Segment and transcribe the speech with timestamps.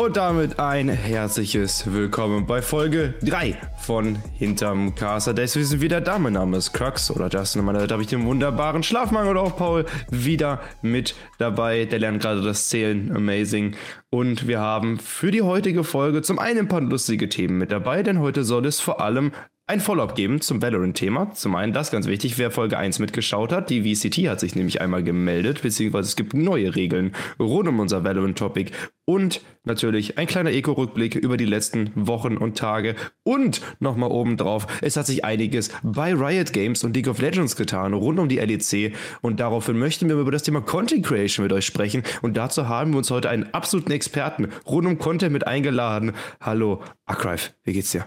[0.00, 5.56] Und damit ein herzliches Willkommen bei Folge 3 von Hinterm Caster Days.
[5.56, 6.20] Wir sind wieder da.
[6.20, 7.64] Mein Name ist Crux oder Justin.
[7.64, 11.84] Meine Seite habe ich den wunderbaren Schlafmangel auch Paul wieder mit dabei.
[11.84, 13.10] Der lernt gerade das Zählen.
[13.10, 13.74] Amazing.
[14.08, 18.04] Und wir haben für die heutige Folge zum einen ein paar lustige Themen mit dabei,
[18.04, 19.32] denn heute soll es vor allem
[19.68, 21.32] ein Follow-up geben zum Valorant-Thema.
[21.34, 23.68] Zum einen das ganz wichtig, wer Folge 1 mitgeschaut hat.
[23.68, 28.02] Die VCT hat sich nämlich einmal gemeldet, beziehungsweise es gibt neue Regeln rund um unser
[28.02, 28.72] Valorant-Topic.
[29.04, 32.94] Und natürlich ein kleiner Eco-Rückblick über die letzten Wochen und Tage.
[33.24, 37.92] Und nochmal obendrauf, es hat sich einiges bei Riot Games und League of Legends getan,
[37.92, 38.94] rund um die LEC.
[39.20, 42.04] Und daraufhin möchten wir über das Thema Content Creation mit euch sprechen.
[42.22, 46.12] Und dazu haben wir uns heute einen absoluten Experten rund um Content mit eingeladen.
[46.40, 48.06] Hallo, Akrive, wie geht's dir?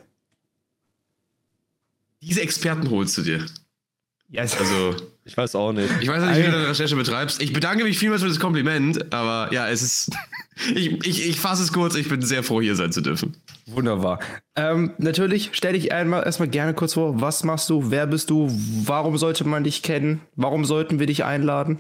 [2.22, 3.46] Diese Experten holst du dir.
[4.30, 4.58] Yes.
[4.58, 5.90] Also, ich weiß auch nicht.
[6.00, 7.42] Ich weiß nicht, wie du deine Recherche betreibst.
[7.42, 10.12] Ich bedanke mich vielmals für das Kompliment, aber ja, es ist.
[10.76, 13.36] ich, ich, ich fasse es kurz, ich bin sehr froh, hier sein zu dürfen.
[13.66, 14.20] Wunderbar.
[14.56, 17.20] Ähm, natürlich stell dich einmal erstmal gerne kurz vor.
[17.20, 17.92] Was machst du?
[17.92, 18.48] Wer bist du?
[18.86, 20.22] Warum sollte man dich kennen?
[20.36, 21.80] Warum sollten wir dich einladen?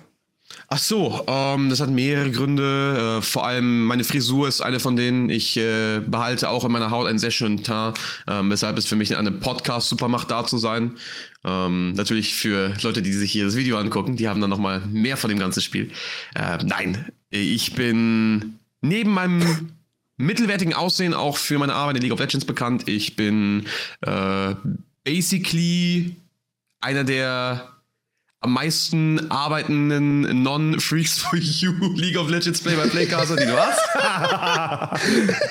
[0.67, 3.17] Ach so, ähm, das hat mehrere Gründe.
[3.19, 5.29] Äh, vor allem meine Frisur ist eine von denen.
[5.29, 8.95] Ich äh, behalte auch in meiner Haut einen sehr schönen Teint, ähm, weshalb es für
[8.95, 10.97] mich eine Podcast super macht, da zu sein.
[11.43, 15.17] Ähm, natürlich für Leute, die sich hier das Video angucken, die haben dann nochmal mehr
[15.17, 15.91] von dem ganzen Spiel.
[16.35, 19.71] Äh, nein, ich bin neben meinem
[20.17, 22.87] mittelwertigen Aussehen auch für meine Arbeit in League of Legends bekannt.
[22.87, 23.65] Ich bin
[24.01, 24.55] äh,
[25.03, 26.15] basically
[26.79, 27.67] einer der
[28.41, 33.79] am meisten arbeitenden Non-Freaks for You League of Legends Play-by-Play-Caster, die du hast.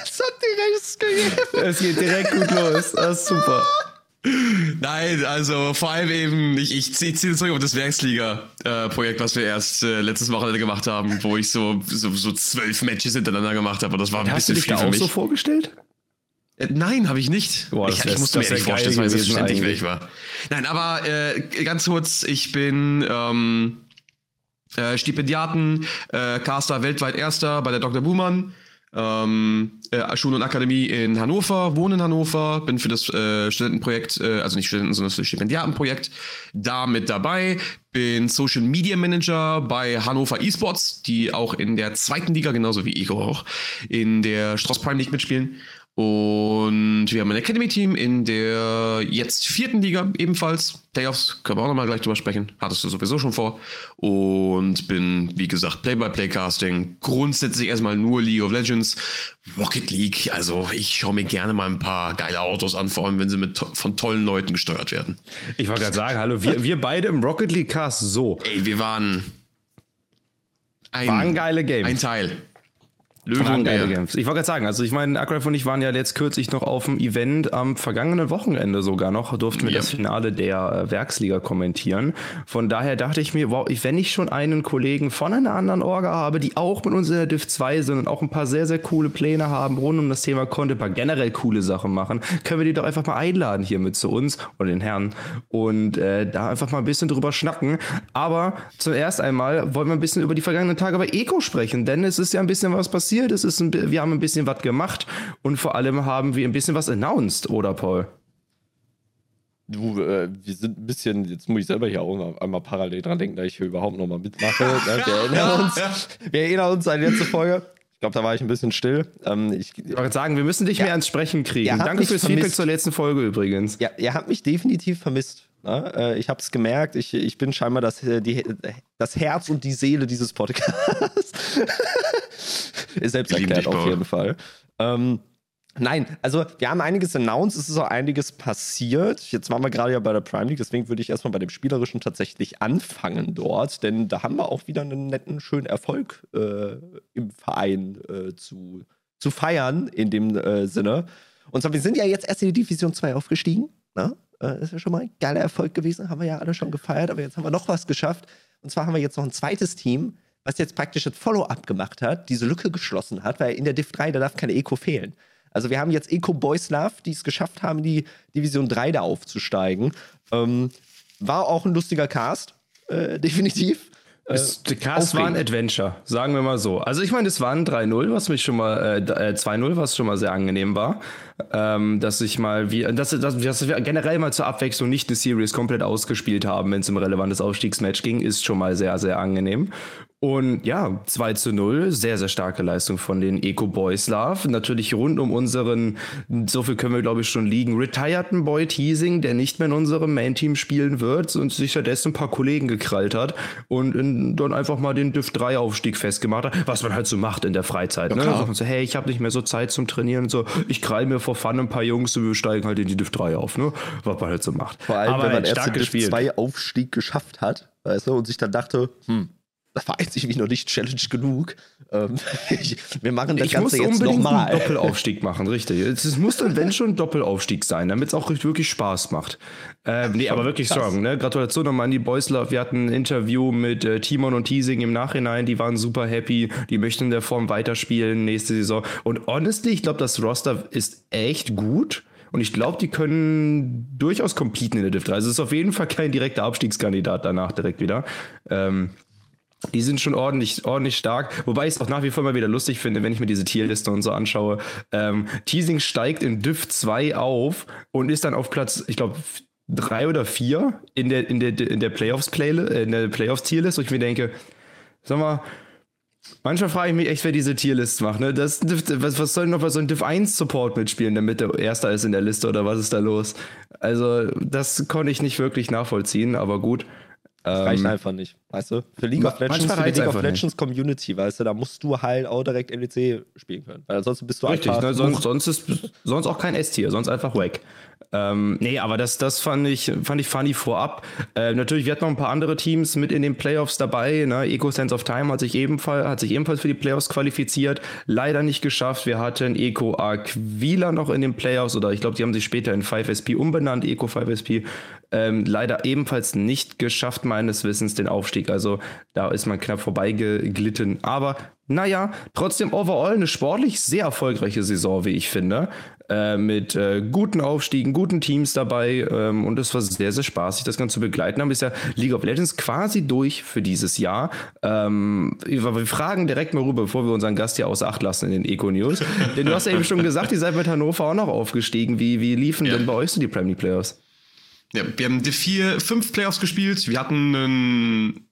[0.04, 1.66] es hat direkt gegeben.
[1.68, 2.92] Es geht direkt gut los.
[2.92, 3.64] Das ist super.
[4.80, 9.34] Nein, also vor allem eben, ich, ich ziehe zieh zurück auf das Werksliga-Projekt, äh, was
[9.34, 13.54] wir erst äh, letztes Wochenende gemacht haben, wo ich so, so, so zwölf Matches hintereinander
[13.54, 15.70] gemacht habe und das war ein Hast bisschen du dich viel da auch so vorgestellt?
[16.60, 17.70] Äh, nein, habe ich nicht.
[17.70, 20.08] Boah, ich, ich musste mir nicht vorstellen, weil es ständig wer ich war.
[20.50, 23.78] Nein, aber äh, ganz kurz, ich bin ähm,
[24.76, 28.02] äh, Stipendiaten, äh, Caster weltweit Erster bei der Dr.
[28.02, 28.52] Buhmann.
[28.92, 34.20] Ähm, äh, Schule und Akademie in Hannover, wohne in Hannover, bin für das äh, Studentenprojekt,
[34.20, 36.10] äh, also nicht Studenten, sondern das Stipendiatenprojekt
[36.54, 37.58] da mit dabei.
[37.92, 43.00] Bin Social Media Manager bei Hannover Esports, die auch in der zweiten Liga, genauso wie
[43.00, 43.44] Ego auch,
[43.88, 45.60] in der Stross Prime League mitspielen.
[46.00, 50.78] Und wir haben ein Academy-Team in der jetzt vierten Liga ebenfalls.
[50.94, 52.52] Playoffs, können wir auch nochmal gleich drüber sprechen.
[52.58, 53.60] Hattest du sowieso schon vor.
[53.96, 56.96] Und bin, wie gesagt, Play-by-Play-Casting.
[57.00, 58.96] Grundsätzlich erstmal nur League of Legends.
[59.58, 63.18] Rocket League, also ich schaue mir gerne mal ein paar geile Autos an, vor allem
[63.18, 65.18] wenn sie mit von tollen Leuten gesteuert werden.
[65.58, 68.38] Ich wollte gerade sagen, hallo, wir, wir beide im Rocket League Cast so.
[68.44, 69.24] Ey, wir waren
[70.92, 71.88] ein, waren geile Games.
[71.88, 72.42] Ein Teil.
[73.26, 74.14] Löwen geile Games.
[74.14, 76.62] Ich wollte gerade sagen, also ich meine, Akraf und ich waren ja jetzt kürzlich noch
[76.62, 79.80] auf dem Event am vergangenen Wochenende sogar noch, durften wir yep.
[79.80, 82.14] das Finale der äh, Werksliga kommentieren.
[82.46, 86.12] Von daher dachte ich mir, wow, wenn ich schon einen Kollegen von einer anderen Orga
[86.12, 88.66] habe, die auch mit uns in der Div 2 sind und auch ein paar sehr,
[88.66, 92.20] sehr coole Pläne haben rund um das Thema Content, ein paar generell coole Sachen machen,
[92.44, 95.14] können wir die doch einfach mal einladen hier mit zu uns oder den Herren
[95.48, 97.76] und äh, da einfach mal ein bisschen drüber schnacken.
[98.14, 102.02] Aber zuerst einmal wollen wir ein bisschen über die vergangenen Tage bei Eco sprechen, denn
[102.02, 103.32] es ist ja ein bisschen was passiert passiert.
[103.32, 105.06] Es ist ein, wir haben ein bisschen was gemacht
[105.42, 108.08] und vor allem haben wir ein bisschen was announced, oder Paul?
[109.68, 113.02] Du, äh, wir sind ein bisschen, jetzt muss ich selber hier auch noch einmal parallel
[113.02, 114.64] dran denken, da ich hier überhaupt noch mal mitmache.
[114.86, 115.02] ne?
[115.04, 117.62] wir, erinnern uns, wir erinnern uns an die letzte Folge.
[117.94, 119.06] Ich glaube, da war ich ein bisschen still.
[119.24, 121.78] Ähm, ich, ich wollte sagen, wir müssen dich ja, mehr ans Sprechen kriegen.
[121.78, 122.26] Danke fürs vermisst.
[122.26, 123.76] Feedback zur letzten Folge übrigens.
[123.78, 125.49] Ja, ihr habt mich definitiv vermisst.
[125.62, 125.92] Ne?
[125.94, 126.96] Äh, ich habe es gemerkt.
[126.96, 128.42] Ich, ich bin scheinbar das, äh, die,
[128.98, 131.58] das Herz und die Seele dieses Podcasts.
[133.00, 134.36] Ist selbst erklärt auf jeden Fall.
[134.78, 135.20] Ähm,
[135.78, 139.20] Nein, also wir haben einiges announced, es ist auch einiges passiert.
[139.30, 141.48] Jetzt waren wir gerade ja bei der Prime League, deswegen würde ich erstmal bei dem
[141.48, 146.76] Spielerischen tatsächlich anfangen dort, denn da haben wir auch wieder einen netten, schönen Erfolg äh,
[147.14, 148.82] im Verein äh, zu,
[149.20, 151.06] zu feiern, in dem äh, Sinne.
[151.52, 153.68] Und zwar, wir sind ja jetzt erst in die Division 2 aufgestiegen.
[153.94, 154.16] Ne?
[154.40, 157.10] Das ist ja schon mal ein geiler Erfolg gewesen, haben wir ja alle schon gefeiert,
[157.10, 158.26] aber jetzt haben wir noch was geschafft.
[158.62, 162.00] Und zwar haben wir jetzt noch ein zweites Team, was jetzt praktisch das Follow-up gemacht
[162.02, 165.14] hat, diese Lücke geschlossen hat, weil in der Div 3, da darf keine Eco fehlen.
[165.50, 168.04] Also wir haben jetzt Eco Boys Love, die es geschafft haben, die
[168.34, 169.92] Division 3 da aufzusteigen.
[170.32, 170.70] Ähm,
[171.18, 172.54] war auch ein lustiger Cast,
[172.88, 173.90] äh, definitiv.
[174.30, 174.38] Äh,
[174.68, 176.78] der Cast war ein Adventure, sagen wir mal so.
[176.78, 179.96] Also ich meine, es war ein 3-0, was mich schon mal, äh, 2-0, äh, was
[179.96, 181.00] schon mal sehr angenehm war.
[181.52, 185.16] Ähm, dass ich mal, wie, dass, dass, dass wir generell mal zur Abwechslung nicht eine
[185.16, 188.98] Series komplett ausgespielt haben, wenn es um ein relevantes Aufstiegsmatch ging, ist schon mal sehr,
[188.98, 189.72] sehr angenehm.
[190.22, 194.50] Und ja, 2 zu 0, sehr, sehr starke Leistung von den Eco Boys Love.
[194.50, 195.96] Natürlich rund um unseren,
[196.46, 199.72] so viel können wir glaube ich schon liegen, retireden Boy Teasing, der nicht mehr in
[199.72, 203.34] unserem Main-Team spielen wird und sich stattdessen ein paar Kollegen gekrallt hat
[203.68, 207.16] und in, dann einfach mal den Div 3 Aufstieg festgemacht hat, was man halt so
[207.16, 208.14] macht in der Freizeit.
[208.14, 208.26] Ja, ne?
[208.26, 211.06] Man so, hey, ich habe nicht mehr so Zeit zum Trainieren und so, ich krall
[211.06, 213.56] mir vor Fun ein paar Jungs und wir steigen halt in die Div 3 auf,
[213.56, 213.72] ne?
[214.04, 214.82] Was man halt so macht.
[214.82, 218.26] Vor allem, Aber wenn man erst den Div 2 Aufstieg geschafft hat, weißt du, und
[218.26, 219.30] sich dann dachte, hm,
[219.72, 221.54] das war jetzt irgendwie noch nicht Challenge genug.
[221.92, 222.16] Ähm,
[222.50, 224.48] ich, wir machen das ich Ganze muss jetzt nochmal.
[224.48, 225.80] einen Doppelaufstieg machen, richtig.
[225.80, 229.38] Es muss dann, wenn schon, ein Doppelaufstieg sein, damit es auch wirklich Spaß macht.
[229.84, 230.78] Ähm, nee, aber wirklich krass.
[230.78, 231.02] strong.
[231.02, 231.16] Ne?
[231.18, 232.50] Gratulation nochmal an die Love.
[232.50, 235.46] Wir hatten ein Interview mit äh, Timon und Teasing im Nachhinein.
[235.46, 236.48] Die waren super happy.
[236.68, 238.84] Die möchten in der Form weiterspielen nächste Saison.
[239.04, 242.02] Und honestly, ich glaube, das Roster ist echt gut.
[242.32, 245.14] Und ich glaube, die können durchaus competen in der Div 3.
[245.14, 248.04] Also es ist auf jeden Fall kein direkter Abstiegskandidat danach direkt wieder.
[248.48, 248.90] Ähm,
[249.74, 251.46] die sind schon ordentlich, ordentlich stark.
[251.46, 253.44] Wobei ich es auch nach wie vor mal wieder lustig finde, wenn ich mir diese
[253.44, 254.58] Tierliste und so anschaue.
[254.92, 259.16] Ähm, Teasing steigt in Div 2 auf und ist dann auf Platz, ich glaube,
[259.68, 263.98] drei oder vier in der, in der, in der Playoffs-Playlist, äh, in Playoffs-Tierlist, ich mir
[263.98, 264.30] denke,
[265.02, 265.42] sag mal,
[266.42, 268.20] Manchmal frage ich mich echt, wer diese Tierlist macht.
[268.20, 268.34] Ne?
[268.34, 271.90] Das, was, was soll noch bei so einem Div 1 Support mitspielen, damit der Erster
[271.90, 273.34] ist in der Liste oder was ist da los?
[273.80, 276.84] Also, das konnte ich nicht wirklich nachvollziehen, aber gut.
[277.42, 278.84] Das reicht ähm, einfach nicht, weißt du?
[278.98, 281.96] Für League of Legends, für die League of Legends Community, weißt du, da musst du
[281.96, 283.82] halt auch direkt LEC spielen können.
[283.86, 284.82] Weil ansonsten bist du Richtig, einfach.
[284.82, 287.60] Ne, sonst, sonst ist sonst auch kein S-Tier, sonst einfach wack.
[288.12, 291.06] Ähm, nee, aber das, das fand ich, fand ich funny vorab.
[291.36, 294.24] Äh, natürlich, wir hatten noch ein paar andere Teams mit in den Playoffs dabei.
[294.26, 294.44] Ne?
[294.46, 297.80] Eco Sense of Time hat sich, ebenfalls, hat sich ebenfalls für die Playoffs qualifiziert.
[298.06, 299.06] Leider nicht geschafft.
[299.06, 302.72] Wir hatten Eco Aquila noch in den Playoffs oder ich glaube, die haben sich später
[302.72, 304.64] in 5SP umbenannt, Eco 5SP.
[305.12, 308.50] Ähm, leider ebenfalls nicht geschafft, meines Wissens, den Aufstieg.
[308.50, 308.78] Also
[309.12, 310.98] da ist man knapp vorbeigeglitten.
[311.02, 311.36] Aber
[311.70, 315.68] naja, trotzdem overall eine sportlich sehr erfolgreiche Saison, wie ich finde.
[316.10, 319.06] Äh, mit äh, guten Aufstiegen, guten Teams dabei.
[319.08, 321.40] Ähm, und es war sehr, sehr spaßig, das Ganze zu begleiten.
[321.40, 324.30] Haben ist ja League of Legends quasi durch für dieses Jahr.
[324.62, 328.42] Ähm, wir fragen direkt mal rüber, bevor wir unseren Gast hier außer Acht lassen in
[328.42, 329.04] den Eco-News.
[329.36, 332.00] denn du hast ja eben schon gesagt, ihr seid mit Hannover auch noch aufgestiegen.
[332.00, 332.76] Wie, wie liefen ja.
[332.76, 334.02] denn bei euch so die Premier League Playoffs?
[334.72, 336.88] Ja, wir haben die vier, fünf Playoffs gespielt.
[336.88, 338.29] Wir hatten einen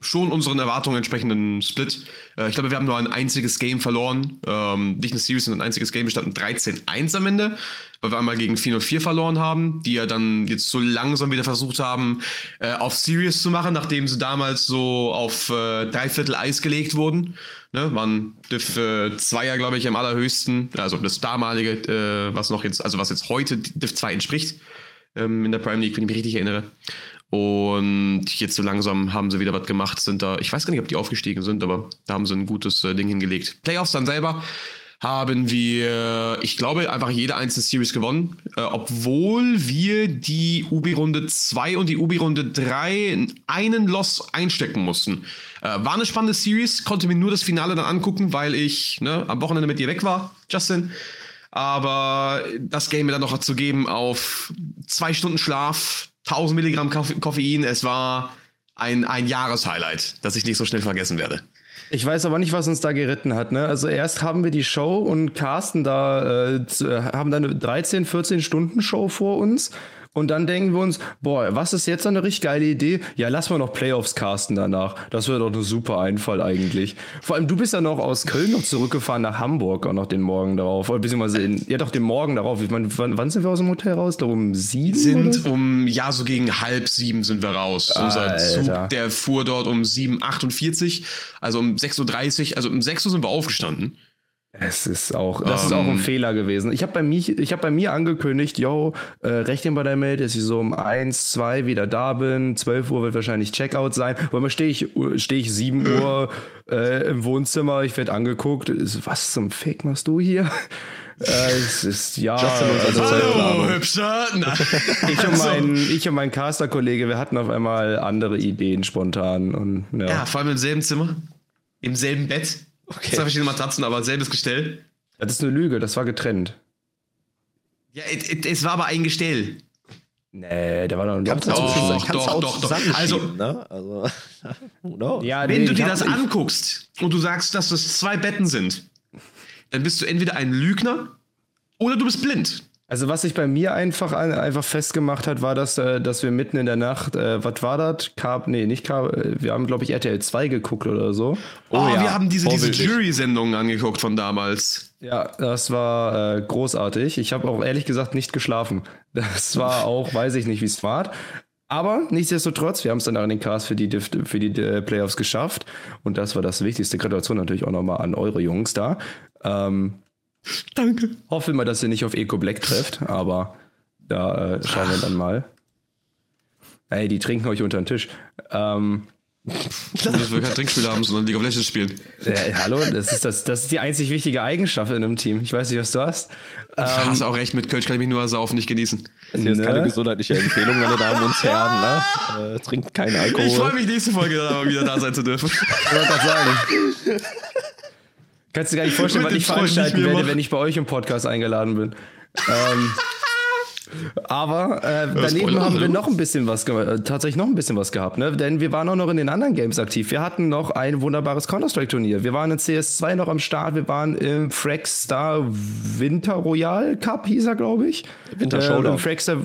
[0.00, 2.04] schon unseren Erwartungen entsprechenden Split.
[2.36, 4.40] Äh, ich glaube, wir haben nur ein einziges Game verloren.
[4.46, 6.06] Ähm, nicht eine Series, sondern ein einziges Game.
[6.06, 7.56] Wir standen 13-1 am Ende,
[8.00, 11.78] weil wir einmal gegen 404 verloren haben, die ja dann jetzt so langsam wieder versucht
[11.78, 12.20] haben,
[12.60, 17.34] äh, auf Series zu machen, nachdem sie damals so auf äh, Dreiviertel Eis gelegt wurden.
[17.72, 20.70] Ne, waren Div äh, 2 ja, glaube ich, am allerhöchsten.
[20.76, 24.60] Also das damalige, äh, was noch jetzt, also was jetzt heute Div 2 entspricht
[25.16, 26.64] ähm, in der Prime League, wenn ich mich richtig erinnere.
[27.30, 30.80] Und jetzt so langsam haben sie wieder was gemacht, sind da, ich weiß gar nicht,
[30.80, 33.58] ob die aufgestiegen sind, aber da haben sie ein gutes äh, Ding hingelegt.
[33.62, 34.42] Playoffs dann selber
[35.00, 41.76] haben wir, ich glaube, einfach jede einzelne Series gewonnen, äh, obwohl wir die UB-Runde 2
[41.76, 45.24] und die UB-Runde 3 in einen Loss einstecken mussten.
[45.60, 49.24] Äh, war eine spannende Series, konnte mir nur das Finale dann angucken, weil ich ne,
[49.28, 50.90] am Wochenende mit dir weg war, Justin.
[51.50, 54.52] Aber das Game mir dann noch zu geben auf
[54.86, 58.34] zwei Stunden Schlaf, 1000 Milligramm Koffein, es war
[58.74, 61.42] ein, ein Jahreshighlight, das ich nicht so schnell vergessen werde.
[61.90, 63.52] Ich weiß aber nicht, was uns da geritten hat.
[63.52, 63.64] Ne?
[63.64, 66.60] Also erst haben wir die Show und Carsten da äh,
[67.12, 69.70] haben da eine 13, 14 Stunden Show vor uns
[70.16, 73.00] und dann denken wir uns, boah, was ist jetzt eine richtig geile Idee?
[73.16, 74.94] Ja, lass mal noch Playoffs casten danach.
[75.10, 76.96] Das wäre doch ein super Einfall eigentlich.
[77.20, 80.22] Vor allem, du bist ja noch aus Köln noch zurückgefahren nach Hamburg auch noch den
[80.22, 80.88] Morgen darauf.
[80.88, 82.62] Oder beziehungsweise, in, ja doch, den Morgen darauf.
[82.62, 84.16] Ich meine, wann, wann, sind wir aus dem Hotel raus?
[84.16, 84.98] Da um sieben?
[84.98, 85.52] Sind oder?
[85.52, 87.92] um, ja, so gegen halb sieben sind wir raus.
[87.94, 91.04] Unser Zug, der fuhr dort um 7.48
[91.42, 93.98] also um 6.30 Uhr, also um 6 Uhr sind wir aufgestanden.
[94.60, 95.98] Es ist auch, das um, ist auch ein ähm.
[95.98, 96.72] Fehler gewesen.
[96.72, 100.34] Ich habe bei, mich, hab bei mir angekündigt, yo, äh, rechnen bei der Mail, dass
[100.34, 102.56] ich so um 1, 2 wieder da bin.
[102.56, 104.16] 12 Uhr wird wahrscheinlich Checkout sein.
[104.30, 106.30] Weil mal stehe ich, steh ich 7 Uhr
[106.70, 108.72] äh, im Wohnzimmer, ich werde angeguckt.
[109.06, 110.50] Was zum Fick machst du hier?
[111.20, 112.36] Äh, es ist ja.
[112.36, 114.26] Also, Hallo, hübscher.
[115.08, 119.54] ich, und mein, ich und mein Caster-Kollege, wir hatten auf einmal andere Ideen spontan.
[119.54, 120.06] Und, ja.
[120.06, 121.16] ja, vor allem im selben Zimmer,
[121.80, 122.66] im selben Bett.
[122.86, 123.10] Okay.
[123.10, 124.84] Zwei verschiedene Matratzen, aber selbes Gestell.
[125.18, 126.54] Das ist eine Lüge, das war getrennt.
[127.92, 129.58] Ja, es, es war aber ein Gestell.
[130.32, 132.94] Nee, der war noch kannst doch, doch, doch, doch, doch.
[132.94, 133.64] Also, ne?
[133.70, 134.06] also
[135.22, 138.84] ja, wenn nee, du dir das anguckst und du sagst, dass das zwei Betten sind,
[139.70, 141.16] dann bist du entweder ein Lügner
[141.78, 142.64] oder du bist blind.
[142.88, 146.56] Also was sich bei mir einfach, einfach festgemacht hat, war, dass, äh, dass wir mitten
[146.56, 148.14] in der Nacht, äh, was war das?
[148.14, 151.36] Carb, nee, nicht Carb, äh, wir haben, glaube ich, RTL 2 geguckt oder so.
[151.70, 154.94] Oh, oh ja, wir haben diese, diese Jury-Sendungen angeguckt von damals.
[155.00, 157.18] Ja, das war äh, großartig.
[157.18, 158.82] Ich habe auch ehrlich gesagt nicht geschlafen.
[159.12, 161.10] Das war auch, weiß ich nicht, wie smart.
[161.68, 165.16] Aber nichtsdestotrotz, wir haben es dann in den Cast für die, für die äh, Playoffs
[165.16, 165.66] geschafft.
[166.04, 166.98] Und das war das Wichtigste.
[166.98, 168.98] Gratulation natürlich auch nochmal an eure Jungs da.
[169.42, 169.94] Ähm,
[170.74, 171.10] Danke.
[171.30, 173.56] Hoffe mal, dass ihr nicht auf Eco Black trefft, aber
[173.98, 175.44] da äh, schauen wir dann mal.
[176.88, 178.08] Ey, die trinken euch unter den Tisch.
[178.50, 179.08] Ähm,
[179.46, 181.92] dass wir kein Trinkspiel haben, sondern League of Legends spielen.
[182.24, 185.40] Äh, hallo, das ist, das, das ist die einzig wichtige Eigenschaft in einem Team.
[185.42, 186.30] Ich weiß nicht, was du hast.
[186.76, 189.08] Ähm, du hast auch recht, mit Kölsch kann ich mich nur saufen, nicht genießen.
[189.32, 189.64] Das ist ne?
[189.64, 191.80] keine gesundheitliche Empfehlung, meine Damen und Herren.
[191.80, 192.54] Ne?
[192.56, 193.46] Äh, trinkt keinen Alkohol.
[193.46, 195.48] Ich freue mich, nächste Folge dann wieder da sein zu dürfen.
[195.48, 197.20] Ich wollte gerade sagen.
[198.56, 200.28] Kannst du dir gar nicht vorstellen, was ich veranstalten werde, machen.
[200.28, 201.94] wenn ich bei euch im Podcast eingeladen bin.
[202.48, 202.90] ähm,
[204.24, 207.92] aber äh, daneben haben wir noch ein bisschen was, äh, tatsächlich noch ein bisschen was
[207.92, 208.32] gehabt, ne?
[208.32, 210.10] Denn wir waren auch noch in den anderen Games aktiv.
[210.10, 212.24] Wir hatten noch ein wunderbares Counter-Strike-Turnier.
[212.24, 213.74] Wir waren in CS2 noch am Start.
[213.74, 218.04] Wir waren im Fragstar Winter Royal Cup, hieß er, glaube ich.
[218.38, 218.94] Winter Showdown.
[218.94, 219.36] Äh, Fragstar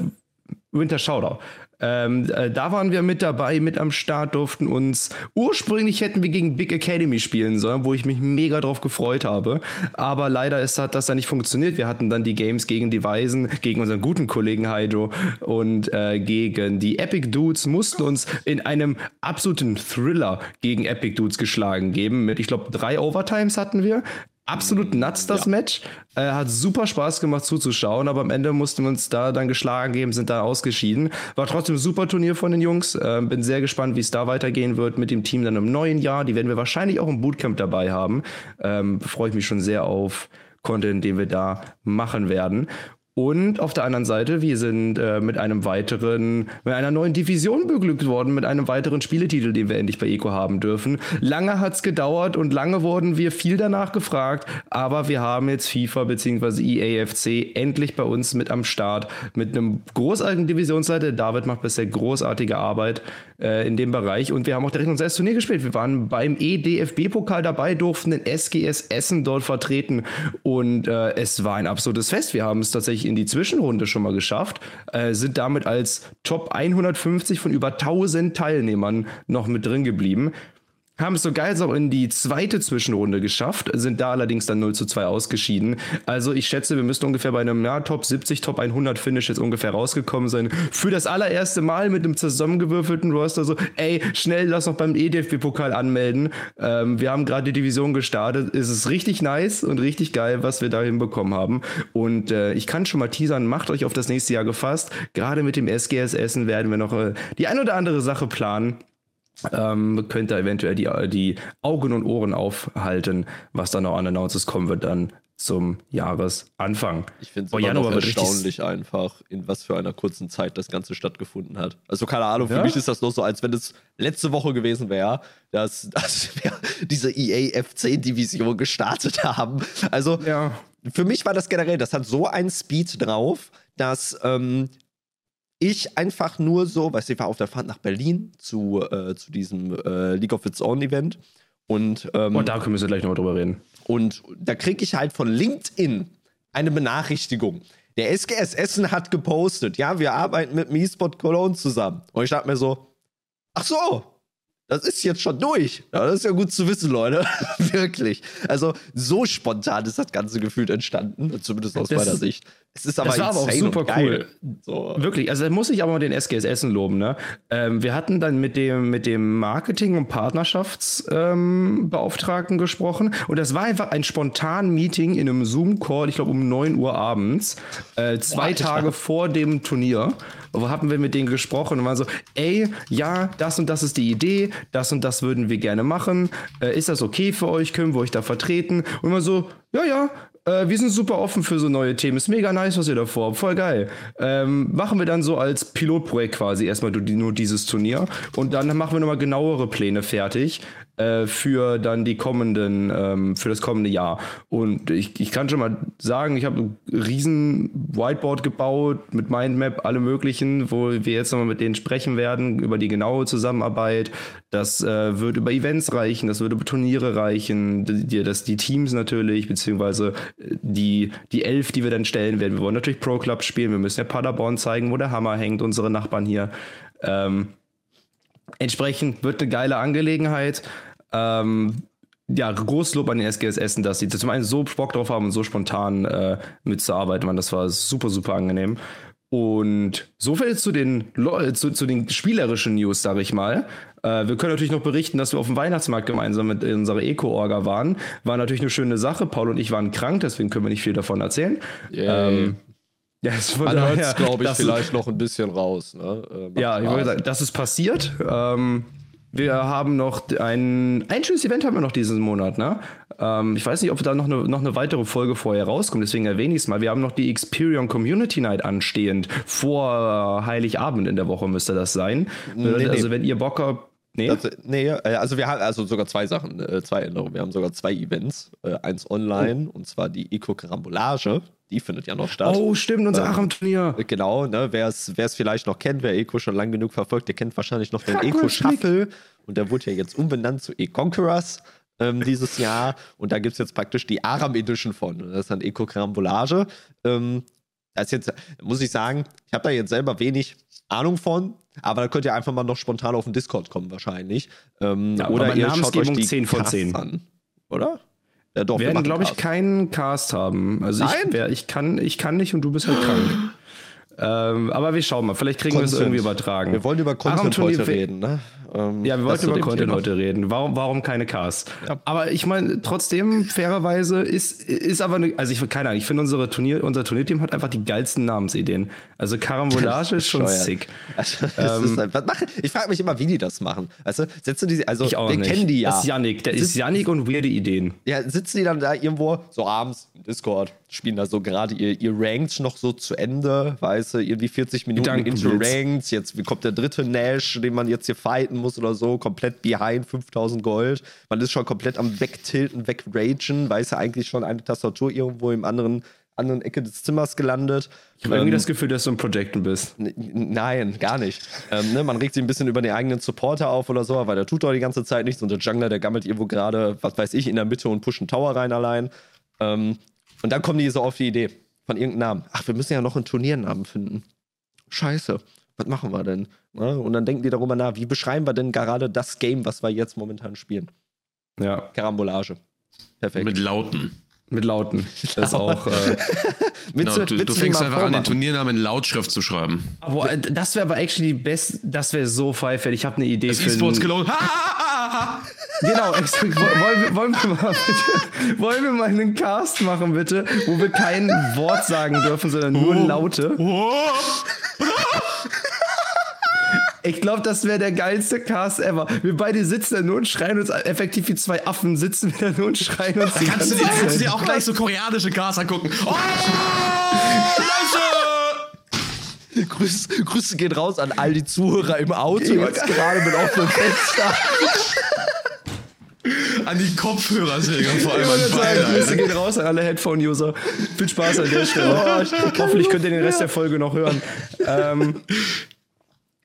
[0.72, 1.38] Winter Showdown.
[1.82, 5.10] Ähm, äh, da waren wir mit dabei, mit am Start, durften uns.
[5.34, 9.62] Ursprünglich hätten wir gegen Big Academy spielen sollen, wo ich mich mega drauf gefreut habe.
[9.94, 11.78] Aber leider ist, hat das dann nicht funktioniert.
[11.78, 16.20] Wir hatten dann die Games gegen die Weisen, gegen unseren guten Kollegen Hydro und äh,
[16.20, 22.26] gegen die Epic Dudes, mussten uns in einem absoluten Thriller gegen Epic Dudes geschlagen geben.
[22.26, 24.04] Mit, ich glaube, drei Overtimes hatten wir
[24.46, 25.52] absolut nuts, das ja.
[25.52, 25.82] Match.
[26.16, 29.94] Äh, hat super Spaß gemacht zuzuschauen, aber am Ende mussten wir uns da dann geschlagen
[29.94, 31.10] geben, sind da ausgeschieden.
[31.36, 32.96] War trotzdem ein super Turnier von den Jungs.
[32.96, 36.00] Äh, bin sehr gespannt, wie es da weitergehen wird mit dem Team dann im neuen
[36.00, 36.26] Jahr.
[36.26, 38.24] Die werden wir wahrscheinlich auch im Bootcamp dabei haben.
[38.62, 40.30] Ähm, Freue ich mich schon sehr auf
[40.64, 42.68] Content, den wir da machen werden.
[43.14, 47.68] Und auf der anderen Seite, wir sind äh, mit einem weiteren, mit einer neuen Division
[47.68, 50.98] beglückt worden, mit einem weiteren Spieletitel, den wir endlich bei Eco haben dürfen.
[51.20, 55.68] Lange hat es gedauert und lange wurden wir viel danach gefragt, aber wir haben jetzt
[55.68, 56.62] FIFA bzw.
[56.64, 61.12] EAFC endlich bei uns mit am Start, mit einem großartigen Divisionsleiter.
[61.12, 63.02] David macht bisher großartige Arbeit
[63.42, 65.66] äh, in dem Bereich und wir haben auch direkt unser erstes Turnier gespielt.
[65.66, 70.04] Wir waren beim EDFB-Pokal dabei, durften den SGS Essen dort vertreten
[70.44, 72.34] und äh, es war ein absolutes Fest.
[72.34, 74.60] Wir haben es tatsächlich tatsächlich in die Zwischenrunde schon mal geschafft,
[74.94, 80.32] äh, sind damit als Top 150 von über 1000 Teilnehmern noch mit drin geblieben
[81.02, 84.74] haben es so geil auch in die zweite Zwischenrunde geschafft, sind da allerdings dann 0
[84.74, 85.76] zu 2 ausgeschieden.
[86.06, 89.38] Also ich schätze, wir müssten ungefähr bei einem ja, Top 70, Top 100 Finish jetzt
[89.38, 90.50] ungefähr rausgekommen sein.
[90.72, 95.74] Für das allererste Mal mit einem zusammengewürfelten Roster so, ey, schnell, lass noch beim EDFB-Pokal
[95.74, 96.30] anmelden.
[96.58, 98.56] Ähm, wir haben gerade die Division gestartet.
[98.56, 101.62] Es ist richtig nice und richtig geil, was wir da hinbekommen haben.
[101.92, 104.92] Und äh, ich kann schon mal teasern, macht euch auf das nächste Jahr gefasst.
[105.14, 108.78] Gerade mit dem SGS Essen werden wir noch äh, die ein oder andere Sache planen
[109.52, 114.46] ähm, könnt ihr eventuell die, die Augen und Ohren aufhalten, was dann noch an Announces
[114.46, 117.06] kommen wird dann zum Jahresanfang.
[117.20, 121.58] Ich finde es oh, erstaunlich einfach, in was für einer kurzen Zeit das Ganze stattgefunden
[121.58, 121.78] hat.
[121.88, 122.64] Also keine Ahnung, für ja?
[122.64, 126.54] mich ist das nur so, als wenn es letzte Woche gewesen wäre, dass, dass wir
[126.82, 129.62] diese EA F10-Division gestartet haben.
[129.90, 130.52] Also ja.
[130.94, 134.70] für mich war das generell, das hat so einen Speed drauf, dass ähm,
[135.62, 139.14] ich einfach nur so, weißt du, ich war auf der Fahrt nach Berlin zu, äh,
[139.16, 141.20] zu diesem äh, League of Its Own Event.
[141.68, 143.62] Und, ähm, und da können wir gleich nochmal drüber reden.
[143.86, 146.10] Und da kriege ich halt von LinkedIn
[146.52, 147.62] eine Benachrichtigung.
[147.96, 152.02] Der SGS Essen hat gepostet, ja, wir arbeiten mit MeSpot Cologne zusammen.
[152.12, 152.88] Und ich dachte mir so,
[153.54, 154.04] ach so,
[154.72, 155.84] das ist jetzt schon durch.
[155.94, 157.26] Ja, das ist ja gut zu wissen, Leute.
[157.58, 158.22] Wirklich.
[158.48, 162.46] Also, so spontan ist das ganze Gefühl entstanden, zumindest aus das, meiner Sicht.
[162.74, 164.28] Es ist aber, das war aber auch super cool.
[164.62, 164.96] So.
[164.98, 166.98] Wirklich, also da muss ich aber mal den SGS Essen loben.
[166.98, 167.18] Ne?
[167.50, 173.54] Ähm, wir hatten dann mit dem, mit dem Marketing- und Partnerschaftsbeauftragten ähm, gesprochen und das
[173.54, 177.58] war einfach ein spontan Meeting in einem Zoom-Call, ich glaube um 9 Uhr abends,
[177.98, 180.14] äh, zwei Boah, Tage vor dem Turnier.
[180.54, 182.06] Wo haben wir mit denen gesprochen und waren so,
[182.36, 186.30] ey, ja, das und das ist die Idee, das und das würden wir gerne machen.
[186.62, 187.74] Äh, ist das okay für euch?
[187.74, 188.84] Können wir euch da vertreten?
[189.02, 190.10] Und immer so, ja, ja,
[190.46, 192.18] äh, wir sind super offen für so neue Themen.
[192.18, 193.38] Ist mega nice, was ihr da vorhabt.
[193.38, 193.90] Voll geil.
[194.20, 198.06] Ähm, machen wir dann so als Pilotprojekt quasi erstmal nur dieses Turnier.
[198.36, 200.62] Und dann machen wir nochmal genauere Pläne fertig.
[201.02, 204.20] Äh, für dann die kommenden, ähm, für das kommende Jahr.
[204.50, 209.86] Und ich, ich kann schon mal sagen, ich habe ein riesen Whiteboard gebaut mit Mindmap,
[209.86, 214.12] alle möglichen, wo wir jetzt nochmal mit denen sprechen werden über die genaue Zusammenarbeit.
[214.50, 218.94] Das äh, wird über Events reichen, das wird über Turniere reichen, die, das, die Teams
[218.94, 222.58] natürlich, beziehungsweise äh, die, die Elf, die wir dann stellen werden.
[222.58, 225.62] Wir wollen natürlich Pro Clubs spielen, wir müssen ja Paderborn zeigen, wo der Hammer hängt,
[225.62, 226.52] unsere Nachbarn hier.
[227.02, 227.48] Ähm,
[228.60, 230.64] entsprechend wird eine geile Angelegenheit.
[231.12, 231.84] Ähm,
[232.28, 235.26] ja, großes Lob an den SGS Essen, dass sie zum einen so Bock drauf haben
[235.26, 237.26] und so spontan äh, mitzuarbeiten.
[237.26, 238.78] Man, das war super, super angenehm.
[239.30, 241.06] Und so viel zu den,
[241.54, 243.66] zu, zu den spielerischen News, sage ich mal.
[244.04, 247.66] Äh, wir können natürlich noch berichten, dass wir auf dem Weihnachtsmarkt gemeinsam mit unserer Eco-Orga
[247.66, 247.98] waren.
[248.26, 249.26] War natürlich eine schöne Sache.
[249.26, 251.60] Paul und ich waren krank, deswegen können wir nicht viel davon erzählen.
[251.94, 252.58] Ähm,
[253.24, 255.94] ja, hört es, glaube ich, vielleicht noch ein bisschen raus.
[255.94, 256.52] Ne?
[256.56, 258.12] Äh, ja, ich würde sagen, das ist passiert.
[258.30, 258.84] Ähm,
[259.32, 262.80] wir haben noch ein, ein schönes Event haben wir noch diesen Monat, ne?
[263.20, 266.26] Ähm, ich weiß nicht, ob da noch eine, noch eine weitere Folge vorher rauskommt, deswegen
[266.26, 266.82] erwähne ich es mal.
[266.82, 269.28] Wir haben noch die Experion Community Night anstehend.
[269.46, 272.28] Vor Heiligabend in der Woche müsste das sein.
[272.56, 273.12] Nee, also, nee.
[273.12, 274.28] wenn ihr Bock habt, Nee?
[274.28, 277.34] Das, nee, äh, also wir haben also sogar zwei Sachen, äh, zwei Änderungen.
[277.34, 278.52] Wir haben sogar zwei Events.
[278.64, 279.78] Äh, eins online oh.
[279.78, 281.42] und zwar die Eco-Karambolage.
[281.70, 282.54] Die findet ja noch statt.
[282.58, 283.96] Oh, stimmt, unser ähm, Aram-Turnier.
[284.06, 287.56] Genau, ne, wer es vielleicht noch kennt, wer Eco schon lang genug verfolgt, der kennt
[287.56, 289.08] wahrscheinlich noch den Eco-Shuffle.
[289.46, 291.64] Und der wurde ja jetzt umbenannt zu E-Conquerors
[292.00, 292.96] ähm, dieses Jahr.
[293.18, 295.20] Und da gibt es jetzt praktisch die Aram Edition von.
[295.20, 296.68] Das ist dann Eco-Karambolage.
[297.06, 297.44] Ähm,
[297.94, 300.56] das jetzt, muss ich sagen, ich habe da jetzt selber wenig
[300.88, 304.50] Ahnung von, aber da könnt ihr einfach mal noch spontan auf den Discord kommen, wahrscheinlich.
[304.82, 307.22] Ähm, ja, oder ihr schaut euch die 10 von 10 an.
[307.70, 308.00] Oder?
[308.56, 310.84] Ja, doch, wir werden, glaube ich, keinen Cast haben.
[310.84, 311.16] Also Nein?
[311.28, 313.30] ich, wär, ich, kann, ich kann nicht und du bist halt krank.
[314.18, 316.74] Ähm, aber wir schauen mal, vielleicht kriegen wir es irgendwie übertragen.
[316.74, 318.40] Wir wollen über Content heute reden, ne?
[318.74, 319.94] Ähm, ja, wir wollten über Content Thema.
[319.96, 320.50] heute reden.
[320.50, 321.66] Warum, warum keine Cars?
[321.88, 322.00] Ja.
[322.06, 326.22] Aber ich meine, trotzdem, fairerweise, ist, ist aber eine, also ich keine Ahnung, ich finde
[326.22, 328.90] unsere Turnier, unser Turnierteam hat einfach die geilsten Namensideen.
[329.18, 330.88] Also Karambolage ist schon sick.
[331.18, 333.90] Also, ähm, halt, was machen, ich frage mich immer, wie die das machen.
[334.04, 335.50] Also, setzen die, also, ich wir nicht.
[335.50, 335.90] kennen die ja.
[335.90, 337.94] Das ist Yannick, der ist Yannick und weirde Ideen.
[338.06, 342.00] Ja, sitzen die dann da irgendwo, so abends, im Discord, spielen da so gerade ihr,
[342.00, 346.64] ihr Ranked noch so zu Ende, weißt du, irgendwie 40 Minuten into Ranked, jetzt kommt
[346.64, 351.04] der dritte Nash, den man jetzt hier fighten muss oder so, komplett behind 5000 Gold.
[351.30, 355.66] Man ist schon komplett am Wegtilten, Wegragen, weiß ja eigentlich schon eine Tastatur irgendwo im
[355.66, 356.04] anderen
[356.36, 357.90] anderen Ecke des Zimmers gelandet.
[358.18, 359.96] Ich habe ähm, irgendwie das Gefühl, dass du ein Projecten bist.
[359.98, 361.48] Nein, gar nicht.
[361.72, 364.36] ähm, ne, man regt sich ein bisschen über den eigenen Supporter auf oder so, weil
[364.36, 367.18] der tut doch die ganze Zeit nichts und der Jungler, der gammelt irgendwo gerade, was
[367.18, 369.10] weiß ich, in der Mitte und pusht einen Tower rein allein.
[369.60, 369.98] Ähm,
[370.42, 371.50] und dann kommen die so auf die Idee
[371.86, 372.44] von irgendeinem Namen.
[372.52, 374.24] Ach, wir müssen ja noch einen Turniernamen finden.
[374.90, 375.40] Scheiße
[375.82, 376.48] was machen wir denn?
[376.74, 376.98] Ne?
[377.00, 379.90] Und dann denken die darüber nach, wie beschreiben wir denn gerade das Game, was wir
[379.90, 380.92] jetzt momentan spielen?
[381.60, 381.90] Ja.
[381.94, 382.56] Karambolage.
[383.20, 383.46] Perfekt.
[383.46, 384.12] Mit Lauten.
[384.50, 385.08] Mit Lauten.
[385.36, 385.88] Das ist auch.
[385.88, 386.18] Äh,
[386.94, 389.98] genau, du, du fängst einfach an, den Turniernamen in Lautschrift zu schreiben.
[390.02, 391.80] Aber äh, das wäre aber actually die best.
[391.84, 392.94] Das wäre so pfeifert.
[392.94, 393.70] Ich habe eine Idee das für.
[393.70, 394.26] E-Sports Cologne.
[395.80, 400.78] genau, wollen, wir, wollen, wir mal bitte, wollen wir mal einen Cast machen, bitte, wo
[400.78, 403.08] wir kein Wort sagen dürfen, sondern nur oh.
[403.08, 403.56] Laute.
[407.04, 409.08] Ich glaube, das wäre der geilste Cast ever.
[409.24, 412.58] Wir beide sitzen da nur und schreien uns effektiv wie zwei Affen, sitzen wir da
[412.58, 413.34] nur und schreien uns.
[413.34, 415.90] Da kannst du dir, kannst du dir auch gleich so koreanische Casts angucken.
[416.06, 416.16] Oh!
[417.58, 419.68] Leute!
[419.68, 424.36] Grüße, Grüße gehen raus an all die Zuhörer im Auto jetzt gerade mit offenem Fenster.
[426.66, 428.84] An die Kopfhörersäger vor allem an beide.
[428.84, 430.54] Grüße gehen raus an alle Headphone-User.
[430.98, 431.96] Viel Spaß an der Stelle.
[431.96, 432.24] Oh,
[432.60, 434.22] Hoffentlich könnt ihr den Rest der Folge noch hören.
[434.66, 435.22] Ähm,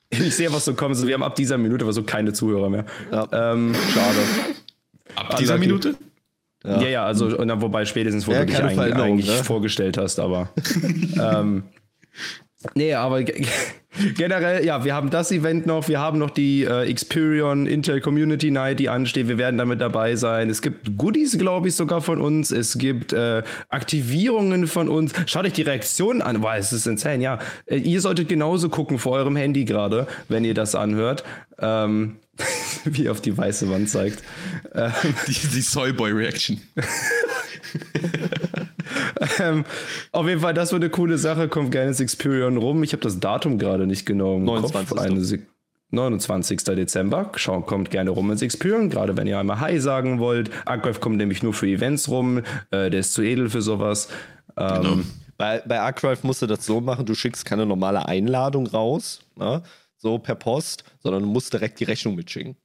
[0.10, 1.04] ich sehe, was so kommt.
[1.06, 2.84] wir haben ab dieser Minute aber so keine Zuhörer mehr.
[3.10, 3.52] Ja.
[3.52, 4.18] Ähm, schade.
[5.14, 5.96] Ab dieser Minute?
[6.64, 9.44] Ja, ja, ja also wobei spätestens, wo ja, du dich eigentlich, eigentlich ne?
[9.44, 10.50] vorgestellt hast, aber.
[11.20, 11.64] ähm,
[12.74, 13.22] nee, aber
[14.14, 18.50] generell, ja, wir haben das Event noch, wir haben noch die äh, Experion Intel Community
[18.50, 19.28] Night, die ansteht.
[19.28, 20.50] Wir werden damit dabei sein.
[20.50, 22.50] Es gibt Goodies, glaube ich, sogar von uns.
[22.50, 25.12] Es gibt äh, Aktivierungen von uns.
[25.26, 26.40] Schaut euch die Reaktionen an.
[26.40, 27.38] Boah, es ist insane, ja.
[27.66, 31.24] Äh, ihr solltet genauso gucken vor eurem Handy gerade, wenn ihr das anhört.
[31.58, 32.16] Ähm,
[32.84, 34.22] wie auf die weiße Wand zeigt.
[34.74, 34.92] Ähm,
[35.26, 36.60] die, die Soyboy-Reaction.
[39.40, 39.64] ähm,
[40.12, 41.48] auf jeden Fall, das wird eine coole Sache.
[41.48, 42.82] Kommt gerne ins Experion rum.
[42.82, 44.88] Ich habe das Datum gerade nicht genau im 29.
[44.88, 45.00] Kopf.
[45.00, 45.20] Eine
[45.90, 46.64] 29.
[46.64, 47.30] Dezember.
[47.36, 50.50] Schau, kommt gerne rum ins Experion, gerade wenn ihr einmal Hi sagen wollt.
[50.66, 52.38] Archive kommt nämlich nur für Events rum.
[52.70, 54.08] Äh, der ist zu edel für sowas.
[54.56, 54.96] Ähm, genau.
[55.38, 59.62] Bei, bei Archive musst du das so machen, du schickst keine normale Einladung raus, ne?
[59.98, 62.56] so per Post, sondern du musst direkt die Rechnung mitschicken.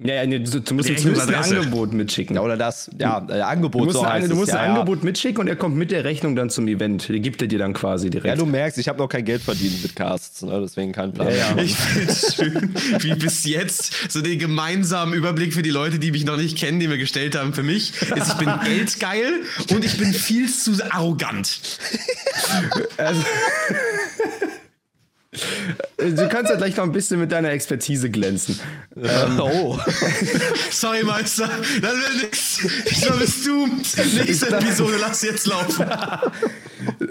[0.00, 2.36] Ja, ja nee, du, du musst zumindest ein Angebot mitschicken.
[2.36, 3.80] Ja, oder das, ja, äh, Angebot.
[3.80, 6.04] Du musst, so ein, du musst ja, ein Angebot mitschicken und er kommt mit der
[6.04, 7.08] Rechnung dann zum Event.
[7.08, 8.26] Die gibt er dir dann quasi direkt.
[8.26, 10.60] Ja, du merkst, ich habe noch kein Geld verdient mit Casts, ne?
[10.62, 11.28] deswegen kein Plan.
[11.28, 15.98] Ja, ich finde es schön, wie bis jetzt so den gemeinsamen Überblick für die Leute,
[15.98, 19.42] die mich noch nicht kennen, die wir gestellt haben für mich, ist, ich bin geldgeil
[19.72, 21.60] und ich bin viel zu arrogant.
[22.98, 23.20] also
[25.98, 28.58] Du kannst ja gleich noch ein bisschen mit deiner Expertise glänzen.
[28.96, 29.78] Ähm, oh.
[30.70, 31.50] Sorry, Meister.
[31.82, 32.64] Das wird nix.
[32.86, 33.66] Ich glaube, es du.
[33.66, 35.86] Nächste Episode, lass jetzt laufen.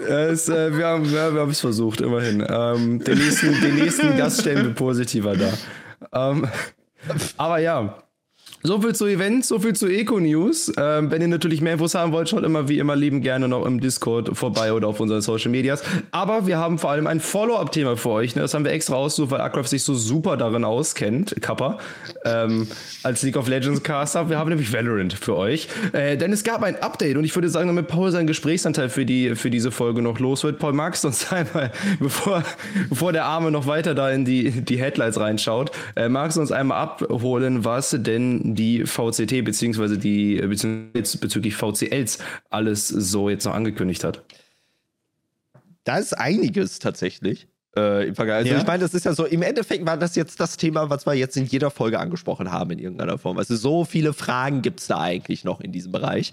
[0.08, 2.44] es, äh, wir haben ja, wir es versucht, immerhin.
[2.48, 5.52] Ähm, den, nächsten, den nächsten Gast stellen wir positiver da.
[6.12, 6.48] Ähm,
[7.36, 8.02] aber ja,
[8.62, 10.72] so viel zu Events, so viel zu Eco-News.
[10.76, 13.64] Ähm, wenn ihr natürlich mehr Infos haben wollt, schaut immer wie immer lieben gerne noch
[13.64, 15.82] im Discord vorbei oder auf unseren Social Medias.
[16.10, 18.34] Aber wir haben vor allem ein Follow-up-Thema für euch.
[18.34, 18.42] Ne?
[18.42, 21.78] Das haben wir extra ausgesucht, weil Akraf sich so super darin auskennt, Kappa,
[22.24, 22.66] ähm,
[23.04, 24.28] als League of Legends Caster.
[24.28, 25.68] Wir haben nämlich Valorant für euch.
[25.92, 29.06] Äh, denn es gab ein Update und ich würde sagen, damit Paul seinen Gesprächsanteil für,
[29.06, 30.58] die, für diese Folge noch los wird.
[30.58, 32.42] Paul, magst du uns einmal, bevor,
[32.88, 36.50] bevor der Arme noch weiter da in die, die Headlines reinschaut, äh, magst du uns
[36.50, 42.18] einmal abholen, was denn die VCT beziehungsweise die beziehungsweise bezüglich VCLs
[42.50, 44.24] alles so jetzt noch angekündigt hat?
[45.84, 47.48] Da ist einiges tatsächlich.
[47.76, 48.38] Äh, im Vergleich.
[48.38, 48.58] Also ja.
[48.58, 51.14] ich meine, das ist ja so, im Endeffekt war das jetzt das Thema, was wir
[51.14, 53.38] jetzt in jeder Folge angesprochen haben in irgendeiner Form.
[53.38, 56.32] Also so viele Fragen gibt es da eigentlich noch in diesem Bereich,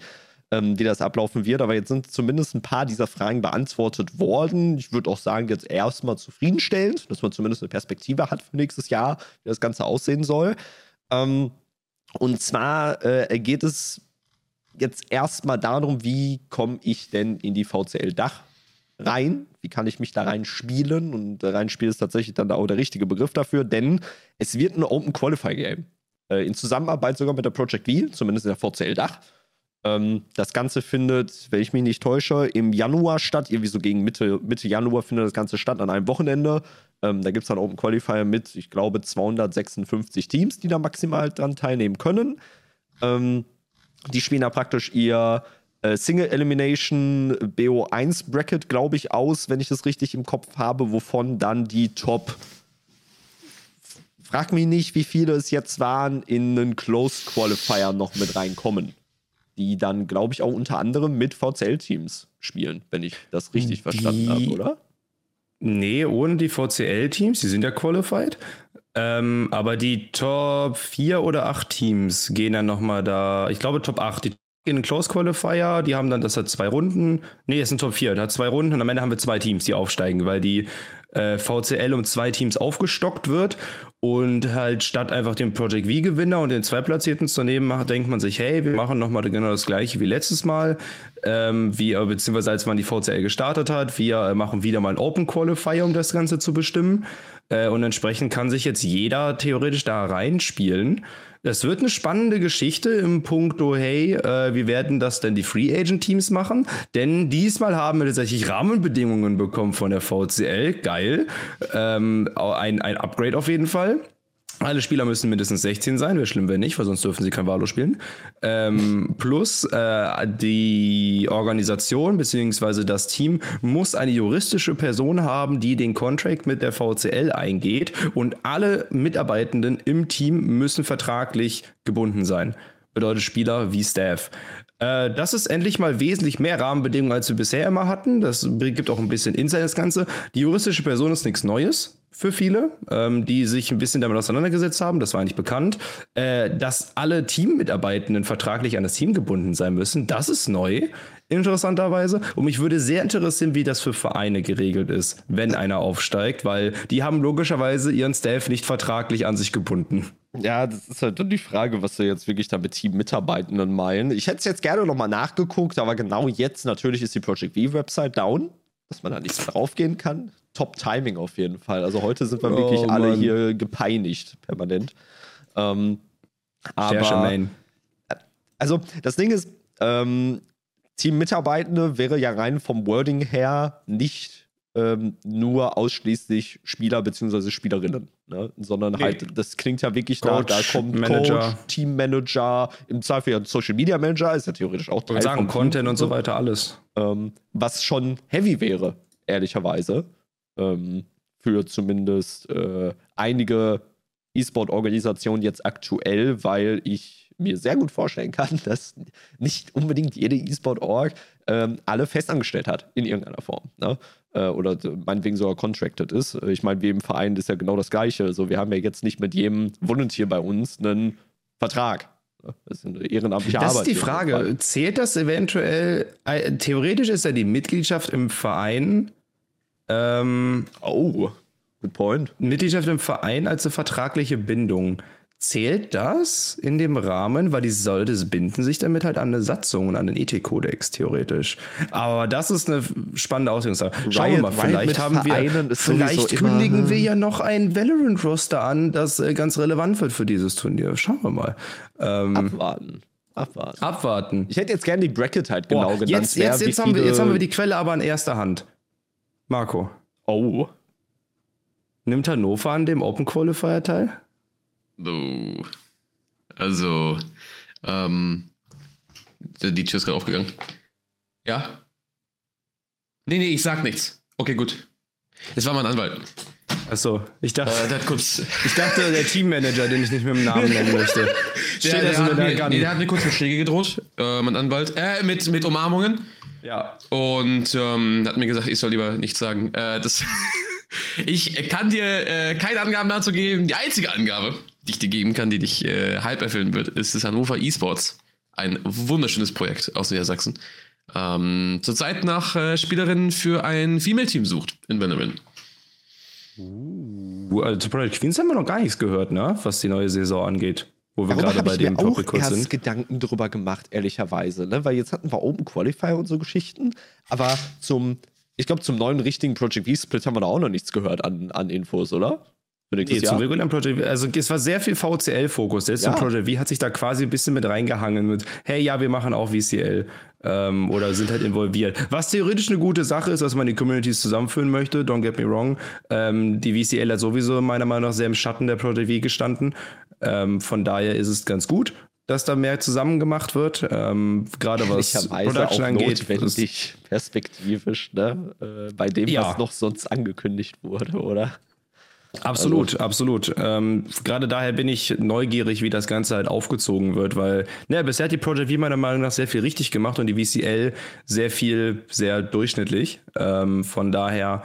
[0.51, 1.61] ähm, wie das ablaufen wird.
[1.61, 4.77] Aber jetzt sind zumindest ein paar dieser Fragen beantwortet worden.
[4.77, 8.89] Ich würde auch sagen, jetzt erstmal zufriedenstellend, dass man zumindest eine Perspektive hat für nächstes
[8.89, 10.55] Jahr, wie das Ganze aussehen soll.
[11.11, 11.51] Ähm,
[12.19, 14.01] und zwar äh, geht es
[14.80, 18.43] jetzt erstmal darum, wie komme ich denn in die VCL-Dach
[18.99, 19.47] rein?
[19.62, 21.13] Wie kann ich mich da rein spielen?
[21.13, 24.01] Und reinspielen ist tatsächlich dann auch der richtige Begriff dafür, denn
[24.38, 25.86] es wird ein Open Qualifier Game.
[26.30, 29.19] Äh, in Zusammenarbeit sogar mit der Project V, zumindest in der VCL-Dach.
[29.84, 33.51] Ähm, das Ganze findet, wenn ich mich nicht täusche, im Januar statt.
[33.51, 36.63] Irgendwie so gegen Mitte, Mitte Januar findet das Ganze statt an einem Wochenende.
[37.09, 41.29] Ähm, da gibt es dann Open Qualifier mit, ich glaube, 256 Teams, die da maximal
[41.29, 42.39] dran teilnehmen können.
[43.01, 43.45] Ähm,
[44.11, 45.43] die spielen da praktisch ihr
[45.81, 50.91] äh, Single Elimination BO1 Bracket, glaube ich, aus, wenn ich das richtig im Kopf habe,
[50.91, 52.37] wovon dann die Top
[54.35, 58.93] frag mich nicht, wie viele es jetzt waren, in einen Closed Qualifier noch mit reinkommen.
[59.57, 63.83] Die dann, glaube ich, auch unter anderem mit VCL-Teams spielen, wenn ich das richtig die,
[63.83, 64.77] verstanden habe, oder?
[65.59, 68.37] Nee, ohne die VCL-Teams, die sind ja qualified.
[68.95, 73.99] Ähm, aber die Top 4 oder 8 Teams gehen dann nochmal da, ich glaube Top
[73.99, 74.33] 8, die
[74.67, 77.93] in den Close Qualifier, die haben dann, das hat zwei Runden, nee, es sind Top
[77.93, 80.41] 4, das hat zwei Runden und am Ende haben wir zwei Teams, die aufsteigen, weil
[80.41, 80.67] die
[81.15, 83.58] äh, VCL um zwei Teams aufgestockt wird
[83.99, 88.19] und halt statt einfach den Project V-Gewinner und den Zweitplatzierten zu nehmen, macht, denkt man
[88.19, 90.78] sich, hey, wir machen nochmal genau das gleiche wie letztes Mal,
[91.23, 95.25] ähm, wir, beziehungsweise als man die VCL gestartet hat, wir machen wieder mal ein Open
[95.25, 97.06] Qualifier, um das Ganze zu bestimmen.
[97.49, 101.06] Äh, und entsprechend kann sich jetzt jeder theoretisch da reinspielen.
[101.47, 105.77] Es wird eine spannende Geschichte im Punkto, hey, äh, wie werden das denn die Free
[105.77, 106.65] Agent Teams machen?
[106.95, 110.73] Denn diesmal haben wir tatsächlich Rahmenbedingungen bekommen von der VCL.
[110.81, 111.27] Geil.
[111.71, 113.99] Ähm, ein, ein Upgrade auf jeden Fall.
[114.59, 117.45] Alle Spieler müssen mindestens 16 sein, wäre schlimm, wenn nicht, weil sonst dürfen sie kein
[117.45, 118.01] Valo spielen.
[118.41, 122.83] Ähm, plus äh, die Organisation bzw.
[122.83, 128.37] das Team muss eine juristische Person haben, die den Contract mit der VCL eingeht und
[128.43, 132.55] alle Mitarbeitenden im Team müssen vertraglich gebunden sein.
[132.93, 134.31] Bedeutet Spieler wie Staff.
[134.79, 138.21] Äh, das ist endlich mal wesentlich mehr Rahmenbedingungen, als wir bisher immer hatten.
[138.21, 140.05] Das gibt auch ein bisschen Insight ins Ganze.
[140.33, 144.80] Die juristische Person ist nichts Neues für viele, ähm, die sich ein bisschen damit auseinandergesetzt
[144.80, 145.78] haben, das war eigentlich bekannt,
[146.13, 150.08] äh, dass alle Teammitarbeitenden vertraglich an das Team gebunden sein müssen.
[150.08, 150.84] Das ist neu,
[151.28, 152.21] interessanterweise.
[152.36, 156.71] Und mich würde sehr interessieren, wie das für Vereine geregelt ist, wenn einer aufsteigt, weil
[156.89, 160.12] die haben logischerweise ihren Staff nicht vertraglich an sich gebunden.
[160.38, 164.12] Ja, das ist halt die Frage, was wir jetzt wirklich da mit Teammitarbeitenden meinen.
[164.12, 168.17] Ich hätte es jetzt gerne nochmal nachgeguckt, aber genau jetzt natürlich ist die Project V-Website
[168.17, 168.51] down,
[168.89, 170.32] dass man da nicht draufgehen kann.
[170.55, 171.83] Top-Timing auf jeden Fall.
[171.83, 174.95] Also heute sind wir oh, wirklich alle hier gepeinigt, permanent.
[175.55, 175.99] Ähm,
[176.75, 177.47] aber,
[178.57, 180.41] also das Ding ist, ähm,
[180.95, 187.51] Team-Mitarbeitende wäre ja rein vom Wording her nicht ähm, nur ausschließlich Spieler bzw.
[187.51, 188.51] Spielerinnen, ne?
[188.57, 189.03] sondern nee.
[189.03, 191.39] halt, das klingt ja wirklich Coach, nach, da kommt Manager.
[191.39, 195.87] Coach, Teammanager, im Zweifel ja Social Media Manager, ist ja theoretisch auch Teil sagen, Content
[195.87, 196.77] und so weiter, alles.
[196.95, 198.95] Ähm, was schon heavy wäre,
[199.27, 200.05] ehrlicherweise
[200.57, 201.05] ähm,
[201.39, 203.81] für zumindest äh, einige
[204.33, 208.95] E-Sport-Organisation jetzt aktuell, weil ich mir sehr gut vorstellen kann, dass
[209.39, 211.13] nicht unbedingt jede E-Sport-Org
[211.47, 213.69] ähm, alle festangestellt hat in irgendeiner Form.
[213.77, 213.97] Ne?
[214.33, 216.35] Äh, oder meinetwegen sogar contracted ist.
[216.43, 218.23] Ich meine, wie im Verein ist ja genau das Gleiche.
[218.23, 221.17] Also wir haben ja jetzt nicht mit jedem Volunteer bei uns einen
[221.59, 222.09] Vertrag.
[222.43, 223.81] Das ist eine ehrenamtliche das Arbeit.
[223.81, 224.55] Das ist die Frage.
[224.59, 226.07] Zählt das eventuell?
[226.25, 229.11] Äh, theoretisch ist ja die Mitgliedschaft im Verein.
[229.87, 231.29] Ähm, oh,
[231.81, 232.33] good point.
[232.39, 235.01] Mitgliedschaft im Verein als eine vertragliche Bindung.
[235.37, 239.89] Zählt das in dem Rahmen, weil die Soldes binden sich damit halt an eine Satzung
[239.89, 241.57] und an den Ethikkodex theoretisch.
[241.91, 242.81] Aber das ist eine
[243.15, 243.91] spannende Auslegungssache.
[244.11, 249.19] Schauen wir mal, vielleicht haben wir, vielleicht kündigen wir ja noch ein Valorant-Roster an, das
[249.19, 250.95] äh, ganz relevant wird für dieses Turnier.
[250.95, 251.55] Schauen wir mal.
[251.99, 253.01] Ähm, Abwarten.
[253.35, 253.83] Abwarten.
[253.83, 254.45] Abwarten.
[254.47, 256.09] Ich hätte jetzt gerne die Bracket halt genau Boah, genannt.
[256.09, 258.65] Jetzt, jetzt, jetzt, haben wir, jetzt haben wir die Quelle aber in erster Hand.
[259.47, 259.91] Marco.
[260.25, 260.67] Oh.
[262.05, 264.21] Nimmt Hannover an dem Open Qualifier teil?
[264.97, 265.63] So.
[266.55, 267.17] Also,
[267.84, 268.49] ähm,
[269.62, 270.51] die Tür ist gerade aufgegangen.
[271.45, 271.81] Ja?
[273.25, 274.21] Nee, nee, ich sag nichts.
[274.38, 274.88] Okay, gut.
[275.55, 276.21] Es war mein Anwalt.
[276.89, 280.43] Achso, ich dachte, äh, der, kurz ich dachte, der Teammanager, den ich nicht mit dem
[280.43, 281.27] Namen nennen möchte.
[281.79, 284.55] Steht der, der, hat mir, nee, der hat mir kurz mit Schläge gedroht, äh, mein
[284.55, 284.93] Anwalt.
[284.95, 286.25] Äh, mit, mit Umarmungen.
[286.65, 286.97] Ja.
[287.10, 289.71] Und ähm, hat mir gesagt, ich soll lieber nichts sagen.
[289.75, 290.23] Äh, das
[291.25, 293.67] ich kann dir äh, keine Angaben dazu geben.
[293.67, 297.13] Die einzige Angabe, die ich dir geben kann, die dich äh, halb erfüllen wird, ist
[297.13, 298.17] das Hannover eSports.
[298.54, 300.58] Ein wunderschönes Projekt aus Niedersachsen.
[301.13, 305.34] Ähm, zurzeit nach äh, Spielerinnen für ein Female-Team sucht in Venerin.
[306.58, 309.60] Uh, also zu Project Queens haben wir noch gar nichts gehört, ne?
[309.62, 310.88] was die neue Saison angeht.
[311.15, 312.69] Wo wir gerade bei dem Topic kurz sind.
[312.69, 314.67] Gedanken drüber gemacht, ehrlicherweise.
[314.67, 314.84] Ne?
[314.84, 316.93] Weil jetzt hatten wir Open Qualifier und so Geschichten.
[317.30, 318.17] Aber zum,
[318.58, 321.51] ich glaube, zum neuen richtigen Project V-Split haben wir da auch noch nichts gehört an,
[321.51, 322.45] an Infos, oder?
[322.91, 324.06] Nee, zum regulären Project V.
[324.06, 325.88] Also es war sehr viel VCL-Fokus.
[325.88, 326.12] Selbst ja.
[326.12, 329.34] Project V hat sich da quasi ein bisschen mit reingehangen mit, hey, ja, wir machen
[329.34, 330.06] auch VCL.
[330.43, 332.08] Ähm, oder sind halt involviert.
[332.12, 335.49] Was theoretisch eine gute Sache ist, dass man die Communities zusammenführen möchte, don't get me
[335.49, 335.78] wrong.
[336.12, 339.73] Ähm, die VCL hat sowieso meiner Meinung nach sehr im Schatten der Project V gestanden.
[340.25, 341.93] Ähm, von daher ist es ganz gut,
[342.27, 343.88] dass da mehr zusammen gemacht wird.
[343.89, 346.27] Ähm, gerade was Production auch angeht.
[346.29, 348.55] Notwendig, perspektivisch, ne?
[348.61, 349.49] Äh, bei dem, ja.
[349.49, 351.55] was noch sonst angekündigt wurde, oder?
[352.43, 352.99] Absolut, also.
[352.99, 353.55] absolut.
[353.57, 358.25] Ähm, Gerade daher bin ich neugierig, wie das Ganze halt aufgezogen wird, weil ne, bisher
[358.25, 360.93] hat die Project V meiner Meinung nach sehr viel richtig gemacht und die VCL
[361.25, 363.21] sehr viel, sehr durchschnittlich.
[363.38, 364.63] Ähm, von daher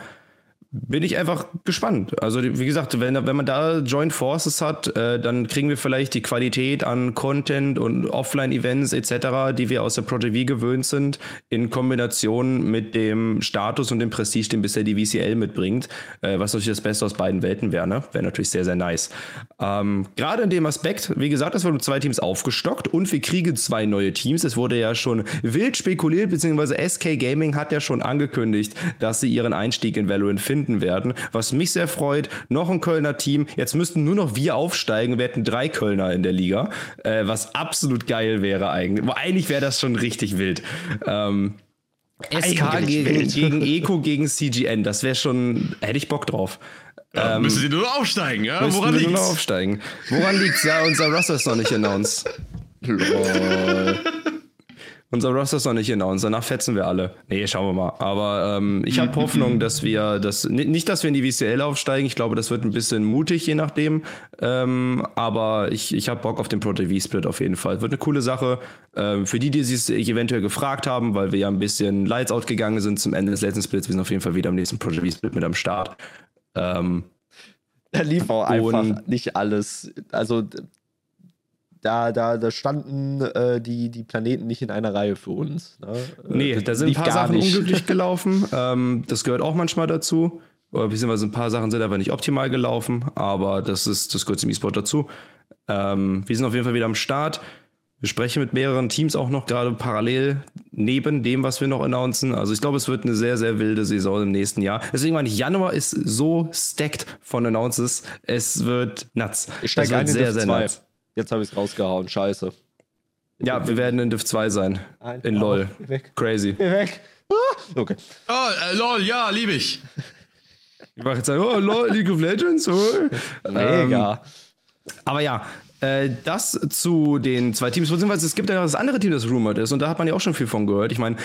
[0.73, 2.23] bin ich einfach gespannt.
[2.23, 6.15] Also wie gesagt, wenn, wenn man da Joint Forces hat, äh, dann kriegen wir vielleicht
[6.15, 11.19] die Qualität an Content und Offline-Events etc., die wir aus der Project V gewöhnt sind,
[11.49, 15.89] in Kombination mit dem Status und dem Prestige, den bisher die VCL mitbringt,
[16.21, 17.89] äh, was natürlich das Beste aus beiden Welten wäre.
[17.89, 18.05] Ne?
[18.13, 19.11] Wäre natürlich sehr, sehr nice.
[19.59, 23.57] Ähm, Gerade in dem Aspekt, wie gesagt, es wurden zwei Teams aufgestockt und wir kriegen
[23.57, 24.45] zwei neue Teams.
[24.45, 29.29] Es wurde ja schon wild spekuliert, beziehungsweise SK Gaming hat ja schon angekündigt, dass sie
[29.29, 32.29] ihren Einstieg in Valorant finden finden werden, was mich sehr freut.
[32.49, 33.47] Noch ein Kölner Team.
[33.57, 35.19] Jetzt müssten nur noch wir aufsteigen.
[35.19, 36.71] Wir hätten drei Kölner in der Liga,
[37.05, 39.03] äh, was absolut geil wäre eigentlich.
[39.05, 40.63] Aber eigentlich wäre das schon richtig wild.
[41.07, 41.55] Ähm,
[42.31, 46.59] SK gegen, gegen Eco gegen CGN, das wäre schon, hätte ich Bock drauf.
[47.15, 48.61] Ja, ähm, müssen die nur aufsteigen, ja?
[48.73, 49.81] Woran liegt nur aufsteigen.
[50.11, 52.29] Woran liegt Ja, unser Roster ist noch nicht announced.
[52.83, 53.99] Lol.
[55.13, 57.17] Unser Roster ist noch nicht announced, danach fetzen wir alle.
[57.29, 57.95] Nee, schauen wir mal.
[57.99, 62.07] Aber ähm, ich habe Hoffnung, dass wir das, nicht, dass wir in die VCL aufsteigen.
[62.07, 64.05] Ich glaube, das wird ein bisschen mutig, je nachdem.
[64.41, 67.81] Ähm, aber ich, ich habe Bock auf den Project V-Split auf jeden Fall.
[67.81, 68.61] Wird eine coole Sache.
[68.95, 72.47] Ähm, für die, die sich eventuell gefragt haben, weil wir ja ein bisschen Lights out
[72.47, 73.89] gegangen sind zum Ende des letzten Splits.
[73.89, 75.97] Wir sind auf jeden Fall wieder am nächsten Project V-Split mit am Start.
[76.55, 77.03] Ähm,
[77.91, 79.93] da lief auch einfach nicht alles.
[80.13, 80.45] Also
[81.83, 85.79] da, da, da standen äh, die, die Planeten nicht in einer Reihe für uns.
[85.81, 85.89] Ne?
[85.89, 87.57] Äh, nee, das da sind ein paar Sachen nicht.
[87.57, 88.47] unglücklich gelaufen.
[88.53, 90.41] ähm, das gehört auch manchmal dazu.
[90.73, 94.39] Oder beziehungsweise ein paar Sachen sind aber nicht optimal gelaufen, aber das ist, das gehört
[94.39, 95.09] zum E-Sport dazu.
[95.67, 97.41] Ähm, wir sind auf jeden Fall wieder am Start.
[97.99, 102.35] Wir sprechen mit mehreren Teams auch noch gerade parallel neben dem, was wir noch announcen.
[102.35, 104.81] Also ich glaube, es wird eine sehr, sehr wilde Saison im nächsten Jahr.
[104.93, 108.05] Deswegen meine ich, Januar ist so stacked von Announces.
[108.23, 109.49] Es wird nuts.
[109.61, 110.83] Ich steige ein in sehr, sehr nuts.
[111.15, 112.09] Jetzt habe ich es rausgehauen.
[112.09, 112.53] Scheiße.
[113.43, 114.81] Ja, wir werden in Div 2 sein.
[115.01, 115.69] Ein, in LOL.
[115.79, 116.13] Weg.
[116.15, 116.53] Crazy.
[116.53, 117.01] Geh weg.
[117.33, 117.37] Ah,
[117.77, 117.97] okay.
[118.29, 119.81] Oh, äh, LOL, ja, liebe ich.
[120.97, 122.69] Ich mache jetzt sagen, oh, LOL, League of Legends.
[122.69, 123.09] Oh.
[123.49, 124.13] Mega.
[124.13, 124.19] Ähm,
[125.05, 125.47] aber ja,
[125.81, 129.27] äh, das zu den zwei Teams, beziehungsweise es gibt ja noch das andere Team, das
[129.27, 130.93] rumored ist, und da hat man ja auch schon viel von gehört.
[130.93, 131.17] Ich meine,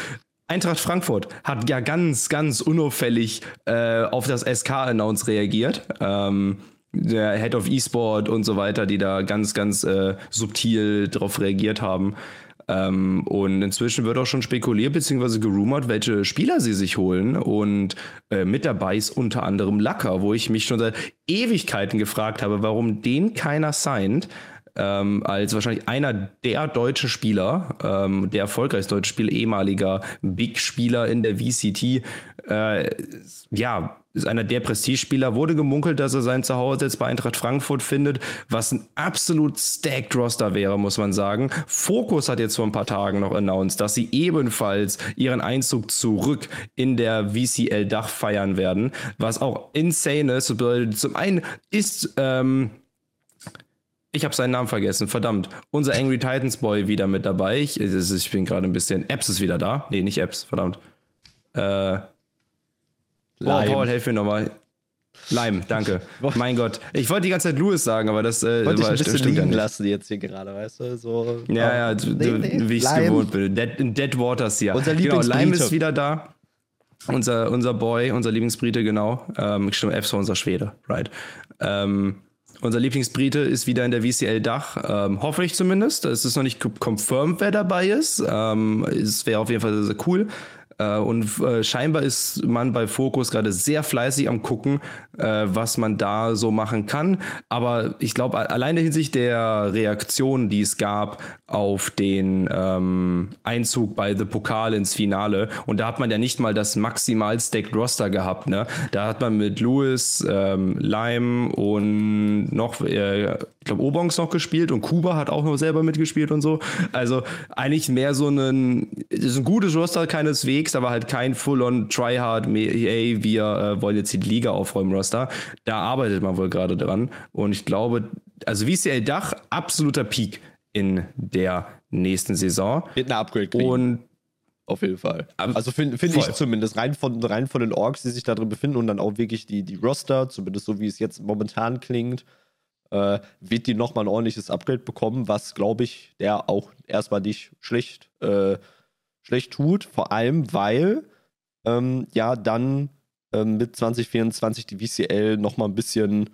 [0.48, 5.82] Eintracht Frankfurt hat ja ganz, ganz unauffällig äh, auf das SK-Announce reagiert.
[6.00, 6.60] Ähm,
[6.96, 11.82] der Head of E-Sport und so weiter, die da ganz, ganz äh, subtil drauf reagiert
[11.82, 12.16] haben.
[12.68, 15.40] Ähm, und inzwischen wird auch schon spekuliert bzw.
[15.40, 17.38] gerumort, welche Spieler sie sich holen.
[17.38, 17.96] Und
[18.32, 20.96] äh, mit dabei ist unter anderem Lacker, wo ich mich schon seit
[21.28, 24.28] Ewigkeiten gefragt habe, warum den keiner signed.
[24.78, 31.24] Ähm, als wahrscheinlich einer der deutschen Spieler, ähm, der erfolgreichste deutsche Spieler, ehemaliger Big-Spieler in
[31.24, 32.04] der VCT.
[32.48, 32.90] Äh,
[33.52, 35.36] ja, ist einer der Prestigespieler.
[35.36, 40.16] Wurde gemunkelt, dass er sein Zuhause jetzt bei Eintracht Frankfurt findet, was ein absolut stacked
[40.16, 41.50] Roster wäre, muss man sagen.
[41.68, 46.48] Focus hat jetzt vor ein paar Tagen noch announced, dass sie ebenfalls ihren Einzug zurück
[46.76, 50.48] in der VCL Dach feiern werden, was auch insane ist.
[50.48, 52.72] Zum einen ist ähm,
[54.16, 55.50] ich habe seinen Namen vergessen, verdammt.
[55.72, 57.60] Unser Angry Titans Boy wieder mit dabei.
[57.60, 59.10] Ich, ich bin gerade ein bisschen.
[59.10, 59.86] Apps ist wieder da.
[59.90, 60.80] Nee, nicht Apps, verdammt.
[61.54, 62.00] Äh,
[63.44, 64.52] Oh, Paul, helf mir nochmal.
[65.30, 66.02] Lime, danke.
[66.36, 66.80] mein Gott.
[66.94, 69.52] Ich wollte die ganze Zeit Louis sagen, aber das äh, wollte ich ein bisschen liegen
[69.52, 70.98] lassen jetzt hier gerade, weißt du?
[70.98, 73.56] So, ja, ja, nee, nee, wie ich es gewohnt bin.
[73.56, 74.76] Dead, Dead Waters hier.
[74.76, 76.36] Unser genau, Lime ist wieder da.
[77.08, 79.26] Unser, unser Boy, unser Lieblingsbrite, genau.
[79.38, 81.10] Ähm, stimmt, F war unser Schwede, right.
[81.60, 82.22] Ähm,
[82.66, 86.06] unser Lieblingsbrite ist wieder in der VCL Dach, ähm, hoffe ich zumindest.
[86.06, 88.24] Es ist noch nicht confirmed, wer dabei ist.
[88.28, 90.28] Ähm, es wäre auf jeden Fall sehr, sehr cool.
[90.78, 94.82] Äh, und äh, scheinbar ist man bei Focus gerade sehr fleißig am gucken,
[95.18, 97.22] äh, was man da so machen kann.
[97.50, 104.16] Aber ich glaube, alleine hinsichtlich der Reaktion, die es gab auf den ähm, Einzug bei
[104.16, 108.10] The Pokal ins Finale, und da hat man ja nicht mal das maximal stacked Roster
[108.10, 108.48] gehabt.
[108.48, 108.68] Ne?
[108.92, 114.72] Da hat man mit Lewis, ähm, Lime und noch, äh, ich glaube, Obongs noch gespielt
[114.72, 116.60] und Kuba hat auch noch selber mitgespielt und so.
[116.92, 122.46] Also eigentlich mehr so ein, ist ein gutes Roster keineswegs, aber halt kein Full-on Tryhard,
[122.46, 125.30] ey, wir äh, wollen jetzt die Liga aufräumen Roster.
[125.64, 128.12] Da arbeitet man wohl gerade dran und ich glaube,
[128.46, 132.84] also VCL Dach, absoluter Peak in der nächsten Saison.
[132.94, 133.68] Wird eine Upgrade kriegen.
[133.68, 134.00] Und
[134.68, 135.28] auf jeden Fall.
[135.38, 138.48] Also finde find ich zumindest, rein von, rein von den Orks, die sich da drin
[138.48, 142.26] befinden und dann auch wirklich die, die Roster, zumindest so wie es jetzt momentan klingt,
[142.92, 147.52] äh, wird die nochmal ein ordentliches Upgrade bekommen, was, glaube ich, der auch erstmal nicht
[147.60, 148.58] schlecht, äh,
[149.22, 149.84] schlecht tut.
[149.86, 151.04] Vor allem, weil
[151.66, 152.90] ähm, ja dann
[153.34, 156.30] ähm, mit 2024 die VCL nochmal ein bisschen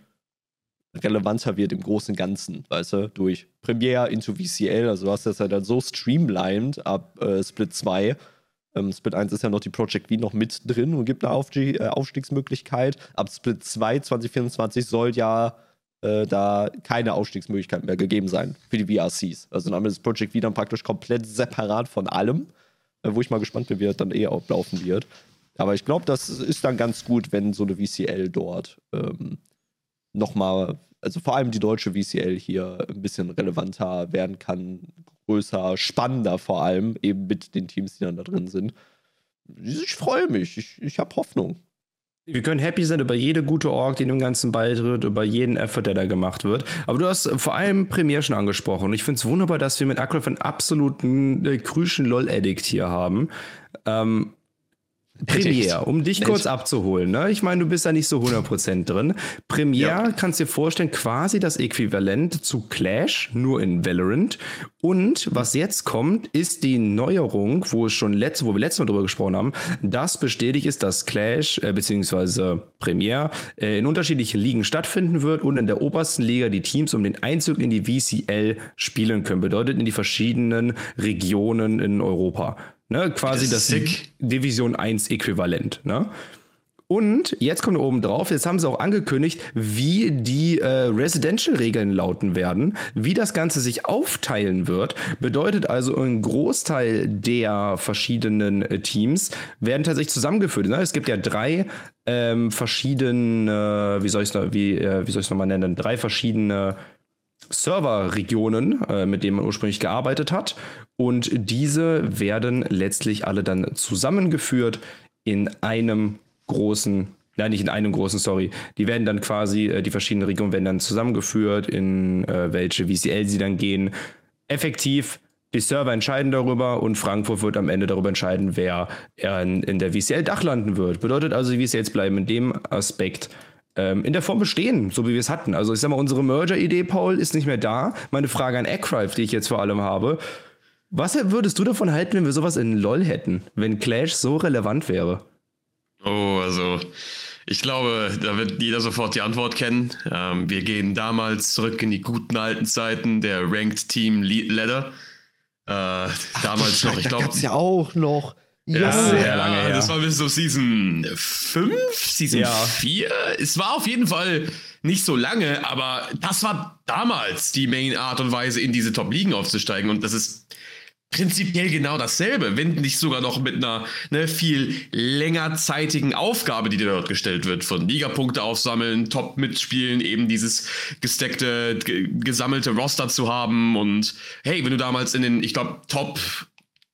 [0.96, 5.26] relevanter wird im Großen und Ganzen, weißt du, durch Premiere into VCL, also du hast
[5.26, 8.18] das halt dann so streamlined ab äh, Split 2.
[8.76, 11.36] Ähm, Split 1 ist ja noch die Project V noch mit drin und gibt eine
[11.36, 12.98] äh, Aufstiegsmöglichkeit.
[13.14, 15.56] Ab Split 2 2024 soll ja
[16.02, 19.48] äh, da keine Ausstiegsmöglichkeiten mehr gegeben sein für die VRCs.
[19.52, 22.48] Also dann ist Project V dann praktisch komplett separat von allem,
[23.04, 25.08] äh, wo ich mal gespannt bin, wie das dann eher ablaufen wird.
[25.58, 29.38] Aber ich glaube, das ist dann ganz gut, wenn so eine VCL dort ähm,
[30.14, 34.88] nochmal, also vor allem die deutsche VCL hier ein bisschen relevanter werden kann,
[35.28, 38.74] größer, spannender vor allem, eben mit den Teams, die dann da drin sind.
[39.64, 41.58] Ich freue mich, ich, ich habe Hoffnung.
[42.34, 45.84] Wir können happy sein über jede gute Org, die dem Ganzen beitritt, über jeden Effort,
[45.84, 46.66] der da gemacht wird.
[46.88, 48.86] Aber du hast vor allem Premiere schon angesprochen.
[48.86, 52.90] Und ich finde es wunderbar, dass wir mit Akraf einen absoluten äh, Krüschen LOL-Addict hier
[52.90, 53.30] haben.
[53.86, 54.34] Ähm,
[55.26, 57.12] Premiere, um dich kurz abzuholen.
[57.12, 57.30] Ne?
[57.32, 59.14] Ich meine, du bist da nicht so 100% drin.
[59.48, 60.12] Premiere, ja.
[60.12, 64.38] kannst dir vorstellen, quasi das Äquivalent zu Clash, nur in Valorant.
[64.82, 68.86] Und was jetzt kommt, ist die Neuerung, wo es schon letzte, wo wir letztes Mal
[68.86, 72.60] drüber gesprochen haben, das bestätigt ist, dass Clash äh, bzw.
[72.80, 77.04] Premiere äh, in unterschiedlichen Ligen stattfinden wird und in der obersten Liga die Teams um
[77.04, 79.42] den Einzug in die VCL spielen können.
[79.42, 82.58] Bedeutet in die verschiedenen Regionen in Europa.
[82.92, 83.80] Ne, quasi das, das
[84.20, 85.80] Division 1 Äquivalent.
[85.86, 86.10] Ne?
[86.88, 92.36] Und jetzt kommt oben drauf, jetzt haben sie auch angekündigt, wie die äh, Residential-Regeln lauten
[92.36, 94.96] werden, wie das Ganze sich aufteilen wird.
[95.22, 100.68] Bedeutet also, ein Großteil der verschiedenen äh, Teams werden tatsächlich zusammengeführt.
[100.68, 100.82] Ne?
[100.82, 101.68] Es gibt ja drei
[102.06, 106.76] ähm, verschiedene, wie soll ich es wie, äh, wie soll nochmal nennen, drei verschiedene
[107.52, 110.56] Serverregionen, äh, mit denen man ursprünglich gearbeitet hat.
[110.98, 114.80] Und diese werden letztlich alle dann zusammengeführt
[115.24, 118.52] in einem großen, nein, nicht in einem großen, sorry.
[118.78, 123.26] Die werden dann quasi, äh, die verschiedenen Regionen werden dann zusammengeführt, in äh, welche VCL
[123.26, 123.92] sie dann gehen.
[124.48, 125.20] Effektiv
[125.54, 128.88] die Server entscheiden darüber und Frankfurt wird am Ende darüber entscheiden, wer
[129.18, 131.02] in, in der VCL Dach landen wird.
[131.02, 133.30] Bedeutet also, die VCLs bleiben in dem Aspekt
[133.76, 135.56] ähm, in der Form bestehen, so wie wir es hatten.
[135.56, 137.94] Also ich sag mal, unsere Merger-Idee, Paul, ist nicht mehr da.
[138.12, 140.18] Meine Frage an Ackrife, die ich jetzt vor allem habe.
[140.90, 144.90] Was würdest du davon halten, wenn wir sowas in LOL hätten, wenn Clash so relevant
[144.90, 145.26] wäre?
[146.04, 146.80] Oh, also
[147.46, 149.92] Ich glaube, da wird jeder sofort die Antwort kennen.
[150.12, 154.92] Ähm, wir gehen damals zurück in die guten alten Zeiten der Ranked Team Ladder.
[155.68, 156.10] Äh,
[156.44, 157.24] damals Ach, noch, ich glaube.
[157.26, 158.36] gab's ja auch noch.
[158.66, 159.74] Ja, sehr lange her.
[159.74, 162.52] Das war bis so Season 5, Season ja.
[162.52, 163.10] 4.
[163.40, 164.50] Es war auf jeden Fall
[164.84, 169.34] nicht so lange, aber das war damals die Main Art und Weise, in diese Top-Ligen
[169.34, 169.90] aufzusteigen.
[169.90, 170.48] Und das ist
[171.12, 176.88] prinzipiell genau dasselbe, wenn nicht sogar noch mit einer ne, viel längerzeitigen Aufgabe, die dir
[176.88, 180.68] dort gestellt wird, von Ligapunkte aufsammeln, top mitspielen, eben dieses
[181.02, 186.18] gesteckte, gesammelte Roster zu haben und hey, wenn du damals in den, ich glaube, Top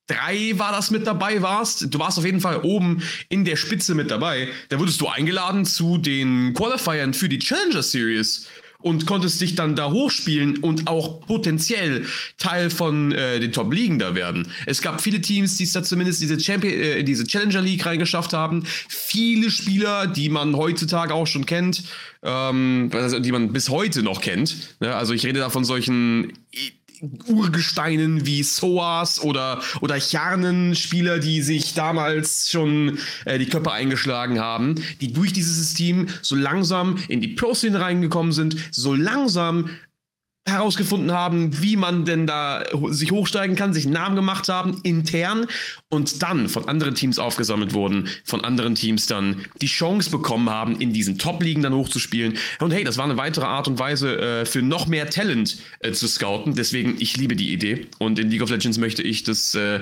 [0.08, 3.94] drei war das mit dabei warst, du warst auf jeden Fall oben in der Spitze
[3.94, 8.48] mit dabei, da wurdest du eingeladen zu den Qualifiern für die Challenger Series
[8.80, 12.06] und konntest dich dann da hochspielen und auch potenziell
[12.38, 14.48] Teil von äh, den Top-Ligen da werden.
[14.66, 18.34] Es gab viele Teams, die es da zumindest diese, Champion, äh, diese Challenger League reingeschafft
[18.34, 18.64] haben.
[18.88, 21.84] Viele Spieler, die man heutzutage auch schon kennt,
[22.24, 24.56] ähm, die man bis heute noch kennt.
[24.80, 26.34] Ja, also ich rede da von solchen
[27.28, 34.76] Urgesteinen wie Soas oder, oder Charnen-Spieler, die sich damals schon äh, die Köpfe eingeschlagen haben,
[35.02, 39.70] die durch dieses System so langsam in die Pro-Szene reingekommen sind, so langsam
[40.48, 45.46] herausgefunden haben, wie man denn da sich hochsteigen kann, sich einen Namen gemacht haben, intern
[45.90, 50.80] und dann von anderen Teams aufgesammelt wurden, von anderen Teams dann die Chance bekommen haben,
[50.80, 52.38] in diesen Top-Ligen dann hochzuspielen.
[52.60, 55.92] Und hey, das war eine weitere Art und Weise äh, für noch mehr Talent äh,
[55.92, 56.56] zu scouten.
[56.56, 57.88] Deswegen, ich liebe die Idee.
[58.00, 59.82] Und in League of Legends möchte ich das äh,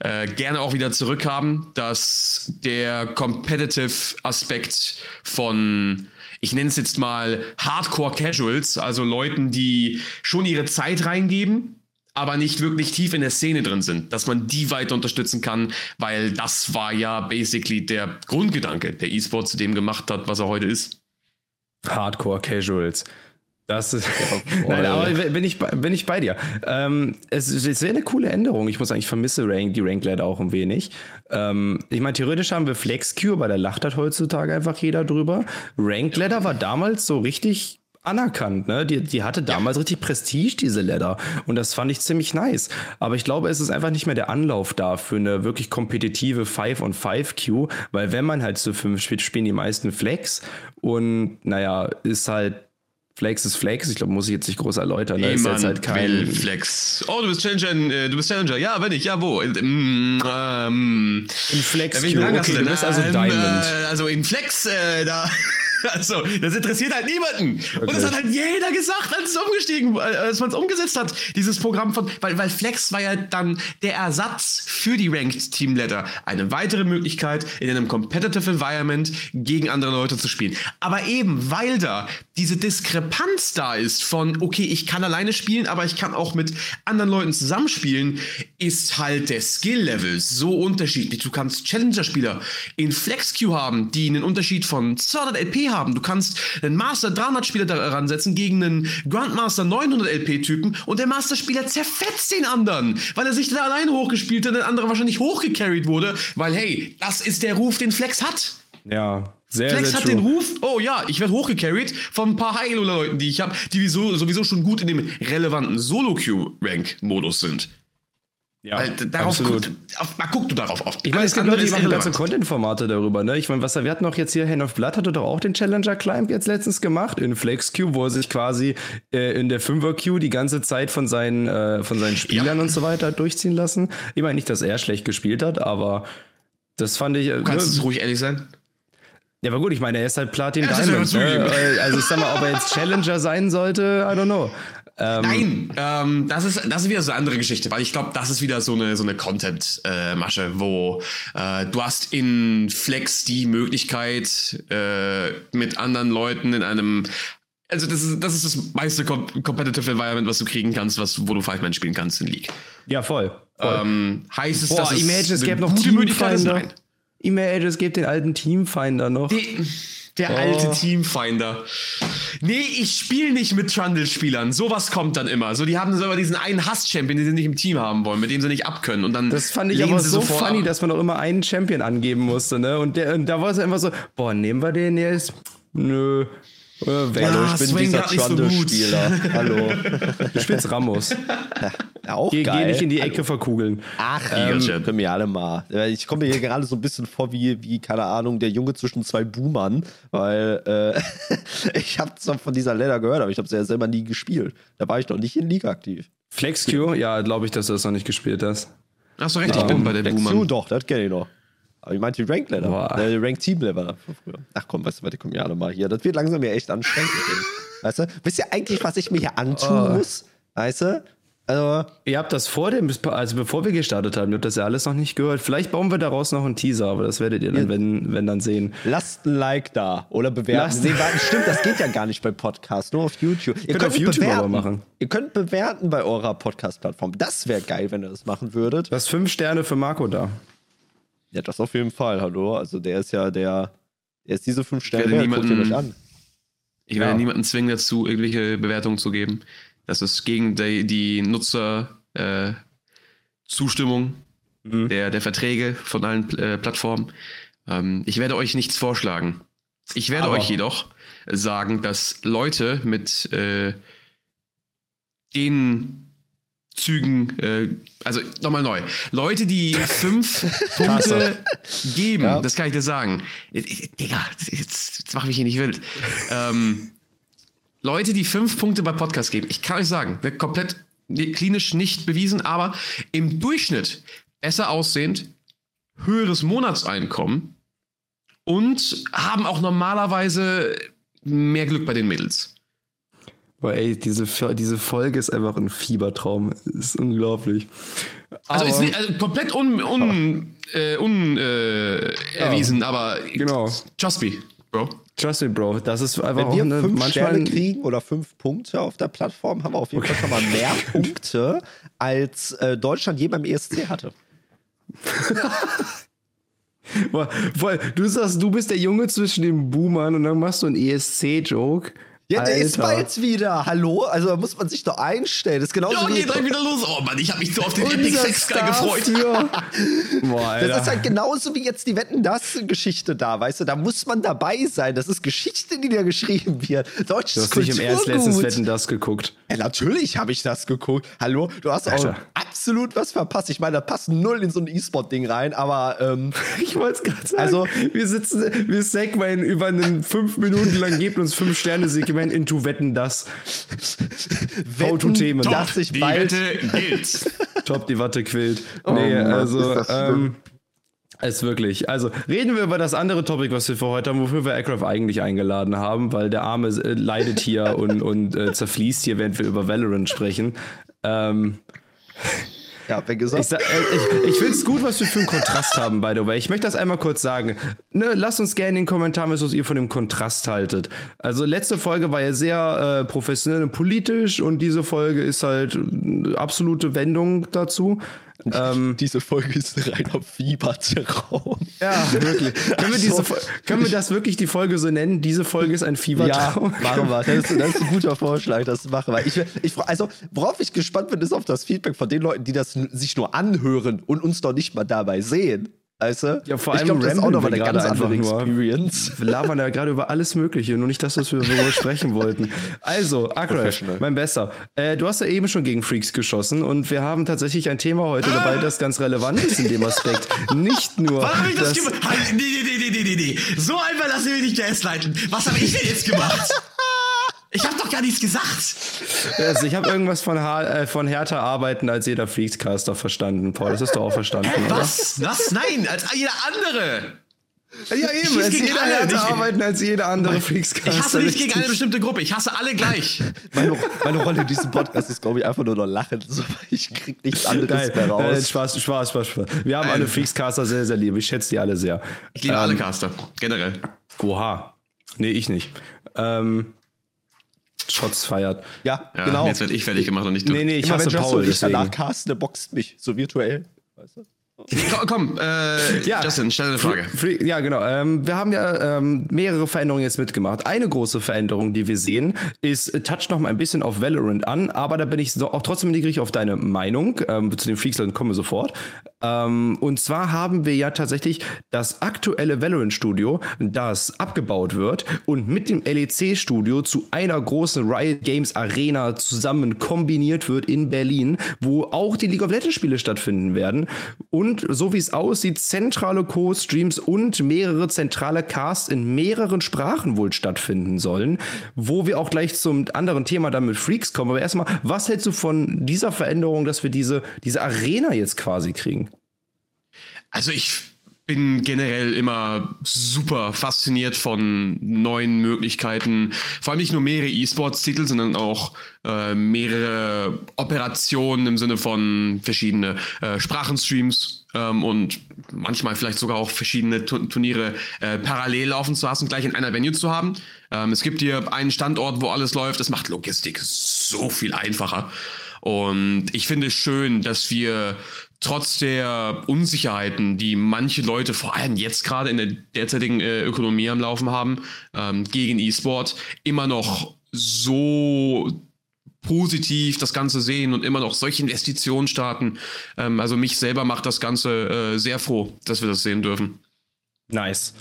[0.00, 6.08] äh gerne auch wieder zurückhaben, dass der Competitive Aspekt von
[6.40, 11.80] ich nenne es jetzt mal Hardcore Casuals, also Leuten, die schon ihre Zeit reingeben,
[12.14, 15.72] aber nicht wirklich tief in der Szene drin sind, dass man die weiter unterstützen kann,
[15.98, 20.48] weil das war ja basically der Grundgedanke, der E-Sport zu dem gemacht hat, was er
[20.48, 21.00] heute ist.
[21.86, 23.04] Hardcore Casuals.
[23.68, 24.08] Das ist.
[24.66, 26.36] Nein, aber bin ich, bin ich bei dir.
[26.66, 28.66] Ähm, es, es wäre eine coole Änderung.
[28.66, 30.90] Ich muss sagen, ich vermisse Rank, die Rankleiter auch ein wenig.
[31.28, 35.44] Ähm, ich meine, theoretisch haben wir FlexQ, aber da lacht halt heutzutage einfach jeder drüber.
[35.76, 38.86] Rankletter war damals so richtig anerkannt, ne?
[38.86, 39.80] Die, die hatte damals ja.
[39.80, 41.18] richtig Prestige, diese Ladder.
[41.44, 42.70] Und das fand ich ziemlich nice.
[43.00, 46.46] Aber ich glaube, es ist einfach nicht mehr der Anlauf da für eine wirklich kompetitive
[46.46, 50.40] 5 on 5 Q, weil wenn man halt zu 5 spielt, spielen die meisten Flex.
[50.80, 52.67] Und naja, ist halt
[53.18, 55.20] Flex ist Flex, ich glaube, muss ich jetzt nicht groß erläutern.
[55.20, 57.04] Da ist jetzt halt kein Flex.
[57.08, 58.56] Oh, du bist Challenger, äh, du bist Challenger.
[58.58, 59.40] Ja, wenn ich, ja, wo?
[59.40, 62.00] In, mm, ähm, in Flex.
[62.04, 63.32] Ja, okay, du bist also Diamond.
[63.32, 65.28] Äh, also in Flex, äh, da.
[65.92, 67.60] Also, das interessiert halt niemanden.
[67.76, 67.80] Okay.
[67.80, 71.14] Und das hat halt jeder gesagt, als es umgestiegen, äh, als man es umgesetzt hat,
[71.36, 75.76] dieses Programm von, weil, weil Flex war ja dann der Ersatz für die Ranked Team
[75.76, 76.04] Letter.
[76.24, 80.56] Eine weitere Möglichkeit, in einem competitive Environment gegen andere Leute zu spielen.
[80.80, 85.84] Aber eben, weil da diese Diskrepanz da ist von, okay, ich kann alleine spielen, aber
[85.84, 86.52] ich kann auch mit
[86.84, 88.20] anderen Leuten zusammenspielen,
[88.58, 91.22] ist halt der Skill-Level so unterschiedlich.
[91.22, 92.40] Du kannst Challenger-Spieler
[92.76, 95.94] in Flex-Queue haben, die einen Unterschied von 200 LP haben.
[95.94, 100.98] Du kannst einen Master 300 Spieler daran setzen gegen einen Grandmaster 900 LP Typen und
[100.98, 104.68] der Master Spieler zerfetzt den anderen, weil er sich da alleine hochgespielt hat und der
[104.68, 108.54] andere wahrscheinlich hochgecarried wurde, weil hey, das ist der Ruf, den Flex hat.
[108.84, 110.16] Ja, sehr, Flex sehr hat true.
[110.16, 113.88] den Ruf, oh ja, ich werde hochgecarried von ein paar High-Leuten, die ich habe, die
[113.88, 117.68] sowieso, sowieso schon gut in dem relevanten Solo-Queue-Rank-Modus sind.
[118.62, 119.70] Ja, Weil darauf absolut.
[119.70, 120.98] Guck, auf, mal guck du darauf auf.
[121.04, 123.38] Ich meine, es gibt Leute, die machen ganze Content-Formate darüber, ne?
[123.38, 125.54] Ich meine, was wir hatten auch jetzt hier, Hand of Blood hatte doch auch den
[125.54, 128.74] Challenger Climb jetzt letztens gemacht in Flex Q, wo er sich quasi
[129.12, 132.62] äh, in der 5er Q die ganze Zeit von seinen, äh, von seinen Spielern ja.
[132.62, 133.90] und so weiter durchziehen lassen.
[134.16, 136.04] Ich meine nicht, dass er schlecht gespielt hat, aber
[136.76, 137.28] das fand ich.
[137.28, 138.48] Du kannst ne, ruhig ehrlich sein.
[139.40, 141.12] Ja, aber gut, ich meine, er ist halt Platin ja, Diamond.
[141.12, 141.46] Ne?
[141.80, 144.50] Also ich sag mal, ob er jetzt Challenger sein sollte, I don't know.
[145.00, 148.10] Ähm, Nein, ähm, das, ist, das ist wieder so eine andere Geschichte, weil ich glaube,
[148.14, 151.00] das ist wieder so eine, so eine Content-Masche, äh, wo
[151.34, 157.04] äh, du hast in Flex die Möglichkeit, äh, mit anderen Leuten in einem
[157.70, 161.34] also das ist, das ist das meiste Competitive Environment, was du kriegen kannst, was, wo
[161.34, 162.48] du Five-Man spielen kannst in League.
[162.86, 163.30] Ja, voll.
[163.58, 163.80] voll.
[163.82, 166.62] Ähm, heißt es, Boah, dass es Imagine, es gäbe noch Teamfinder.
[167.18, 169.28] Imagine, es gibt den alten Teamfinder noch.
[169.28, 169.66] Die,
[170.18, 170.36] der oh.
[170.36, 171.64] alte Teamfinder.
[172.40, 174.52] Nee, ich spiele nicht mit Trundle-Spielern.
[174.52, 175.54] Sowas kommt dann immer.
[175.54, 178.20] So, die haben so immer diesen einen Hass-Champion, den sie nicht im Team haben wollen,
[178.20, 179.04] mit dem sie nicht abkönnen.
[179.04, 180.64] Und dann das fand ich aber so funny, ab.
[180.64, 182.78] dass man auch immer einen Champion angeben musste, ne?
[182.78, 185.32] Und, der, und da war es einfach so, boah, nehmen wir den jetzt?
[185.72, 186.26] Nö.
[186.80, 188.16] Äh, Hallo, ich bin Swing dieser so.
[188.16, 189.32] Trundle-Spieler.
[189.32, 189.72] Hallo.
[190.32, 191.10] Du spielst Ramos.
[192.06, 192.64] Ja, auch Geh, geil.
[192.66, 193.82] geh nicht in die Ecke verkugeln.
[193.98, 195.64] Ach, Ähm, ähm, können wir alle mal.
[195.72, 198.50] Äh, Ich komme mir hier gerade so ein bisschen vor wie, wie, keine Ahnung, der
[198.50, 201.00] Junge zwischen zwei Boomern, weil äh,
[201.78, 204.54] ich habe zwar von dieser Ladder gehört, aber ich habe sie ja selber nie gespielt.
[204.78, 206.08] Da war ich noch nicht in Liga aktiv.
[206.30, 206.94] FlexQ?
[206.94, 208.70] Ja, glaube ich, dass du das noch nicht gespielt hast.
[209.18, 210.30] Hast du recht, ich bin bei der Flex Boomer.
[210.30, 211.26] Two, doch, das kenne ich noch.
[211.88, 212.68] Aber ich meinte die Rank Ladder.
[212.68, 212.98] Boah.
[212.98, 214.34] Äh, Rank Team Ladder von früher.
[214.54, 215.88] Ach komm, weißt du, was, die kommen ja alle mal hier.
[215.88, 217.10] Das wird langsam ja echt anstrengend.
[217.82, 218.06] weißt du?
[218.22, 219.94] Wisst ihr eigentlich, was ich mir hier antun Oh.
[219.96, 220.26] muss?
[220.54, 221.02] Weißt du?
[221.46, 224.64] Also, Ihr habt das vor dem, also bevor wir gestartet haben, ihr habt das ja
[224.64, 225.40] alles noch nicht gehört.
[225.40, 228.40] Vielleicht bauen wir daraus noch einen Teaser, aber das werdet ihr dann, wenn, wenn dann
[228.40, 228.74] sehen.
[228.84, 230.66] Lasst ein Like da oder bewerten.
[230.68, 233.56] Lasst- Nee, warte, stimmt, das geht ja gar nicht bei Podcasts, nur auf YouTube.
[233.66, 234.38] Ihr Könnt auf YouTube bewerten.
[234.40, 234.82] aber machen.
[234.98, 237.16] Ihr könnt bewerten bei eurer Podcast-Plattform.
[237.16, 238.90] Das wäre geil, wenn ihr das machen würdet.
[238.90, 240.28] Du hast fünf Sterne für Marco da.
[241.30, 242.56] Ja, das auf jeden Fall, hallo.
[242.56, 243.72] Also der ist ja der,
[244.26, 245.28] der ist diese fünf Sterne werde.
[245.28, 245.94] Guckt ihr niemanden-.
[246.86, 247.18] Ich werde Ja.
[247.18, 249.40] niemanden zwingen dazu, irgendwelche Bewertungen zu geben.
[249.86, 252.52] Das ist gegen die, die Nutzer äh,
[253.44, 254.14] Zustimmung
[254.64, 257.12] der, der Verträge von allen äh, Plattformen.
[257.66, 259.40] Ähm, ich werde euch nichts vorschlagen.
[259.94, 260.86] Ich werde Aber- euch jedoch
[261.26, 263.74] sagen, dass Leute mit äh,
[265.34, 266.07] den
[266.78, 267.68] Zügen, äh,
[268.04, 271.38] also nochmal neu, Leute, die fünf Punkte
[271.96, 272.40] geben, Ja.
[272.40, 273.22] das kann ich dir sagen.
[273.52, 274.52] Digga, jetzt,
[274.98, 275.80] jetzt mach mich hier nicht wild.
[276.30, 276.90] ähm,
[277.82, 280.76] Leute, die fünf Punkte bei Podcast geben, ich kann euch sagen, wird komplett
[281.34, 282.74] klinisch nicht bewiesen, aber
[283.12, 284.02] im Durchschnitt
[284.40, 285.28] besser aussehend,
[286.04, 287.54] höheres Monatseinkommen
[288.44, 290.76] und haben auch normalerweise
[291.24, 292.54] mehr Glück bei den Mädels.
[293.60, 296.52] Boah, ey, diese, diese Folge ist einfach ein Fiebertraum.
[296.64, 297.66] Ist unglaublich.
[298.46, 303.68] Also Aber- ist nicht, also komplett un, un, äh, un äh, erwiesen, aber Genau.
[303.96, 304.32] Trust me,
[304.70, 304.88] Bro.
[305.16, 305.80] Trust me, Bro.
[305.80, 309.08] Das ist einfach Wenn wir eine, fünf manchmal Sterne kriegen oder fünf Punkte auf der
[309.08, 311.60] Plattform, haben wir auf jeden Fall schon mal mehr Punkte,
[311.98, 314.12] als äh, Deutschland je beim ESC hatte.
[317.12, 320.66] Boah, voll, du sagst, du bist der Junge zwischen den Boomern und dann machst du
[320.68, 321.92] einen ESC-Joke.
[322.30, 323.64] Ja, der ist bald wieder.
[323.64, 324.02] Hallo?
[324.02, 325.60] Also da muss man sich doch einstellen.
[325.60, 326.12] Das ist genauso Ja, wie.
[326.12, 326.84] geht direkt wieder los.
[326.86, 329.00] Oh Mann, ich habe mich so auf den Epic Sex Guy Star gefreut.
[329.04, 329.48] Für.
[330.26, 330.68] Boah, Alter.
[330.68, 333.64] Das ist halt genauso wie jetzt die Wetten das Geschichte da, weißt du?
[333.64, 334.94] Da muss man dabei sein.
[334.94, 336.86] Das ist Geschichte, die da geschrieben wird.
[337.08, 338.42] Deutsches du hast nicht im Ernst letztens.
[338.42, 339.32] Wetten das geguckt.
[339.50, 341.06] Ja, natürlich habe ich das geguckt.
[341.18, 342.16] Hallo, du hast auch Alter.
[342.34, 343.48] absolut was verpasst.
[343.48, 347.02] Ich meine, da passt null in so ein E-Sport-Ding rein, aber ähm, Ich wollte es
[347.04, 347.40] gerade sagen.
[347.42, 351.88] Also- wir sitzen, wir segmen über einen fünf Minuten lang, gebt uns fünf Sterne
[352.18, 353.26] Segment into Wetten das.
[354.78, 355.42] Wetten, Themen.
[355.42, 357.30] dass ich Die bald Wette gilt.
[357.64, 358.62] Top, die Watte quillt.
[358.86, 360.36] nee, Mann, also, ähm,
[361.20, 361.88] ist wirklich.
[361.88, 364.84] Also, reden wir über das andere Topic, was wir für heute haben, wofür wir Aircraft
[364.84, 369.38] eigentlich eingeladen haben, weil der Arme äh, leidet hier und, und äh, zerfließt hier, während
[369.38, 370.54] wir über Valorant sprechen.
[371.02, 371.58] Ähm,
[372.88, 373.44] Ja, wer gesagt?
[373.44, 376.26] ich äh, ich, ich finde es gut, was wir für einen Kontrast haben, by the
[376.26, 376.38] way.
[376.38, 377.56] Ich möchte das einmal kurz sagen.
[377.92, 380.88] Ne, lasst uns gerne in den Kommentaren, wissen, was ihr von dem Kontrast haltet.
[381.18, 385.76] Also letzte Folge war ja sehr äh, professionell und politisch und diese Folge ist halt
[385.76, 387.98] eine absolute Wendung dazu.
[388.52, 391.58] Ähm, Diese Folge ist ein reiner Fiebertraum.
[391.80, 392.54] ja, wirklich.
[392.76, 393.24] Können wir, diese,
[393.66, 395.20] können wir das wirklich die Folge so nennen?
[395.20, 396.74] Diese Folge ist ein Ja, Fiebertraum.
[396.82, 397.22] machen wir.
[397.24, 399.26] Das ist, das ist ein guter Vorschlag, das machen wir.
[399.26, 402.52] Ich, ich, also, worauf ich gespannt bin, ist auf das Feedback von den Leuten, die
[402.52, 405.68] das sich nur anhören und uns noch nicht mal dabei sehen.
[406.00, 406.40] Weißt du?
[406.46, 408.40] Ja, vor ich allem glaube, das ist auch nochmal wir eine ganz andere einfach nur.
[408.40, 409.12] Experience.
[409.18, 412.52] Wir labern ja gerade über alles Mögliche, nur nicht das, was wir darüber sprechen wollten.
[412.82, 414.52] Also, Akrash, mein Bester.
[414.76, 418.04] Äh, du hast ja eben schon gegen Freaks geschossen und wir haben tatsächlich ein Thema
[418.04, 420.28] heute dabei, das ganz relevant ist in dem Aspekt.
[420.54, 421.22] Nicht nur.
[421.22, 421.96] Was habe ich das dass- gemacht?
[422.32, 423.38] Nee, nee, nee, nee, nee, nee, nee.
[423.60, 425.16] So einfach lassen wir nicht gaslighten.
[425.30, 426.48] Was habe ich denn jetzt gemacht?
[427.50, 428.76] Ich habe doch gar nichts gesagt.
[429.38, 433.70] Also ich habe irgendwas von, ha äh, von härter arbeiten als jeder Freakscaster verstanden, Paul.
[433.70, 434.78] Das hast du auch verstanden, Hä, oder?
[434.78, 435.20] was?
[435.22, 435.50] Was?
[435.50, 437.18] Nein, als jeder andere.
[437.90, 438.42] Ja, eben.
[438.42, 440.90] Als jeder alle, härter arbeiten als jeder andere Freakscaster.
[440.90, 442.20] Ich hasse nicht gegen eine bestimmte Gruppe.
[442.22, 443.22] Ich hasse alle gleich.
[443.54, 446.22] Meine, meine Rolle in diesem Podcast ist, glaube ich, einfach nur noch lachen.
[446.70, 448.48] Ich krieg nichts anderes Nein, mehr nein, raus.
[448.48, 449.46] Spaß, Spaß, Spaß, Spaß.
[449.64, 451.16] Wir haben alle Freakscaster sehr, sehr lieb.
[451.16, 452.00] Ich schätze die alle sehr.
[452.34, 453.10] Ich liebe alle Caster.
[453.40, 453.74] Generell.
[454.22, 454.74] Oha.
[455.18, 455.70] Nee, ich nicht.
[456.14, 456.74] Ähm,
[457.88, 458.64] Shots feiert.
[458.84, 459.46] ja, Ja, genau.
[459.46, 460.52] Jetzt werde ich fertig gemacht und nicht du.
[460.52, 462.96] Nee, nee, ich Immer hasse wenn Paul, ich danach casten, der boxt mich.
[462.98, 463.64] So virtuell.
[463.96, 464.26] Weißt du?
[465.06, 467.06] Komm, äh, ja, Justin, stell eine Frage.
[467.44, 467.80] Ja, genau.
[467.80, 470.66] Ähm, wir haben ja ähm, mehrere Veränderungen jetzt mitgemacht.
[470.66, 474.48] Eine große Veränderung, die wir sehen, ist, äh, touch noch mal ein bisschen auf Valorant
[474.48, 477.20] an, aber da bin ich so, auch trotzdem neugierig auf deine Meinung.
[477.28, 478.72] Ähm, zu den Freaks kommen wir sofort.
[479.22, 481.40] Ähm, und zwar haben wir ja tatsächlich
[481.70, 488.56] das aktuelle Valorant-Studio, das abgebaut wird und mit dem LEC-Studio zu einer großen Riot Games
[488.56, 493.86] Arena zusammen kombiniert wird in Berlin, wo auch die League of Legends-Spiele stattfinden werden.
[494.30, 500.32] Und so wie es aussieht, zentrale Co-Streams und mehrere zentrale Casts in mehreren Sprachen wohl
[500.32, 501.38] stattfinden sollen,
[501.74, 504.30] wo wir auch gleich zum anderen Thema dann mit Freaks kommen.
[504.30, 508.72] Aber erstmal, was hältst du von dieser Veränderung, dass wir diese, diese Arena jetzt quasi
[508.72, 509.10] kriegen?
[510.30, 510.82] Also ich
[511.28, 516.32] bin generell immer super fasziniert von neuen Möglichkeiten.
[516.62, 518.72] Vor allem nicht nur mehrere E-Sports-Titel, sondern auch
[519.04, 525.20] äh, mehrere Operationen im Sinne von verschiedene äh, Sprachenstreams ähm, und
[525.52, 529.92] manchmal vielleicht sogar auch verschiedene Turniere äh, parallel laufen zu lassen, gleich in einer Venue
[529.92, 530.32] zu haben.
[530.70, 532.80] Ähm, es gibt hier einen Standort, wo alles läuft.
[532.80, 535.12] Das macht Logistik so viel einfacher.
[535.60, 537.96] Und ich finde es schön, dass wir
[538.40, 543.88] trotz der Unsicherheiten, die manche Leute vor allem jetzt gerade in der derzeitigen äh, Ökonomie
[543.90, 544.62] am Laufen haben,
[544.94, 548.64] ähm, gegen E-Sport, immer noch so
[549.22, 552.58] positiv das Ganze sehen und immer noch solche Investitionen starten.
[552.96, 556.60] Ähm, also mich selber macht das Ganze äh, sehr froh, dass wir das sehen dürfen.
[557.28, 557.74] Nice.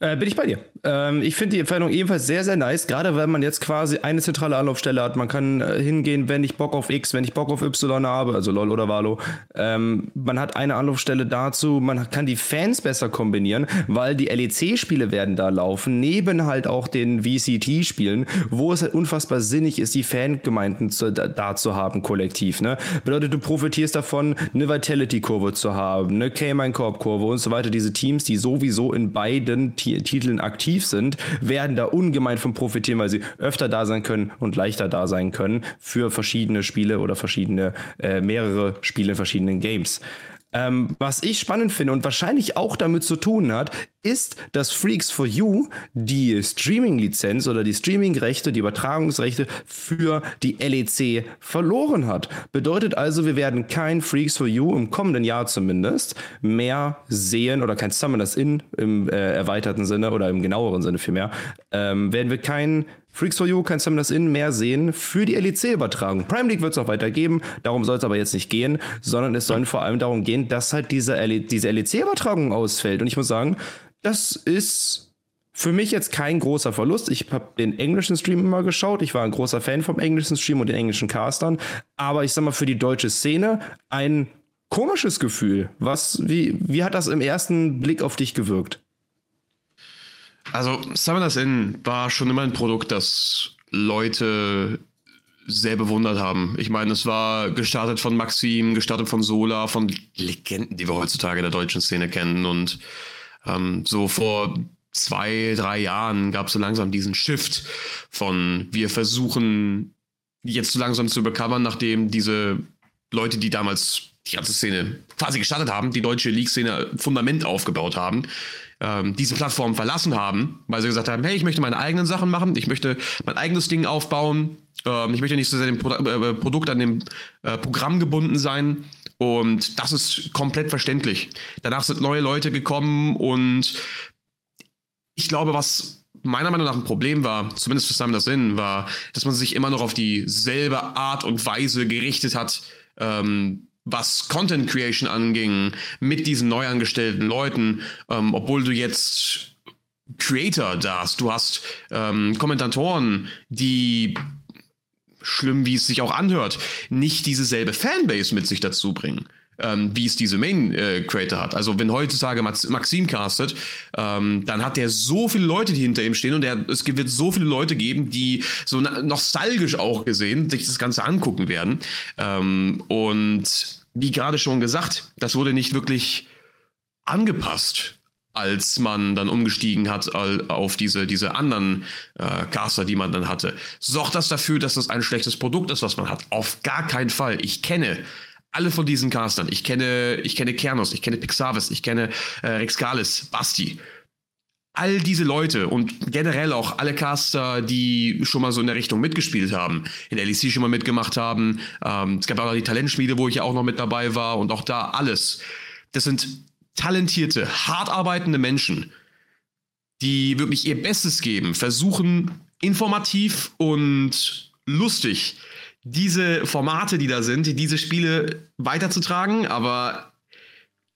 [0.00, 0.64] Äh, bin ich bei dir.
[0.84, 4.20] Ähm, ich finde die Veränderung ebenfalls sehr, sehr nice, gerade wenn man jetzt quasi eine
[4.20, 5.16] zentrale Anlaufstelle hat.
[5.16, 8.34] Man kann äh, hingehen, wenn ich Bock auf X, wenn ich Bock auf Y habe,
[8.34, 9.18] also LOL oder Valo.
[9.54, 15.10] Ähm, man hat eine Anlaufstelle dazu, man kann die Fans besser kombinieren, weil die LEC-Spiele
[15.10, 20.02] werden da laufen, neben halt auch den VCT-Spielen, wo es halt unfassbar sinnig ist, die
[20.02, 22.60] Fangemeinden zu, da, da, zu haben, kollektiv.
[22.60, 22.76] Ne?
[23.04, 27.70] Bedeutet, du profitierst davon, eine Vitality-Kurve zu haben, eine K-Mine-Korb-Kurve und so weiter.
[27.70, 33.08] Diese Teams, die sowieso in beiden Titeln aktiv sind, werden da ungemein von profitieren, weil
[33.08, 37.74] sie öfter da sein können und leichter da sein können für verschiedene Spiele oder verschiedene,
[37.98, 40.00] äh, mehrere Spiele in verschiedenen Games.
[40.54, 43.72] Ähm, was ich spannend finde und wahrscheinlich auch damit zu tun hat,
[44.04, 51.24] ist, dass Freaks for You die Streaming-Lizenz oder die Streaming-Rechte, die Übertragungsrechte für die LEC
[51.40, 52.28] verloren hat.
[52.52, 57.74] Bedeutet also, wir werden kein Freaks for You im kommenden Jahr zumindest mehr sehen oder
[57.74, 61.30] kein Summoners In im äh, erweiterten Sinne oder im genaueren Sinne vielmehr,
[61.72, 62.84] ähm, werden wir kein
[63.14, 66.24] Freaks for You kann das in mehr sehen für die LEC-Übertragung.
[66.26, 69.46] Prime League wird es auch weitergeben, darum soll es aber jetzt nicht gehen, sondern es
[69.46, 73.00] soll vor allem darum gehen, dass halt diese, LE diese LEC-Übertragung ausfällt.
[73.00, 73.56] Und ich muss sagen,
[74.02, 75.14] das ist
[75.52, 77.08] für mich jetzt kein großer Verlust.
[77.08, 79.00] Ich habe den englischen Stream immer geschaut.
[79.00, 81.58] Ich war ein großer Fan vom englischen Stream und den englischen Castern.
[81.96, 83.60] Aber ich sag mal, für die deutsche Szene
[83.90, 84.26] ein
[84.70, 85.70] komisches Gefühl.
[85.78, 88.83] Was, wie, wie hat das im ersten Blick auf dich gewirkt?
[90.52, 94.78] Also Summoners Inn war schon immer ein Produkt, das Leute
[95.46, 96.54] sehr bewundert haben.
[96.58, 101.40] Ich meine, es war gestartet von Maxim, gestartet von Sola, von Legenden, die wir heutzutage
[101.40, 102.46] in der deutschen Szene kennen.
[102.46, 102.78] Und
[103.44, 104.58] ähm, so vor
[104.92, 107.64] zwei, drei Jahren gab es so langsam diesen Shift
[108.10, 109.94] von wir versuchen
[110.42, 112.58] jetzt so langsam zu bekommen, nachdem diese
[113.12, 118.22] Leute, die damals die ganze Szene quasi gestartet haben, die deutsche League-Szene Fundament aufgebaut haben,
[118.80, 122.30] ähm, diese Plattform verlassen haben, weil sie gesagt haben, hey, ich möchte meine eigenen Sachen
[122.30, 125.92] machen, ich möchte mein eigenes Ding aufbauen, ähm, ich möchte nicht so sehr dem Pro
[125.92, 126.98] äh, Produkt an dem
[127.42, 128.84] äh, Programm gebunden sein.
[129.16, 131.30] Und das ist komplett verständlich.
[131.62, 133.74] Danach sind neue Leute gekommen und
[135.14, 139.24] ich glaube, was meiner Meinung nach ein Problem war, zumindest für Simon Sinn, war, dass
[139.24, 142.62] man sich immer noch auf dieselbe Art und Weise gerichtet hat,
[142.98, 149.56] ähm, was Content Creation anging, mit diesen neu angestellten Leuten, ähm, obwohl du jetzt
[150.18, 154.14] Creator da hast, du hast ähm, Kommentatoren, die
[155.22, 156.58] schlimm, wie es sich auch anhört,
[156.90, 159.26] nicht dieselbe Fanbase mit sich dazu bringen
[159.58, 161.54] ähm, wie es diese Main-Creator äh, hat.
[161.54, 163.54] Also wenn heutzutage Max Maxim castet,
[163.96, 167.08] ähm, dann hat der so viele Leute, die hinter ihm stehen und der, es wird
[167.08, 171.80] so viele Leute geben, die so nostalgisch auch gesehen sich das Ganze angucken werden.
[172.18, 176.26] Ähm, und wie gerade schon gesagt, das wurde nicht wirklich
[177.04, 177.98] angepasst
[178.34, 181.84] als man dann umgestiegen hat auf diese, diese anderen
[182.18, 183.56] äh, Caster, die man dann hatte.
[183.78, 186.26] Sorgt das dafür, dass das ein schlechtes Produkt ist, was man hat?
[186.30, 187.38] Auf gar keinen Fall.
[187.42, 187.96] Ich kenne
[188.54, 189.48] alle von diesen Castern.
[189.50, 192.10] Ich kenne, ich kenne Kernos, ich kenne Pixavis, ich kenne
[192.42, 193.78] äh, Rex Kalis, Basti.
[194.76, 199.00] All diese Leute und generell auch alle Caster, die schon mal so in der Richtung
[199.00, 201.60] mitgespielt haben, in LEC schon mal mitgemacht haben.
[201.84, 204.38] Ähm, es gab auch noch die Talentschmiede, wo ich ja auch noch mit dabei war
[204.38, 205.40] und auch da alles.
[205.92, 206.28] das sind
[206.76, 208.92] talentierte, hart arbeitende Menschen,
[210.02, 215.36] die wirklich ihr Bestes geben, versuchen informativ und lustig
[215.84, 219.46] diese Formate, die da sind, diese Spiele weiterzutragen.
[219.46, 220.12] Aber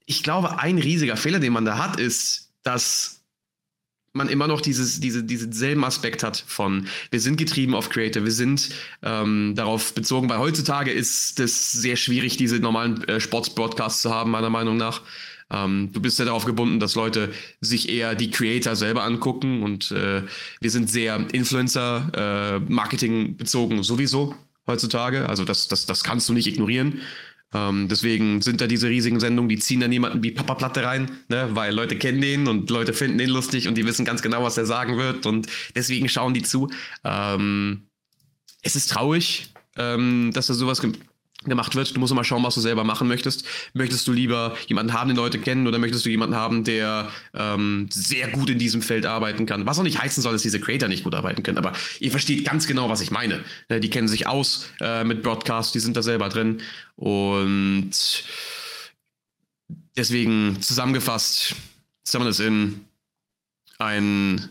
[0.06, 3.22] ich glaube, ein riesiger Fehler, den man da hat, ist, dass
[4.14, 8.24] man immer noch dieses, diese, diesen selben Aspekt hat von, wir sind getrieben auf Creator,
[8.24, 8.70] wir sind
[9.02, 14.30] ähm, darauf bezogen, weil heutzutage ist es sehr schwierig, diese normalen äh, Sports-Broadcasts zu haben,
[14.30, 15.02] meiner Meinung nach.
[15.50, 19.92] Ähm, du bist ja darauf gebunden, dass Leute sich eher die Creator selber angucken und
[19.92, 20.22] äh,
[20.60, 24.34] wir sind sehr Influencer-Marketing äh, bezogen sowieso
[24.68, 25.28] heutzutage.
[25.28, 27.00] Also das, das, das kannst du nicht ignorieren.
[27.54, 31.10] Ähm, deswegen sind da diese riesigen Sendungen, die ziehen dann jemanden wie Papa Platte rein,
[31.28, 31.48] ne?
[31.52, 34.58] weil Leute kennen den und Leute finden den lustig und die wissen ganz genau, was
[34.58, 36.68] er sagen wird und deswegen schauen die zu.
[37.04, 37.88] Ähm,
[38.62, 40.82] es ist traurig, ähm, dass da sowas
[41.48, 41.94] gemacht wird.
[41.94, 43.44] Du musst immer schauen, was du selber machen möchtest.
[43.74, 47.88] Möchtest du lieber jemanden haben, den Leute kennen, oder möchtest du jemanden haben, der ähm,
[47.90, 49.66] sehr gut in diesem Feld arbeiten kann?
[49.66, 52.44] Was auch nicht heißen soll, dass diese Creator nicht gut arbeiten können, aber ihr versteht
[52.44, 53.44] ganz genau, was ich meine.
[53.68, 56.60] Ne, die kennen sich aus äh, mit Broadcast, die sind da selber drin
[56.96, 57.92] und
[59.96, 61.54] deswegen zusammengefasst,
[62.04, 62.84] Summon is in
[63.78, 64.48] ein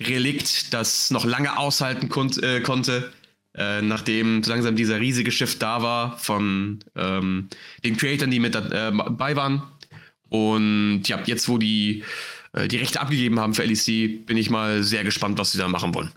[0.00, 3.12] Relikt, das noch lange aushalten kon äh, konnte
[3.54, 7.48] äh, nachdem so langsam dieser riesige Shift da war von ähm,
[7.84, 9.62] den Creatoren, die mit dabei äh, waren.
[10.28, 12.02] Und ja, jetzt, wo die
[12.54, 15.68] äh, die Rechte abgegeben haben für LEC, bin ich mal sehr gespannt, was sie da
[15.68, 16.10] machen wollen.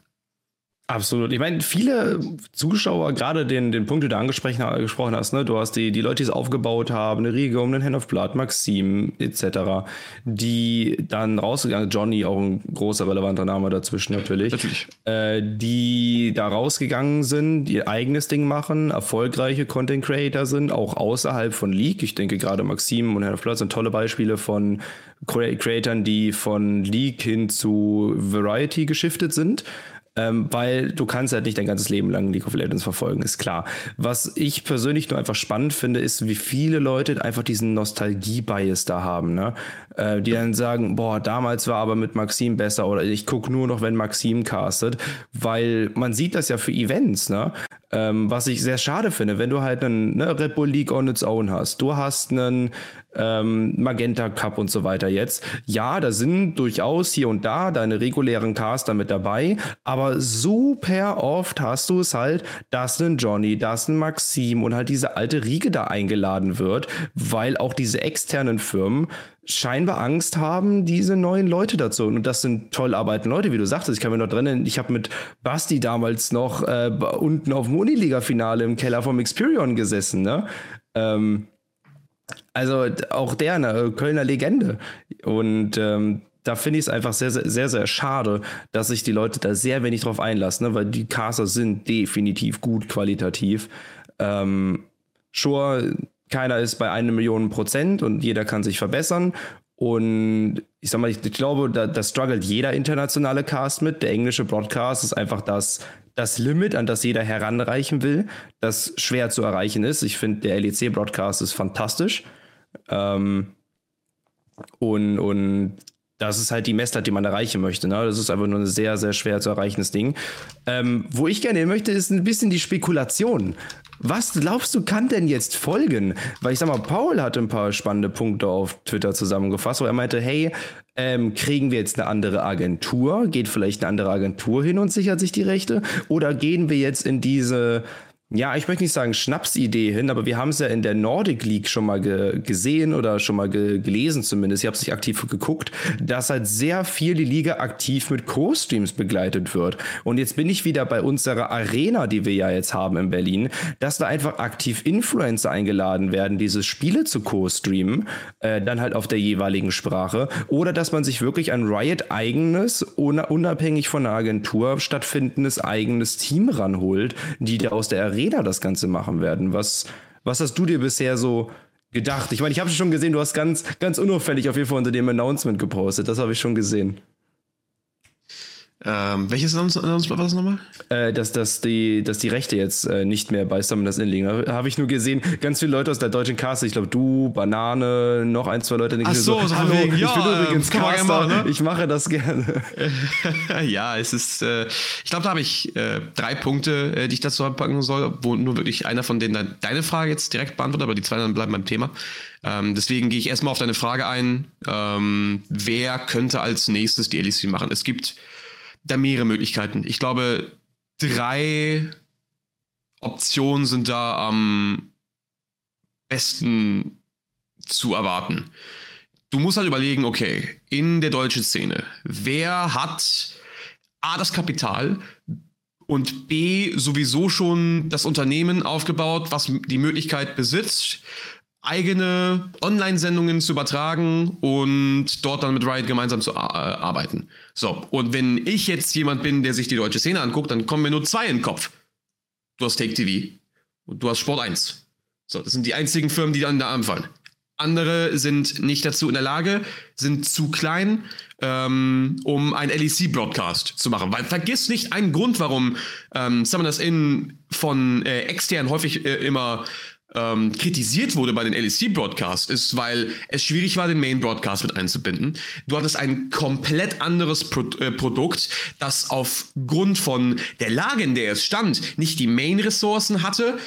[0.90, 1.34] Absolut.
[1.34, 2.18] Ich meine, viele
[2.54, 5.44] Zuschauer, gerade den, den Punkt, den du angesprochen hast, ne?
[5.44, 8.08] du hast die, die Leute, die es aufgebaut haben, eine Riege um den Hand of
[8.08, 9.86] Blood, Maxim etc.,
[10.24, 14.88] die dann rausgegangen, Johnny, auch ein großer relevanter Name dazwischen natürlich, natürlich.
[15.04, 21.54] Äh, die da rausgegangen sind, ihr eigenes Ding machen, erfolgreiche Content Creator sind, auch außerhalb
[21.54, 22.02] von League.
[22.02, 24.82] Ich denke gerade Maxim und Hand of Blood sind tolle Beispiele von
[25.26, 29.66] Creatoren, die von League hin zu Variety geschiftet sind
[30.18, 33.38] ähm, weil du kannst halt nicht dein ganzes Leben lang League of Legends verfolgen, ist
[33.38, 33.66] klar.
[33.98, 39.04] Was ich persönlich nur einfach spannend finde, ist, wie viele Leute einfach diesen Nostalgie-Bias da
[39.04, 39.54] haben, ne?
[39.96, 43.68] Äh, die dann sagen, boah, damals war aber mit Maxim besser oder ich gucke nur
[43.68, 44.98] noch, wenn Maxim castet,
[45.34, 47.54] weil man sieht das ja für Events, ne?
[47.92, 51.08] Ähm, was ich sehr schade finde, wenn du halt einen ne, Red Bull League on
[51.08, 51.82] its own hast.
[51.82, 52.72] Du hast einen
[53.16, 55.44] ähm, Magenta Cup und so weiter jetzt.
[55.66, 61.60] Ja, da sind durchaus hier und da deine regulären Caster mit dabei, aber super oft
[61.62, 65.72] hast du es halt, dass ein Johnny, dass ein Maxim und halt diese alte Riege
[65.72, 69.08] da eingeladen wird, weil auch diese externen Firmen
[69.50, 72.06] scheinbar Angst haben, diese neuen Leute dazu.
[72.06, 73.98] Und das sind toll arbeitende Leute, wie du sagtest.
[73.98, 75.10] Ich kann mir noch drin, ich habe mit
[75.42, 80.22] Basti damals noch äh, unten auf dem Uniliga-Finale im Keller vom Experion gesessen.
[80.22, 80.48] Ne?
[80.96, 81.48] Ähm,
[82.54, 84.78] also auch der, eine Kölner Legende.
[85.24, 89.12] Und ähm, da finde ich es einfach sehr, sehr, sehr, sehr schade, dass sich die
[89.12, 90.74] Leute da sehr wenig drauf einlassen, ne?
[90.74, 93.70] weil die Caster sind definitiv gut qualitativ.
[94.20, 94.86] Ähm,
[95.34, 95.96] Sure
[96.30, 99.34] keiner ist bei einer Million Prozent und jeder kann sich verbessern.
[99.80, 104.02] Und ich sag mal, ich, ich glaube, da, da struggelt jeder internationale Cast mit.
[104.02, 105.82] Der englische Broadcast ist einfach das,
[106.16, 108.28] das Limit, an das jeder heranreichen will,
[108.60, 110.02] das schwer zu erreichen ist.
[110.02, 112.24] Ich finde, der LEC-Broadcast ist fantastisch.
[112.90, 113.54] Ähm,
[114.80, 115.78] und, und
[116.18, 117.88] das ist halt die Messlatte, die man erreichen möchte.
[117.88, 118.04] Ne?
[118.04, 120.16] Das ist einfach nur ein sehr, sehr schwer zu erreichendes Ding.
[120.66, 123.56] Ähm, wo ich gerne hin möchte, ist ein bisschen die Spekulation.
[124.00, 126.14] Was glaubst du, kann denn jetzt folgen?
[126.42, 129.94] Weil ich sag mal, Paul hat ein paar spannende Punkte auf Twitter zusammengefasst, wo er
[129.94, 130.52] meinte, hey,
[130.96, 133.28] ähm, kriegen wir jetzt eine andere Agentur?
[133.28, 135.82] Geht vielleicht eine andere Agentur hin und sichert sich die Rechte?
[136.10, 137.84] Oder gehen wir jetzt in diese
[138.30, 141.46] ja, ich möchte nicht sagen Schnapsidee hin, aber wir haben es ja in der Nordic
[141.46, 144.64] League schon mal ge gesehen oder schon mal ge gelesen zumindest.
[144.64, 145.72] Ich habe es nicht aktiv geguckt,
[146.02, 149.78] dass halt sehr viel die Liga aktiv mit Co-Streams begleitet wird.
[150.04, 153.48] Und jetzt bin ich wieder bei unserer Arena, die wir ja jetzt haben in Berlin,
[153.80, 158.10] dass da einfach aktiv Influencer eingeladen werden, diese Spiele zu co-streamen,
[158.42, 160.28] äh, dann halt auf der jeweiligen Sprache.
[160.50, 166.50] Oder dass man sich wirklich ein Riot eigenes, unabhängig von der Agentur stattfindendes eigenes Team
[166.50, 169.54] ranholt, die da aus der Arena Arena das Ganze machen werden.
[169.54, 169.86] Was,
[170.24, 171.52] was hast du dir bisher so
[171.92, 172.32] gedacht?
[172.32, 174.92] Ich meine, ich habe schon gesehen, du hast ganz, ganz unauffällig auf jeden Fall unter
[174.92, 176.08] dem Announcement gepostet.
[176.08, 177.00] Das habe ich schon gesehen.
[178.86, 180.60] Ähm, welches sonst, sonst war das nochmal?
[180.90, 184.28] Äh, dass, dass, die, dass die Rechte jetzt äh, nicht mehr bei Summoners Inn liegen.
[184.46, 187.30] Da habe ich nur gesehen, ganz viele Leute aus der deutschen Caste, ich glaube du,
[187.30, 190.70] Banane, noch ein, zwei Leute, die Ach so, so, Hallo, wegen, ich ja, bin übrigens
[190.70, 191.46] Caster, machen, ne?
[191.50, 192.62] ich mache das gerne.
[193.66, 197.22] ja, es ist, äh, ich glaube, da habe ich äh, drei Punkte, äh, die ich
[197.22, 200.94] dazu packen soll, wo nur wirklich einer von denen deine Frage jetzt direkt beantwortet, aber
[200.94, 201.90] die zwei dann bleiben beim Thema.
[202.44, 204.46] Ähm, deswegen gehe ich erstmal auf deine Frage ein.
[204.68, 207.70] Ähm, wer könnte als nächstes die LEC machen?
[207.72, 208.16] Es gibt
[208.88, 209.84] da mehrere Möglichkeiten.
[209.86, 210.52] Ich glaube,
[211.00, 211.90] drei
[213.00, 214.92] Optionen sind da am
[216.10, 217.04] besten
[217.60, 218.50] zu erwarten.
[219.30, 223.34] Du musst halt überlegen, okay, in der deutschen Szene, wer hat
[224.00, 225.00] A, das Kapital
[225.86, 231.02] und B, sowieso schon das Unternehmen aufgebaut, was die Möglichkeit besitzt,
[231.68, 237.28] eigene Online-Sendungen zu übertragen und dort dann mit Riot gemeinsam zu arbeiten.
[237.54, 240.84] So, und wenn ich jetzt jemand bin, der sich die deutsche Szene anguckt, dann kommen
[240.84, 241.72] mir nur zwei in den Kopf.
[242.58, 243.36] Du hast Take TV
[243.86, 244.88] und du hast Sport 1.
[245.28, 247.06] So, das sind die einzigen Firmen, die dann da anfallen.
[247.58, 249.62] Andere sind nicht dazu in der Lage,
[249.96, 251.04] sind zu klein,
[251.42, 254.14] ähm, um ein LEC-Broadcast zu machen.
[254.14, 255.76] Weil vergiss nicht einen Grund, warum
[256.14, 259.66] ähm, Summoners Inn von äh, extern häufig äh, immer
[260.18, 265.38] ähm, kritisiert wurde bei den LEC-Broadcasts, ist, weil es schwierig war, den Main-Broadcast mit einzubinden.
[265.68, 268.50] Du hattest ein komplett anderes Pro äh, Produkt,
[268.80, 273.60] das aufgrund von der Lage, in der es stand, nicht die Main-Ressourcen hatte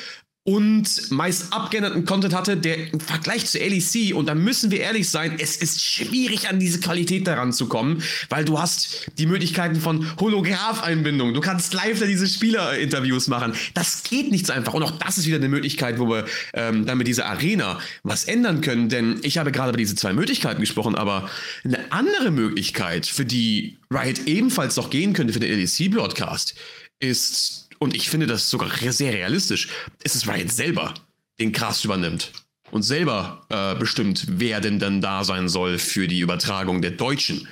[0.45, 5.11] und meist abgeänderten Content hatte, der im Vergleich zu LEC, und da müssen wir ehrlich
[5.11, 9.77] sein, es ist schwierig an diese Qualität daran zu kommen, weil du hast die Möglichkeiten
[9.77, 13.53] von Holograph-Einbindung, du kannst live diese Spieler-Interviews machen.
[13.75, 14.73] Das geht nicht so einfach.
[14.73, 16.25] Und auch das ist wieder eine Möglichkeit, wo wir
[16.55, 20.15] ähm, dann mit dieser Arena was ändern können, denn ich habe gerade über diese zwei
[20.15, 21.29] Möglichkeiten gesprochen, aber
[21.65, 26.55] eine andere Möglichkeit, für die Riot ebenfalls noch gehen könnte für den LEC-Broadcast,
[26.99, 29.69] ist und ich finde das sogar sehr realistisch,
[30.05, 30.95] ist es Riot selber
[31.41, 32.31] den Cast übernimmt
[32.71, 37.49] und selber äh, bestimmt, wer denn dann da sein soll für die Übertragung der deutschen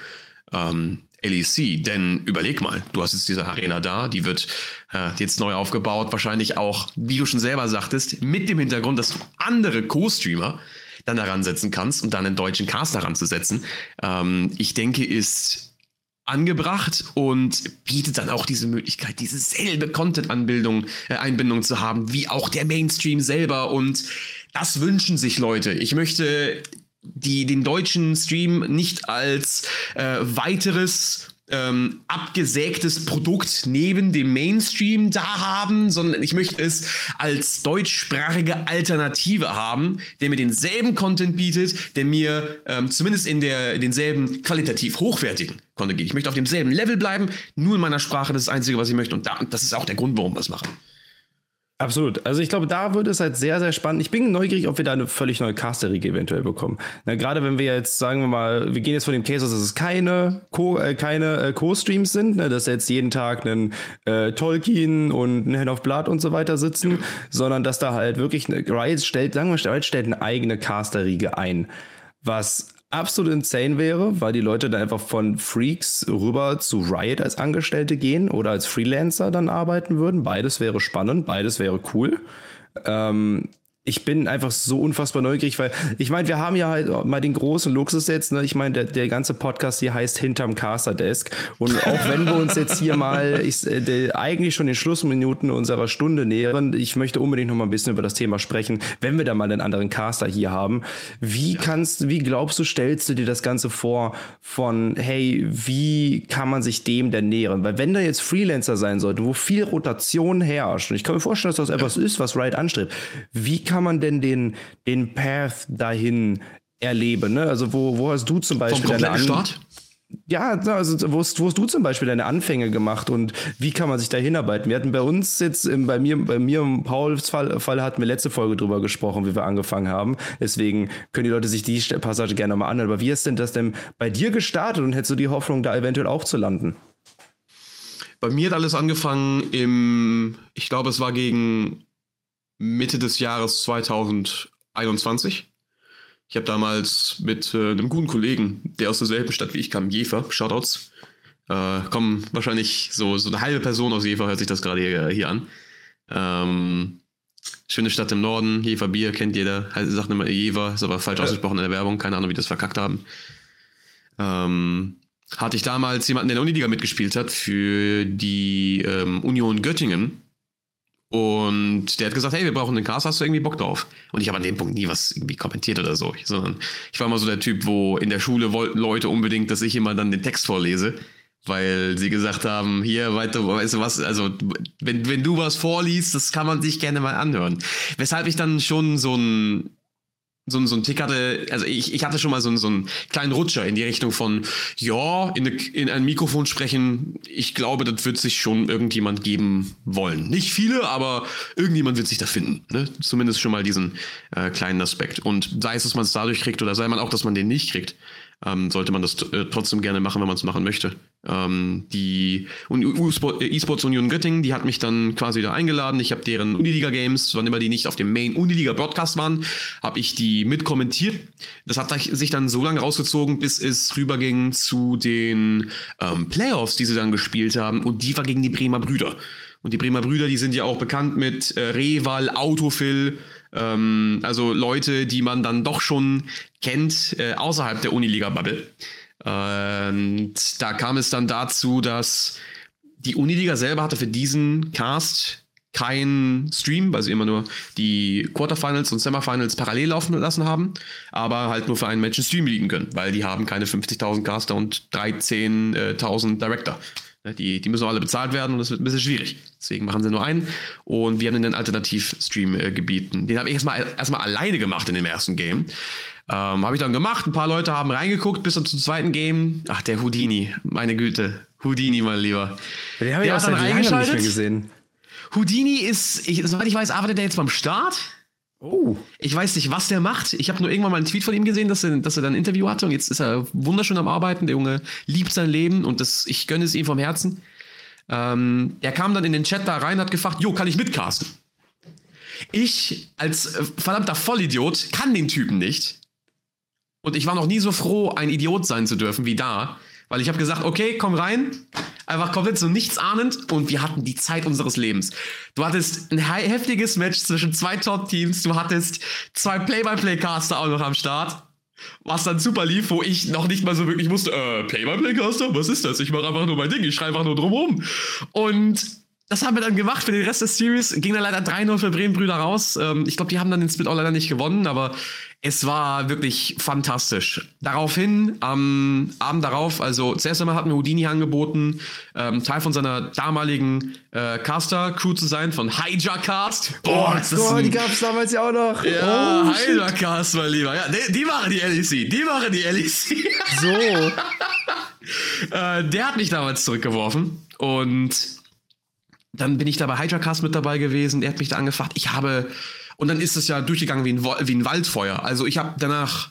[0.52, 1.82] ähm, LEC.
[1.82, 4.46] Denn überleg mal, du hast jetzt diese Arena da, die wird
[4.92, 9.10] äh, jetzt neu aufgebaut, wahrscheinlich auch, wie du schon selber sagtest, mit dem Hintergrund, dass
[9.10, 10.60] du andere Co-Streamer
[11.06, 13.64] dann daran setzen kannst und dann einen deutschen Cast daran zu setzen.
[14.02, 15.67] Ähm, ich denke, ist
[16.28, 22.28] angebracht und bietet dann auch diese Möglichkeit, diese selbe Content-Anbindung, äh, Einbindung zu haben, wie
[22.28, 23.70] auch der Mainstream selber.
[23.70, 24.04] Und
[24.52, 25.72] das wünschen sich Leute.
[25.72, 26.62] Ich möchte
[27.02, 29.62] die, den deutschen Stream nicht als
[29.94, 36.88] äh, weiteres ähm, abgesägtes Produkt neben dem Mainstream da haben, sondern ich möchte es
[37.18, 43.78] als deutschsprachige Alternative haben, der mir denselben Content bietet, der mir ähm, zumindest in der
[43.78, 46.10] denselben qualitativ hochwertigen Content gibt.
[46.10, 48.88] Ich möchte auf demselben Level bleiben, nur in meiner Sprache, das ist das Einzige, was
[48.88, 49.14] ich möchte.
[49.14, 50.68] Und da, das ist auch der Grund, warum wir es machen.
[51.80, 52.26] Absolut.
[52.26, 54.02] Also ich glaube, da wird es halt sehr, sehr spannend.
[54.02, 56.76] Ich bin neugierig, ob wir da eine völlig neue Caster-Riege eventuell bekommen.
[57.04, 59.52] Na, gerade wenn wir jetzt, sagen wir mal, wir gehen jetzt von dem Case aus,
[59.52, 63.74] dass es keine Co- äh, keine äh, Co-Streams sind, ne, dass jetzt jeden Tag ein
[64.06, 66.98] äh, Tolkien und ein Hand of Blood und so weiter sitzen,
[67.30, 71.38] sondern dass da halt wirklich eine, Riot stellt, sagen wir, Riot stellt eine eigene Caster-Riege
[71.38, 71.68] ein.
[72.24, 77.36] Was absolut insane wäre, weil die Leute dann einfach von Freaks rüber zu Riot als
[77.36, 80.22] Angestellte gehen oder als Freelancer dann arbeiten würden.
[80.22, 82.20] Beides wäre spannend, beides wäre cool.
[82.84, 83.48] Ähm,
[83.88, 87.32] ich bin einfach so unfassbar neugierig, weil ich meine, wir haben ja halt mal den
[87.32, 88.44] großen Luxus jetzt, ne?
[88.44, 91.30] Ich meine, der, der ganze Podcast hier heißt Hinterm Caster Desk.
[91.58, 95.50] Und auch wenn wir uns jetzt hier mal ich, äh, der, eigentlich schon den Schlussminuten
[95.50, 99.16] unserer Stunde nähern, ich möchte unbedingt noch mal ein bisschen über das Thema sprechen, wenn
[99.16, 100.82] wir da mal einen anderen Caster hier haben.
[101.20, 106.50] Wie kannst, wie glaubst du, stellst du dir das Ganze vor von, hey, wie kann
[106.50, 107.64] man sich dem denn nähern?
[107.64, 111.20] Weil wenn da jetzt Freelancer sein sollte, wo viel Rotation herrscht, und ich kann mir
[111.20, 112.92] vorstellen, dass das etwas ist, was Riot anstrebt,
[113.32, 114.56] wie kann kann man denn den,
[114.88, 116.40] den Path dahin
[116.80, 117.34] erleben?
[117.34, 117.42] Ne?
[117.42, 119.60] Also wo, wo hast du zum Beispiel Vom deine An Start?
[120.26, 123.88] Ja, also wo hast, wo hast du zum Beispiel deine Anfänge gemacht und wie kann
[123.88, 124.68] man sich da hinarbeiten?
[124.68, 128.02] Wir hatten bei uns jetzt, im, bei mir, bei mir im Pauls Fall, Fall hatten
[128.02, 130.16] wir letzte Folge drüber gesprochen, wie wir angefangen haben.
[130.40, 132.90] Deswegen können die Leute sich die Passage gerne mal anhören.
[132.90, 135.76] Aber wie ist denn das denn bei dir gestartet und hättest du die Hoffnung, da
[135.76, 136.74] eventuell auch zu landen?
[138.18, 141.84] Bei mir hat alles angefangen im, ich glaube, es war gegen
[142.58, 145.46] Mitte des Jahres 2021.
[146.28, 149.88] Ich habe damals mit äh, einem guten Kollegen, der aus derselben Stadt wie ich kam,
[149.88, 150.90] Jever, Shoutouts,
[151.48, 155.08] äh, kommen wahrscheinlich so, so eine halbe Person aus Jever, hört sich das gerade hier,
[155.08, 155.46] hier, an.
[156.10, 157.00] Ähm,
[157.66, 159.70] schöne Stadt im Norden, Jever Bier, kennt jeder.
[159.74, 161.24] Halt, sagt immer Jever, ist aber falsch ja.
[161.24, 163.06] ausgesprochen in der Werbung, keine Ahnung, wie die das verkackt haben.
[164.18, 164.96] Ähm,
[165.36, 170.22] hatte ich damals jemanden, der in der Uniliga mitgespielt hat für die ähm, Union Göttingen.
[171.10, 173.86] Und der hat gesagt, hey, wir brauchen einen Cast, hast du irgendwie Bock drauf?
[174.12, 176.56] Und ich habe an dem Punkt nie was irgendwie kommentiert oder so, sondern
[176.92, 179.74] ich war immer so der Typ, wo in der Schule wollten Leute unbedingt, dass ich
[179.74, 180.98] immer dann den Text vorlese,
[181.46, 184.30] weil sie gesagt haben, hier, weiter, weißt du was, also
[184.82, 187.58] wenn, wenn du was vorliest, das kann man sich gerne mal anhören.
[187.96, 189.77] Weshalb ich dann schon so ein
[190.48, 193.32] so, so ein Tick hatte, also ich, ich hatte schon mal so, so einen kleinen
[193.32, 194.42] Rutscher in die Richtung von,
[194.76, 200.28] ja, in, in ein Mikrofon sprechen, ich glaube, das wird sich schon irgendjemand geben wollen.
[200.28, 201.26] Nicht viele, aber
[201.56, 202.64] irgendjemand wird sich da finden.
[202.70, 202.88] Ne?
[203.00, 203.98] Zumindest schon mal diesen
[204.34, 205.20] äh, kleinen Aspekt.
[205.20, 207.48] Und sei es, dass man es dadurch kriegt oder sei man auch, dass man den
[207.48, 207.94] nicht kriegt
[208.44, 210.94] ähm, sollte man das äh, trotzdem gerne machen, wenn man es machen möchte.
[211.26, 215.98] Ähm, die äh, E-Sports Union Göttingen, die hat mich dann quasi da eingeladen.
[215.98, 219.44] Ich habe deren Uniliga Games, wann immer die nicht auf dem Main Uniliga Broadcast waren,
[219.82, 221.16] habe ich die mitkommentiert.
[221.66, 225.70] Das hat sich dann so lange rausgezogen, bis es rüberging zu den
[226.00, 227.82] ähm, Playoffs, die sie dann gespielt haben.
[227.82, 229.16] Und die war gegen die Bremer Brüder.
[229.62, 233.18] Und die Bremer Brüder, die sind ja auch bekannt mit äh, Reval, Autofill,
[233.52, 236.24] ähm, also Leute, die man dann doch schon
[236.60, 238.66] kennt äh, außerhalb der Uniliga-Bubble.
[239.24, 242.38] Und da kam es dann dazu, dass
[242.98, 247.44] die Uniliga selber hatte für diesen Cast keinen Stream, weil sie immer nur
[247.76, 250.74] die Quarterfinals und Semifinals parallel laufen lassen haben,
[251.12, 254.54] aber halt nur für einen Match Stream liegen können, weil die haben keine 50.000 Caster
[254.54, 256.78] und 13.000 Director.
[257.24, 259.36] Ne, die, die müssen alle bezahlt werden und das wird ein bisschen schwierig.
[259.60, 260.46] Deswegen machen sie nur einen.
[260.84, 263.26] Und wir haben den Alternativ-Stream äh, gebieten.
[263.26, 265.66] Den habe ich erstmal erstmal alleine gemacht in dem ersten Game.
[266.30, 267.26] Ähm, habe ich dann gemacht.
[267.26, 269.64] Ein paar Leute haben reingeguckt bis zum zweiten Game.
[269.68, 271.46] Ach, der Houdini, meine Güte.
[271.64, 272.56] Houdini, mein Lieber.
[273.00, 274.70] Den habe ich auch seit lange nicht mehr gesehen.
[275.34, 277.98] Houdini ist, ich, soweit ich weiß, arbeitet er jetzt beim Start.
[278.60, 278.96] Oh.
[279.18, 280.32] Ich weiß nicht, was der macht.
[280.32, 282.32] Ich habe nur irgendwann mal einen Tweet von ihm gesehen, dass er, dass er dann
[282.32, 284.46] ein Interview hatte und jetzt ist er wunderschön am Arbeiten.
[284.46, 287.42] Der Junge liebt sein Leben und das, ich gönne es ihm vom Herzen.
[288.08, 291.28] Ähm, er kam dann in den Chat da rein, hat gefragt, jo, kann ich mitcasten?
[292.50, 296.00] Ich als äh, verdammter Vollidiot kann den Typen nicht.
[297.02, 299.78] Und ich war noch nie so froh, ein Idiot sein zu dürfen wie da.
[300.08, 301.50] Weil ich habe gesagt, okay, komm rein.
[302.06, 305.10] Einfach komplett so nichts ahnend und wir hatten die Zeit unseres Lebens.
[305.54, 308.42] Du hattest ein heftiges Match zwischen zwei Top-Teams.
[308.42, 309.02] Du hattest
[309.34, 311.42] zwei Play-by-Play-Caster auch noch am Start.
[312.04, 315.54] Was dann super lief, wo ich noch nicht mal so wirklich wusste, äh, Play-by-Play-Caster?
[315.54, 316.00] Was ist das?
[316.00, 317.82] Ich mache einfach nur mein Ding, ich schreibe einfach nur drumherum.
[318.32, 318.84] Und
[319.28, 320.94] das haben wir dann gemacht für den Rest der Series.
[320.96, 322.78] Ging dann leider 3-0 für Bremen Brüder raus.
[322.80, 324.92] Ähm, ich glaube, die haben dann den Split auch leider nicht gewonnen, aber
[325.42, 327.46] es war wirklich fantastisch.
[327.60, 331.80] Daraufhin, am Abend darauf, also zuerst einmal hat mir Houdini angeboten,
[332.14, 336.82] ähm, Teil von seiner damaligen äh, Caster-Crew zu sein, von Hijackcast.
[336.82, 338.82] Boah, oh, das oh, die gab es damals ja auch noch.
[338.82, 340.74] Ja, oh, Hijackcast, mein Lieber.
[340.74, 342.10] Ja, die, die machen die LEC.
[342.10, 342.90] Die machen die LEC.
[343.60, 343.68] So.
[345.54, 348.37] äh, der hat mich damals zurückgeworfen und
[349.38, 351.22] dann bin ich da bei Hijackcast mit dabei gewesen.
[351.22, 351.92] Er hat mich da angefragt.
[351.94, 352.50] Ich habe
[352.98, 355.22] und dann ist es ja durchgegangen wie ein, wie ein Waldfeuer.
[355.22, 356.30] Also ich habe danach,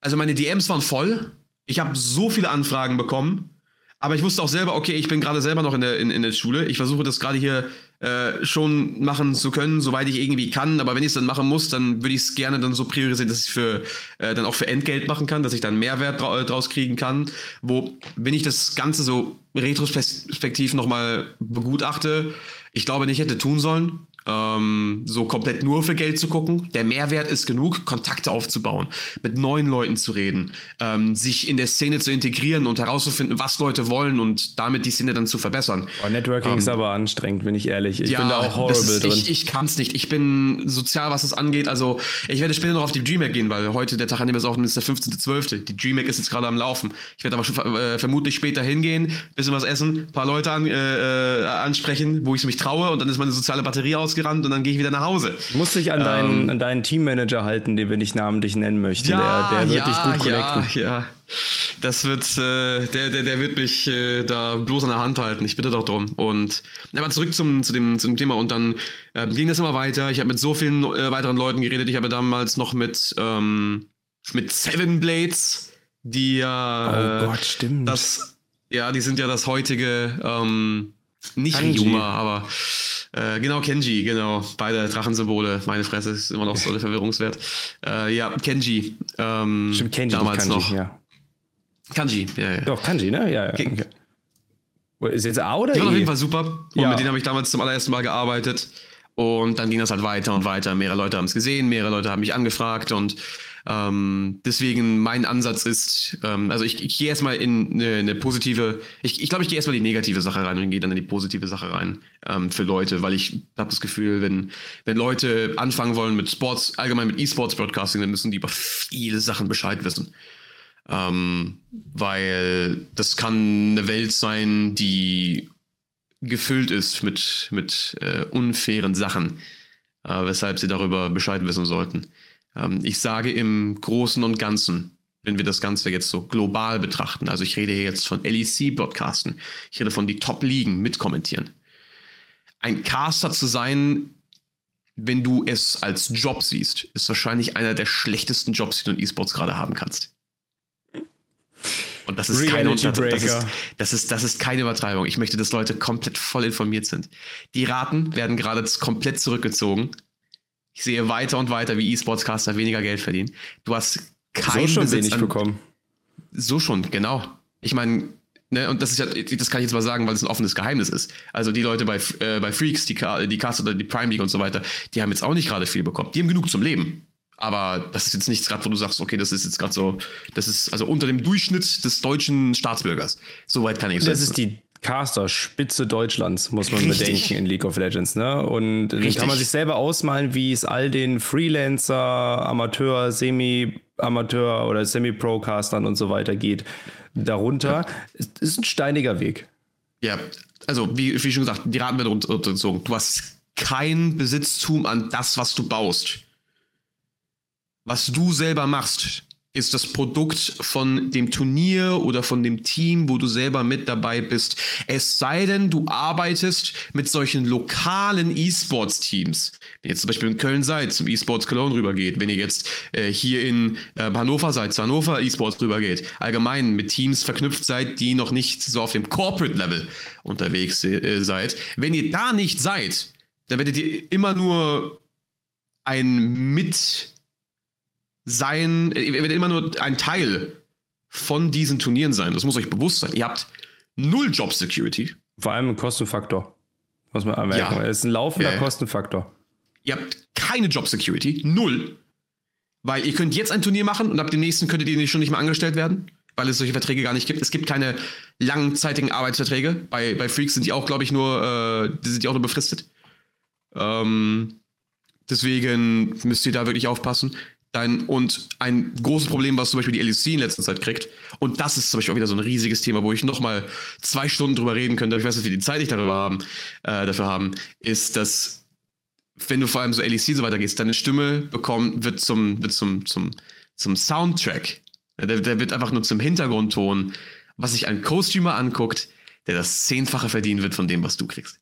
[0.00, 1.30] also meine DMs waren voll.
[1.66, 3.50] Ich habe so viele Anfragen bekommen.
[3.98, 6.22] Aber ich wusste auch selber, okay, ich bin gerade selber noch in der, in, in
[6.22, 6.64] der Schule.
[6.64, 7.68] Ich versuche das gerade hier
[8.00, 10.80] äh, schon machen zu können, soweit ich irgendwie kann.
[10.80, 13.28] Aber wenn ich es dann machen muss, dann würde ich es gerne dann so priorisieren,
[13.28, 13.82] dass ich für
[14.18, 17.30] äh, dann auch für Entgelt machen kann, dass ich dann Mehrwert dra draus kriegen kann.
[17.60, 22.32] Wo, wenn ich das Ganze so retrospektiv nochmal begutachte,
[22.72, 26.68] ich glaube nicht hätte tun sollen ähm, so komplett nur für Geld zu gucken.
[26.74, 28.88] Der Mehrwert ist genug, Kontakte aufzubauen,
[29.22, 33.58] mit neuen Leuten zu reden, ähm, sich in der Szene zu integrieren und herauszufinden, was
[33.58, 35.88] Leute wollen und damit die Szene dann zu verbessern.
[36.04, 38.00] Oh, Networking ähm, ist aber anstrengend, bin ich ehrlich.
[38.00, 39.12] Ich ja, bin da auch horrible ist, drin.
[39.12, 39.94] Ich, ich kann es nicht.
[39.94, 41.68] Ich bin sozial, was das angeht.
[41.68, 44.36] Also ich werde später noch auf die DreamHack gehen, weil heute der Tag an dem
[44.36, 45.64] ist auch ist der 15.12.
[45.64, 46.92] Die DreamHack ist jetzt gerade am Laufen.
[47.16, 51.40] Ich werde aber schon, äh, vermutlich später hingehen, bisschen was essen, paar Leute an, äh,
[51.40, 54.50] äh ansprechen, wo ich mich traue und dann ist meine soziale Batterie ausgegangen ausgerannt und
[54.50, 55.36] dann gehe ich wieder nach Hause.
[55.52, 58.80] Du musst dich an, deinen, ähm, an deinen Teammanager halten, den wir nicht namentlich nennen
[58.80, 59.10] möchten.
[59.10, 60.82] Ja, der, der wird ja, dich gut connecten.
[60.82, 61.06] Ja, ja.
[61.80, 65.44] Das wird, äh, der, der, der wird mich äh, da bloß an der Hand halten.
[65.44, 66.12] Ich bitte doch drum.
[66.16, 66.62] Und
[66.94, 68.34] aber zurück zum, zu, dem, zum Thema.
[68.34, 68.74] Und dann
[69.14, 70.10] äh, ging das immer weiter.
[70.10, 71.88] Ich habe mit so vielen äh, weiteren Leuten geredet.
[71.88, 73.86] Ich habe damals noch mit, ähm,
[74.32, 77.22] mit Seven Blades, die ja.
[77.22, 77.88] oh Gott, stimmt.
[77.88, 78.36] Das,
[78.68, 80.94] ja, die sind ja das heutige, ähm,
[81.36, 82.48] nicht Ryuma, aber
[83.12, 84.44] äh, genau, Kenji, genau.
[84.56, 85.60] Beide Drachensymbole.
[85.66, 87.38] Meine Fresse ist immer noch so Verwirrungswert.
[87.84, 88.96] Äh, ja, Kenji.
[89.18, 90.72] Ähm, Stimmt, Kenji, damals Kanji, noch.
[90.72, 91.00] Ja.
[91.94, 92.60] Kanji, ja, ja.
[92.60, 93.32] Doch, Kanji, ne?
[93.32, 93.52] Ja, ja.
[93.52, 93.84] Okay.
[95.12, 96.40] Ist jetzt A oder Die waren auf jeden Fall super.
[96.74, 96.88] Und ja.
[96.88, 98.68] mit denen habe ich damals zum allerersten Mal gearbeitet.
[99.16, 100.74] Und dann ging das halt weiter und weiter.
[100.74, 103.16] Mehrere Leute haben es gesehen, mehrere Leute haben mich angefragt und
[103.66, 108.80] Ähm, deswegen mein Ansatz ist, ähm, also ich, ich gehe erstmal in eine, eine positive,
[109.02, 111.02] ich, ich glaube, ich gehe erstmal die negative Sache rein und gehe dann in die
[111.02, 114.50] positive Sache rein ähm, für Leute, weil ich habe das Gefühl, wenn,
[114.84, 119.20] wenn Leute anfangen wollen mit Sports, allgemein mit E-Sports Broadcasting, dann müssen die über viele
[119.20, 120.14] Sachen Bescheid wissen.
[120.88, 125.50] Ähm, weil das kann eine Welt sein, die
[126.20, 129.38] gefüllt ist mit, mit äh, unfairen Sachen,
[130.04, 132.08] äh, weshalb sie darüber Bescheid wissen sollten.
[132.56, 137.28] Ähm, ich sage im Großen und Ganzen, wenn wir das Ganze jetzt so global betrachten,
[137.28, 139.38] also ich rede hier jetzt von LEC-Broadcasten,
[139.70, 141.50] ich rede von die Top-Ligen mitkommentieren.
[142.60, 144.14] Ein Caster zu sein,
[144.96, 149.02] wenn du es als Job siehst, ist wahrscheinlich einer der schlechtesten Jobs, die du in
[149.02, 150.12] E-Sports gerade haben kannst.
[152.06, 152.84] Und das ist, keine das,
[153.22, 153.46] ist,
[153.76, 155.06] das, ist, das ist keine Übertreibung.
[155.06, 157.08] Ich möchte, dass Leute komplett voll informiert sind.
[157.54, 159.90] Die Raten werden gerade komplett zurückgezogen.
[160.80, 163.32] Ich sehe weiter und weiter, wie E-Sportscaster weniger Geld verdienen.
[163.64, 165.58] Du hast kein so schon Besitz wenig an, bekommen.
[166.32, 167.22] So schon, genau.
[167.60, 168.08] Ich meine,
[168.48, 170.54] ne, und das ist ja, das kann ich jetzt mal sagen, weil es ein offenes
[170.54, 171.12] Geheimnis ist.
[171.34, 174.30] Also die Leute bei, äh, bei Freaks, die, die Cast oder die Prime League und
[174.30, 174.62] so weiter,
[174.94, 176.12] die haben jetzt auch nicht gerade viel bekommen.
[176.14, 177.06] Die haben genug zum Leben.
[177.36, 179.98] Aber das ist jetzt nichts gerade, wo du sagst, okay, das ist jetzt gerade so,
[180.32, 183.18] das ist also unter dem Durchschnitt des deutschen Staatsbürgers.
[183.46, 184.12] Soweit kann ich sagen.
[184.12, 186.98] Das ist die Caster-Spitze Deutschlands, muss man Richtig.
[186.98, 188.16] bedenken in League of Legends.
[188.16, 188.42] Ne?
[188.42, 194.84] Und dann kann man sich selber ausmalen, wie es all den Freelancer, Amateur, Semi-Amateur oder
[194.84, 196.64] Semi-Pro-Castern und so weiter geht.
[197.14, 197.84] Darunter
[198.18, 198.26] ja.
[198.40, 199.46] ist ein steiniger Weg.
[200.02, 200.18] Ja,
[200.66, 202.84] also wie, wie schon gesagt, die Raten werden runtergezogen.
[202.84, 206.20] Du hast kein Besitztum an das, was du baust
[207.84, 213.18] was du selber machst, ist das Produkt von dem Turnier oder von dem Team, wo
[213.18, 214.56] du selber mit dabei bist.
[214.86, 219.52] Es sei denn, du arbeitest mit solchen lokalen E-Sports-Teams.
[219.82, 222.68] Wenn ihr jetzt zum Beispiel in Köln seid, zum E-Sports Cologne rübergeht, wenn ihr jetzt
[222.92, 227.98] äh, hier in äh, Hannover seid, zu Hannover E-Sports rübergeht, allgemein mit Teams verknüpft seid,
[227.98, 229.88] die noch nicht so auf dem Corporate-Level
[230.22, 231.56] unterwegs äh, seid.
[231.76, 233.12] Wenn ihr da nicht seid,
[233.48, 235.00] dann werdet ihr immer nur
[235.84, 237.10] ein mit
[238.30, 240.52] sein, ihr werdet immer nur ein Teil
[241.08, 242.32] von diesen Turnieren sein.
[242.32, 243.12] Das muss euch bewusst sein.
[243.12, 243.46] Ihr habt
[243.96, 245.14] null Job Security.
[245.38, 246.56] Vor allem ein Kostenfaktor.
[247.12, 247.76] Muss man anmerken.
[247.76, 247.82] Ja.
[247.82, 249.34] Es ist ein laufender ja, Kostenfaktor.
[249.82, 251.42] Ihr habt keine Job Security.
[251.44, 251.96] Null.
[252.82, 255.30] Weil ihr könnt jetzt ein Turnier machen und ab dem nächsten könntet ihr schon nicht
[255.30, 257.42] mehr angestellt werden, weil es solche Verträge gar nicht gibt.
[257.42, 257.96] Es gibt keine
[258.38, 259.74] langzeitigen Arbeitsverträge.
[259.90, 262.42] Bei, bei Freaks sind die auch, glaube ich, nur, äh, die sind die auch nur
[262.42, 262.88] befristet.
[263.74, 264.60] Ähm,
[265.28, 267.36] deswegen müsst ihr da wirklich aufpassen.
[267.72, 271.08] Dein, und ein großes Problem, was zum Beispiel die LEC in letzter Zeit kriegt,
[271.38, 273.64] und das ist zum Beispiel auch wieder so ein riesiges Thema, wo ich nochmal
[274.00, 276.38] zwei Stunden drüber reden könnte, ich weiß nicht, wie viel Zeit ich darüber haben,
[276.82, 278.60] äh, dafür haben, ist, dass
[279.48, 283.06] wenn du vor allem so LEC so weitergehst, deine Stimme bekommt, wird zum, wird zum,
[283.06, 283.30] zum,
[283.76, 284.80] zum Soundtrack.
[285.20, 287.12] Der, der wird einfach nur zum Hintergrundton,
[287.56, 289.08] was sich ein Co-Streamer anguckt,
[289.46, 291.60] der das Zehnfache verdienen wird von dem, was du kriegst.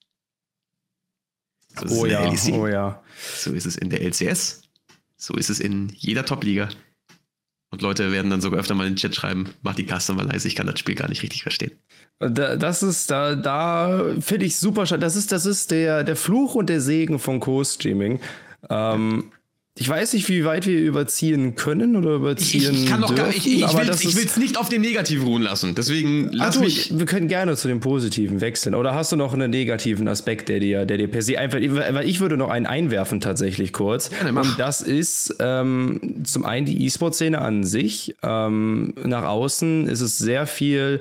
[1.85, 2.55] So oh ja, LEC.
[2.55, 3.03] oh ja.
[3.37, 4.63] So ist es in der LCS.
[5.21, 6.69] So ist es in jeder Top-Liga.
[7.71, 10.49] Und Leute werden dann sogar öfter mal in den Chat schreiben, mach die mal leise,
[10.49, 11.73] ich kann das Spiel gar nicht richtig verstehen.
[12.19, 16.71] Das ist, da, da finde ich super, das ist, das ist der, der Fluch und
[16.71, 18.21] der Segen von Co-Streaming.
[18.71, 19.33] Ähm,
[19.81, 23.29] ich weiß nicht, wie weit wir überziehen können oder überziehen ich, ich kann dürfen, gar,
[23.29, 25.75] ich, ich, ich will es nicht auf dem Negativen ruhen lassen.
[25.77, 26.99] Deswegen lass also, mich.
[26.99, 28.75] Wir können gerne zu dem Positiven wechseln.
[28.75, 32.09] Oder hast du noch einen negativen Aspekt, der dir, der dir per se einfach, weil
[32.09, 34.11] ich würde noch einen einwerfen tatsächlich kurz.
[34.11, 34.43] Gerne, mach.
[34.43, 38.17] Und das ist ähm, zum einen die E-Sport-Szene an sich.
[38.23, 41.01] Ähm, nach außen ist es sehr viel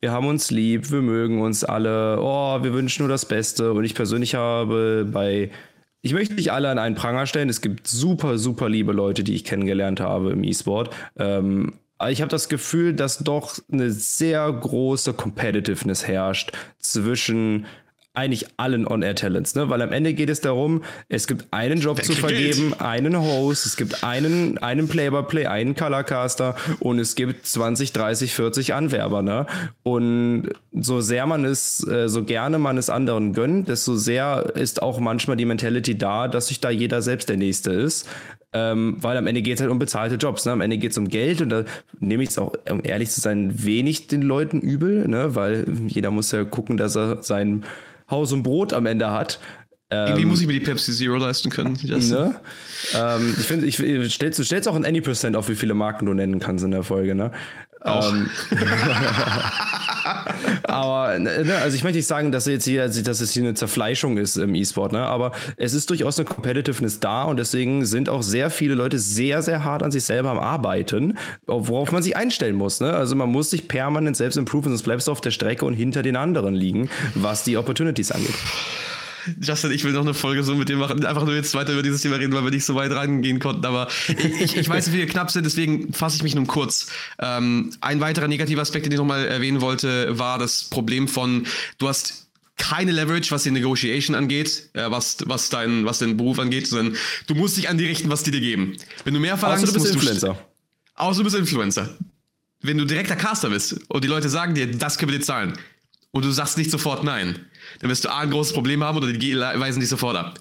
[0.00, 3.72] wir haben uns lieb, wir mögen uns alle, oh, wir wünschen nur das Beste.
[3.72, 5.50] Und ich persönlich habe bei
[6.04, 7.48] ich möchte nicht alle an einen Pranger stellen.
[7.48, 10.94] Es gibt super, super liebe Leute, die ich kennengelernt habe im E-Sport.
[11.16, 11.78] Ähm,
[12.10, 17.64] ich habe das Gefühl, dass doch eine sehr große Competitiveness herrscht zwischen
[18.14, 19.68] eigentlich allen On-Air-Talents, ne?
[19.68, 22.80] Weil am Ende geht es darum, es gibt einen Job Wer zu vergeben, Geld?
[22.80, 28.72] einen Host, es gibt einen, einen Play-by-Play, einen Colorcaster und es gibt 20, 30, 40
[28.72, 29.46] Anwerber, ne?
[29.82, 34.80] Und so sehr man es, äh, so gerne man es anderen gönnt, desto sehr ist
[34.80, 38.08] auch manchmal die Mentality da, dass sich da jeder selbst der Nächste ist.
[38.52, 40.46] Ähm, weil am Ende geht es halt um bezahlte Jobs.
[40.46, 40.52] Ne?
[40.52, 41.64] Am Ende geht es um Geld und da
[41.98, 45.34] nehme ich es auch, um ehrlich zu sein, wenig den Leuten übel, ne?
[45.34, 47.64] weil jeder muss ja gucken, dass er sein
[48.10, 49.38] Haus und Brot am Ende hat.
[49.90, 51.76] Ähm, Wie muss ich mir die Pepsi Zero leisten können?
[51.84, 52.40] Ne?
[52.94, 56.06] Ähm, ich finde, ich, stellst, du stellst auch ein Any Percent auf, wie viele Marken
[56.06, 57.32] du nennen kannst in der Folge, ne?
[57.84, 58.30] Ähm,
[60.64, 64.16] aber, ne, also ich möchte nicht sagen, dass jetzt hier, dass es hier eine Zerfleischung
[64.16, 65.00] ist im E-Sport, ne?
[65.00, 69.42] aber es ist durchaus eine Competitiveness da und deswegen sind auch sehr viele Leute sehr,
[69.42, 72.80] sehr hart an sich selber am Arbeiten, worauf man sich einstellen muss.
[72.80, 72.92] Ne?
[72.92, 76.02] Also man muss sich permanent selbst improven, sonst bleibst du auf der Strecke und hinter
[76.02, 78.34] den anderen liegen, was die Opportunities angeht.
[79.40, 81.04] Justin, ich will noch eine Folge so mit dir machen.
[81.04, 83.64] Einfach nur jetzt weiter über dieses Thema reden, weil wir nicht so weit reingehen konnten.
[83.64, 86.88] Aber ich, ich weiß, wie wir knapp sind, deswegen fasse ich mich nur kurz.
[87.18, 91.46] Ähm, ein weiterer negativer Aspekt, den ich nochmal erwähnen wollte, war das Problem von,
[91.78, 92.24] du hast
[92.56, 96.96] keine Leverage, was die Negotiation angeht, äh, was, was, dein, was deinen Beruf angeht, sondern
[97.26, 98.76] du musst dich an die richten, was die dir geben.
[99.04, 100.28] Wenn du mehr verlangst, außer du bist Influencer.
[100.28, 101.96] Du, außer du bist Influencer.
[102.62, 105.58] Wenn du direkter Caster bist und die Leute sagen dir, das können wir dir zahlen,
[106.14, 107.44] und du sagst nicht sofort nein,
[107.80, 110.38] dann wirst du A, ein großes Problem haben oder die weisen dich sofort ab.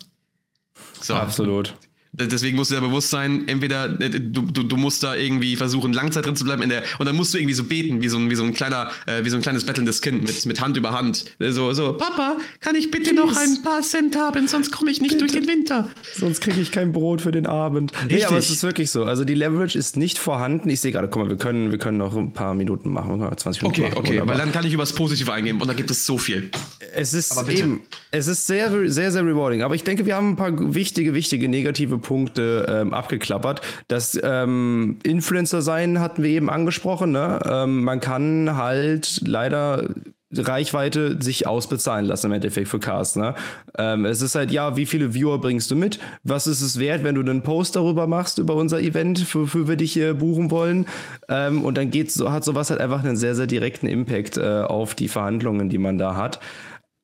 [1.02, 1.16] So.
[1.16, 1.74] Absolut.
[2.16, 5.94] Deswegen musst du dir bewusst sein, entweder äh, du, du, du musst da irgendwie versuchen,
[5.94, 8.18] Langzeit drin zu bleiben in der, und dann musst du irgendwie so beten, wie so
[8.20, 10.78] ein, wie so ein kleiner, äh, wie so ein kleines bettelndes Kind mit, mit Hand
[10.78, 11.26] über Hand.
[11.40, 13.16] So, so, Papa, kann ich bitte Please.
[13.16, 15.26] noch ein paar Cent haben, sonst komme ich nicht bitte.
[15.26, 15.90] durch den Winter.
[16.16, 17.92] Sonst kriege ich kein Brot für den Abend.
[17.94, 18.18] Richtig.
[18.20, 19.06] Nee, aber es ist wirklich so.
[19.06, 20.70] Also die Leverage ist nicht vorhanden.
[20.70, 23.64] Ich sehe gerade, guck mal, wir können, wir können noch ein paar Minuten machen, 20
[23.64, 23.82] Minuten.
[23.82, 26.06] Okay, machen, okay, weil dann kann ich über das Positive eingehen und da gibt es
[26.06, 26.52] so viel.
[26.96, 27.82] Es ist eben,
[28.12, 29.64] es ist sehr, sehr, sehr rewarding.
[29.64, 33.62] Aber ich denke, wir haben ein paar wichtige, wichtige negative Punkte ähm, abgeklappert.
[33.88, 37.12] Das ähm, Influencer sein hatten wir eben angesprochen.
[37.12, 37.40] Ne?
[37.46, 39.90] Ähm, man kann halt leider
[40.36, 43.18] Reichweite sich ausbezahlen lassen im Endeffekt für Cast.
[43.18, 43.36] Ne?
[43.78, 46.00] Ähm, es ist halt, ja, wie viele Viewer bringst du mit?
[46.24, 49.76] Was ist es wert, wenn du einen Post darüber machst, über unser Event, wofür wir
[49.76, 50.88] dich hier buchen wollen?
[51.30, 54.62] Ähm, und dann geht, so, hat sowas halt einfach einen sehr, sehr direkten Impact äh,
[54.62, 56.40] auf die Verhandlungen, die man da hat.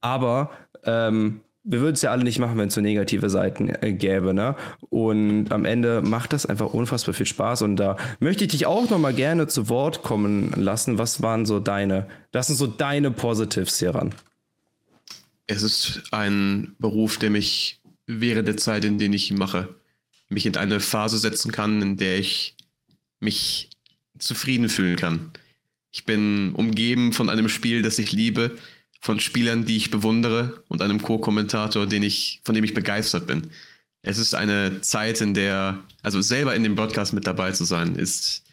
[0.02, 0.50] Aber
[0.86, 4.34] ähm, wir würden es ja alle nicht machen, wenn es so negative Seiten äh, gäbe,
[4.34, 4.56] ne?
[4.90, 7.62] Und am Ende macht das einfach unfassbar viel Spaß.
[7.62, 10.98] Und da möchte ich dich auch noch mal gerne zu Wort kommen lassen.
[10.98, 14.16] Was waren so deine, das sind so deine Positives hier ran?
[15.46, 19.76] Es ist ein Beruf, der mich während der Zeit, in der ich ihn mache,
[20.28, 22.56] mich in eine Phase setzen kann, in der ich
[23.20, 23.70] mich
[24.18, 25.32] zufrieden fühlen kann.
[25.92, 28.58] Ich bin umgeben von einem Spiel, das ich liebe
[29.00, 32.04] von Spielern, die ich bewundere und einem Co-Kommentator, von dem
[32.64, 33.52] ich begeistert bin.
[34.02, 37.96] Es ist eine Zeit, in der, also selber in dem Broadcast mit dabei zu sein,
[37.96, 38.44] ist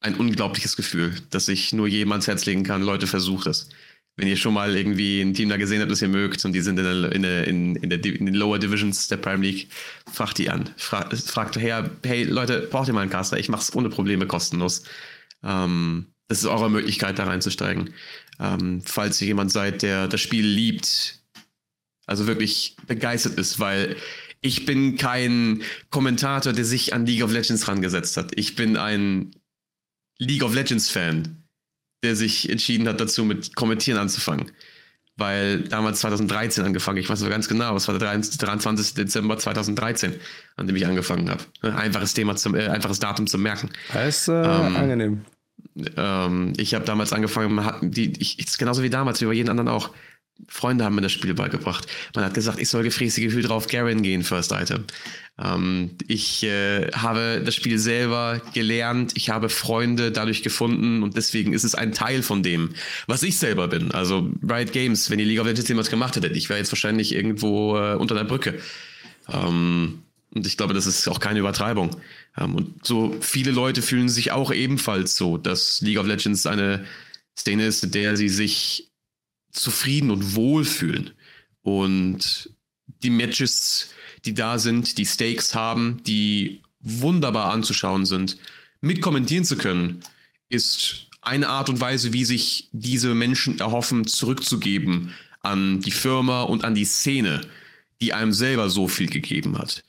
[0.00, 2.82] ein unglaubliches Gefühl, das ich nur jedem ans Herz legen kann.
[2.82, 3.70] Leute, versucht es.
[4.16, 6.60] Wenn ihr schon mal irgendwie ein Team da gesehen habt, das ihr mögt und die
[6.60, 9.68] sind in, der, in, der, in, der, in den Lower Divisions der Prime League,
[10.12, 10.70] fragt die an.
[10.76, 13.38] Fra fragt, hey, hey Leute, braucht ihr mal einen Caster?
[13.38, 14.84] Ich mach's ohne Probleme kostenlos.
[15.42, 17.94] Ähm, das ist eure Möglichkeit, da reinzusteigen.
[18.40, 21.20] Ähm, falls ihr jemand seid, der das Spiel liebt,
[22.06, 23.94] also wirklich begeistert ist, weil
[24.40, 28.32] ich bin kein Kommentator, der sich an League of Legends rangesetzt hat.
[28.34, 29.30] Ich bin ein
[30.18, 31.44] League of Legends Fan,
[32.02, 34.50] der sich entschieden hat, dazu mit Kommentieren anzufangen.
[35.16, 38.94] Weil damals 2013 angefangen, ich weiß aber ganz genau, es war der 23.
[38.94, 40.14] Dezember 2013,
[40.56, 41.44] an dem ich angefangen habe.
[41.62, 43.70] Einfaches Thema zum, äh, einfaches Datum zum Merken.
[43.92, 45.24] Das ist äh, ähm, angenehm.
[45.96, 49.50] Ähm, ich habe damals angefangen, hat, die, ich, ist genauso wie damals, wie bei jedem
[49.50, 49.90] anderen auch.
[50.48, 51.86] Freunde haben mir das Spiel beigebracht.
[52.14, 54.84] Man hat gesagt, ich soll gefräßige Gefühl drauf Garen gehen, First Item.
[55.38, 61.52] Ähm, ich äh, habe das Spiel selber gelernt, ich habe Freunde dadurch gefunden und deswegen
[61.52, 62.70] ist es ein Teil von dem,
[63.06, 63.92] was ich selber bin.
[63.92, 67.14] Also Riot Games, wenn die League of Legends jemals gemacht hätte, ich wäre jetzt wahrscheinlich
[67.14, 68.58] irgendwo äh, unter der Brücke.
[69.32, 70.02] Ähm,
[70.34, 71.96] und ich glaube, das ist auch keine Übertreibung.
[72.36, 76.84] Ähm, und so viele Leute fühlen sich auch ebenfalls so, dass League of Legends eine
[77.36, 78.90] Szene ist, in der sie sich
[79.50, 81.10] zufrieden und wohl fühlen.
[81.62, 82.50] Und
[83.02, 83.90] die Matches,
[84.24, 88.36] die da sind, die Stakes haben, die wunderbar anzuschauen sind,
[88.80, 90.00] mitkommentieren zu können,
[90.48, 96.64] ist eine Art und Weise, wie sich diese Menschen erhoffen, zurückzugeben an die Firma und
[96.64, 97.40] an die Szene,
[98.00, 99.84] die einem selber so viel gegeben hat.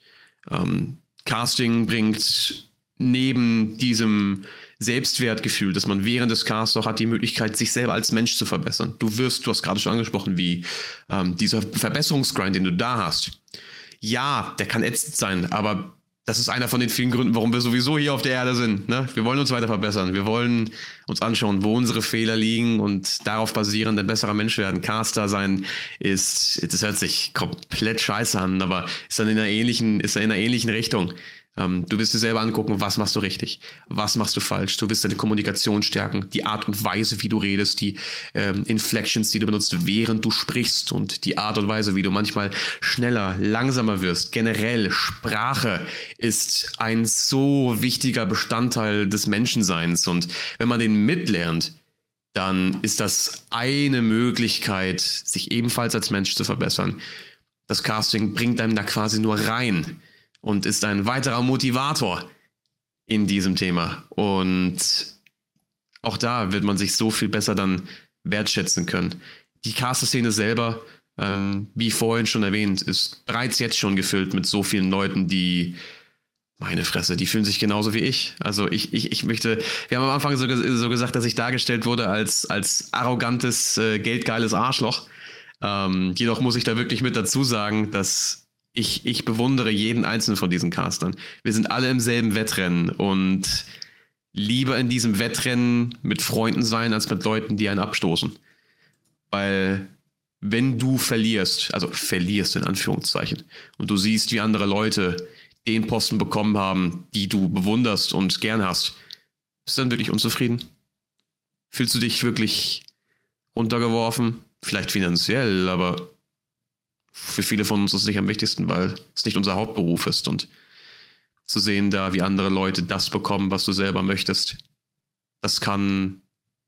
[0.50, 4.45] Ähm, Casting bringt neben diesem
[4.80, 8.45] Selbstwertgefühl, dass man während des Casts auch hat, die Möglichkeit, sich selber als Mensch zu
[8.45, 8.95] verbessern.
[8.99, 10.65] Du wirst, du hast gerade schon angesprochen, wie
[11.10, 13.31] ähm, dieser Verbesserungsgrind, den du da hast.
[13.99, 17.61] Ja, der kann ätzend sein, aber das ist einer von den vielen Gründen, warum wir
[17.61, 18.89] sowieso hier auf der Erde sind.
[18.89, 19.07] Ne?
[19.14, 20.15] Wir wollen uns weiter verbessern.
[20.15, 20.72] Wir wollen
[21.06, 24.81] uns anschauen, wo unsere Fehler liegen und darauf basierend ein besserer Mensch werden.
[24.81, 25.65] Caster sein
[25.99, 30.23] ist, das hört sich komplett scheiße an, aber ist dann in einer ähnlichen, ist in
[30.23, 31.14] einer ähnlichen Richtung.
[31.57, 34.76] Ähm, du wirst dir selber angucken, was machst du richtig, was machst du falsch.
[34.77, 37.98] Du wirst deine Kommunikation stärken, die Art und Weise, wie du redest, die
[38.34, 42.11] ähm, Inflections, die du benutzt, während du sprichst und die Art und Weise, wie du
[42.11, 42.52] manchmal
[42.82, 44.34] schneller, langsamer wirst.
[44.34, 45.86] Generell, Sprache
[46.18, 50.27] ist ein so wichtiger Bestandteil des Menschenseins und
[50.57, 51.73] wenn man den mitlernt,
[52.34, 56.99] dann ist das eine Möglichkeit, sich ebenfalls als Mensch zu verbessern.
[57.68, 60.02] Das Casting bringt einem da quasi nur rein
[60.46, 62.24] und ist ein weiterer Motivator
[63.08, 64.04] in diesem Thema.
[64.10, 64.78] Und
[66.04, 67.90] auch da wird man sich so viel besser dann
[68.24, 69.16] wertschätzen können.
[69.66, 70.82] Die Caster-Szene selber,
[71.18, 75.78] ähm, wie vorhin schon erwähnt, ist bereits jetzt schon gefüllt mit so vielen Leuten, die
[76.60, 78.36] meine Fresse, die fühlen sich genauso wie ich.
[78.40, 79.58] Also ich, ich, ich möchte,
[79.90, 83.98] wir haben am Anfang so, so gesagt, dass ich dargestellt wurde als, als arrogantes, äh,
[83.98, 85.08] geldgeiles Arschloch.
[85.64, 88.45] Ähm, jedoch muss ich da wirklich mit dazu sagen, dass
[88.76, 91.15] ich, ich bewundere jeden einzelnen von diesen Castern.
[91.43, 93.65] Wir sind alle im selben Wettrennen und
[94.34, 98.38] lieber in diesem Wettrennen mit Freunden sein, als mit Leuten, die einen abstoßen.
[99.31, 99.88] Weil
[100.41, 103.43] wenn du verlierst, also verlierst in Anführungszeichen,
[103.77, 105.27] und du siehst, wie andere Leute
[105.68, 108.95] den Posten bekommen haben, die du bewunderst und gern hast,
[109.65, 110.64] bist du dann wirklich unzufrieden?
[111.69, 112.84] Fühlst du dich wirklich
[113.56, 114.41] runtergeworfen?
[114.61, 116.15] Vielleicht finanziell, aber
[117.18, 120.28] für viele von uns ist es nicht am wichtigsten, weil es nicht unser Hauptberuf ist
[120.28, 120.50] und
[121.46, 124.58] zu sehen da, wie andere Leute das bekommen, was du selber möchtest,
[125.42, 126.22] das kann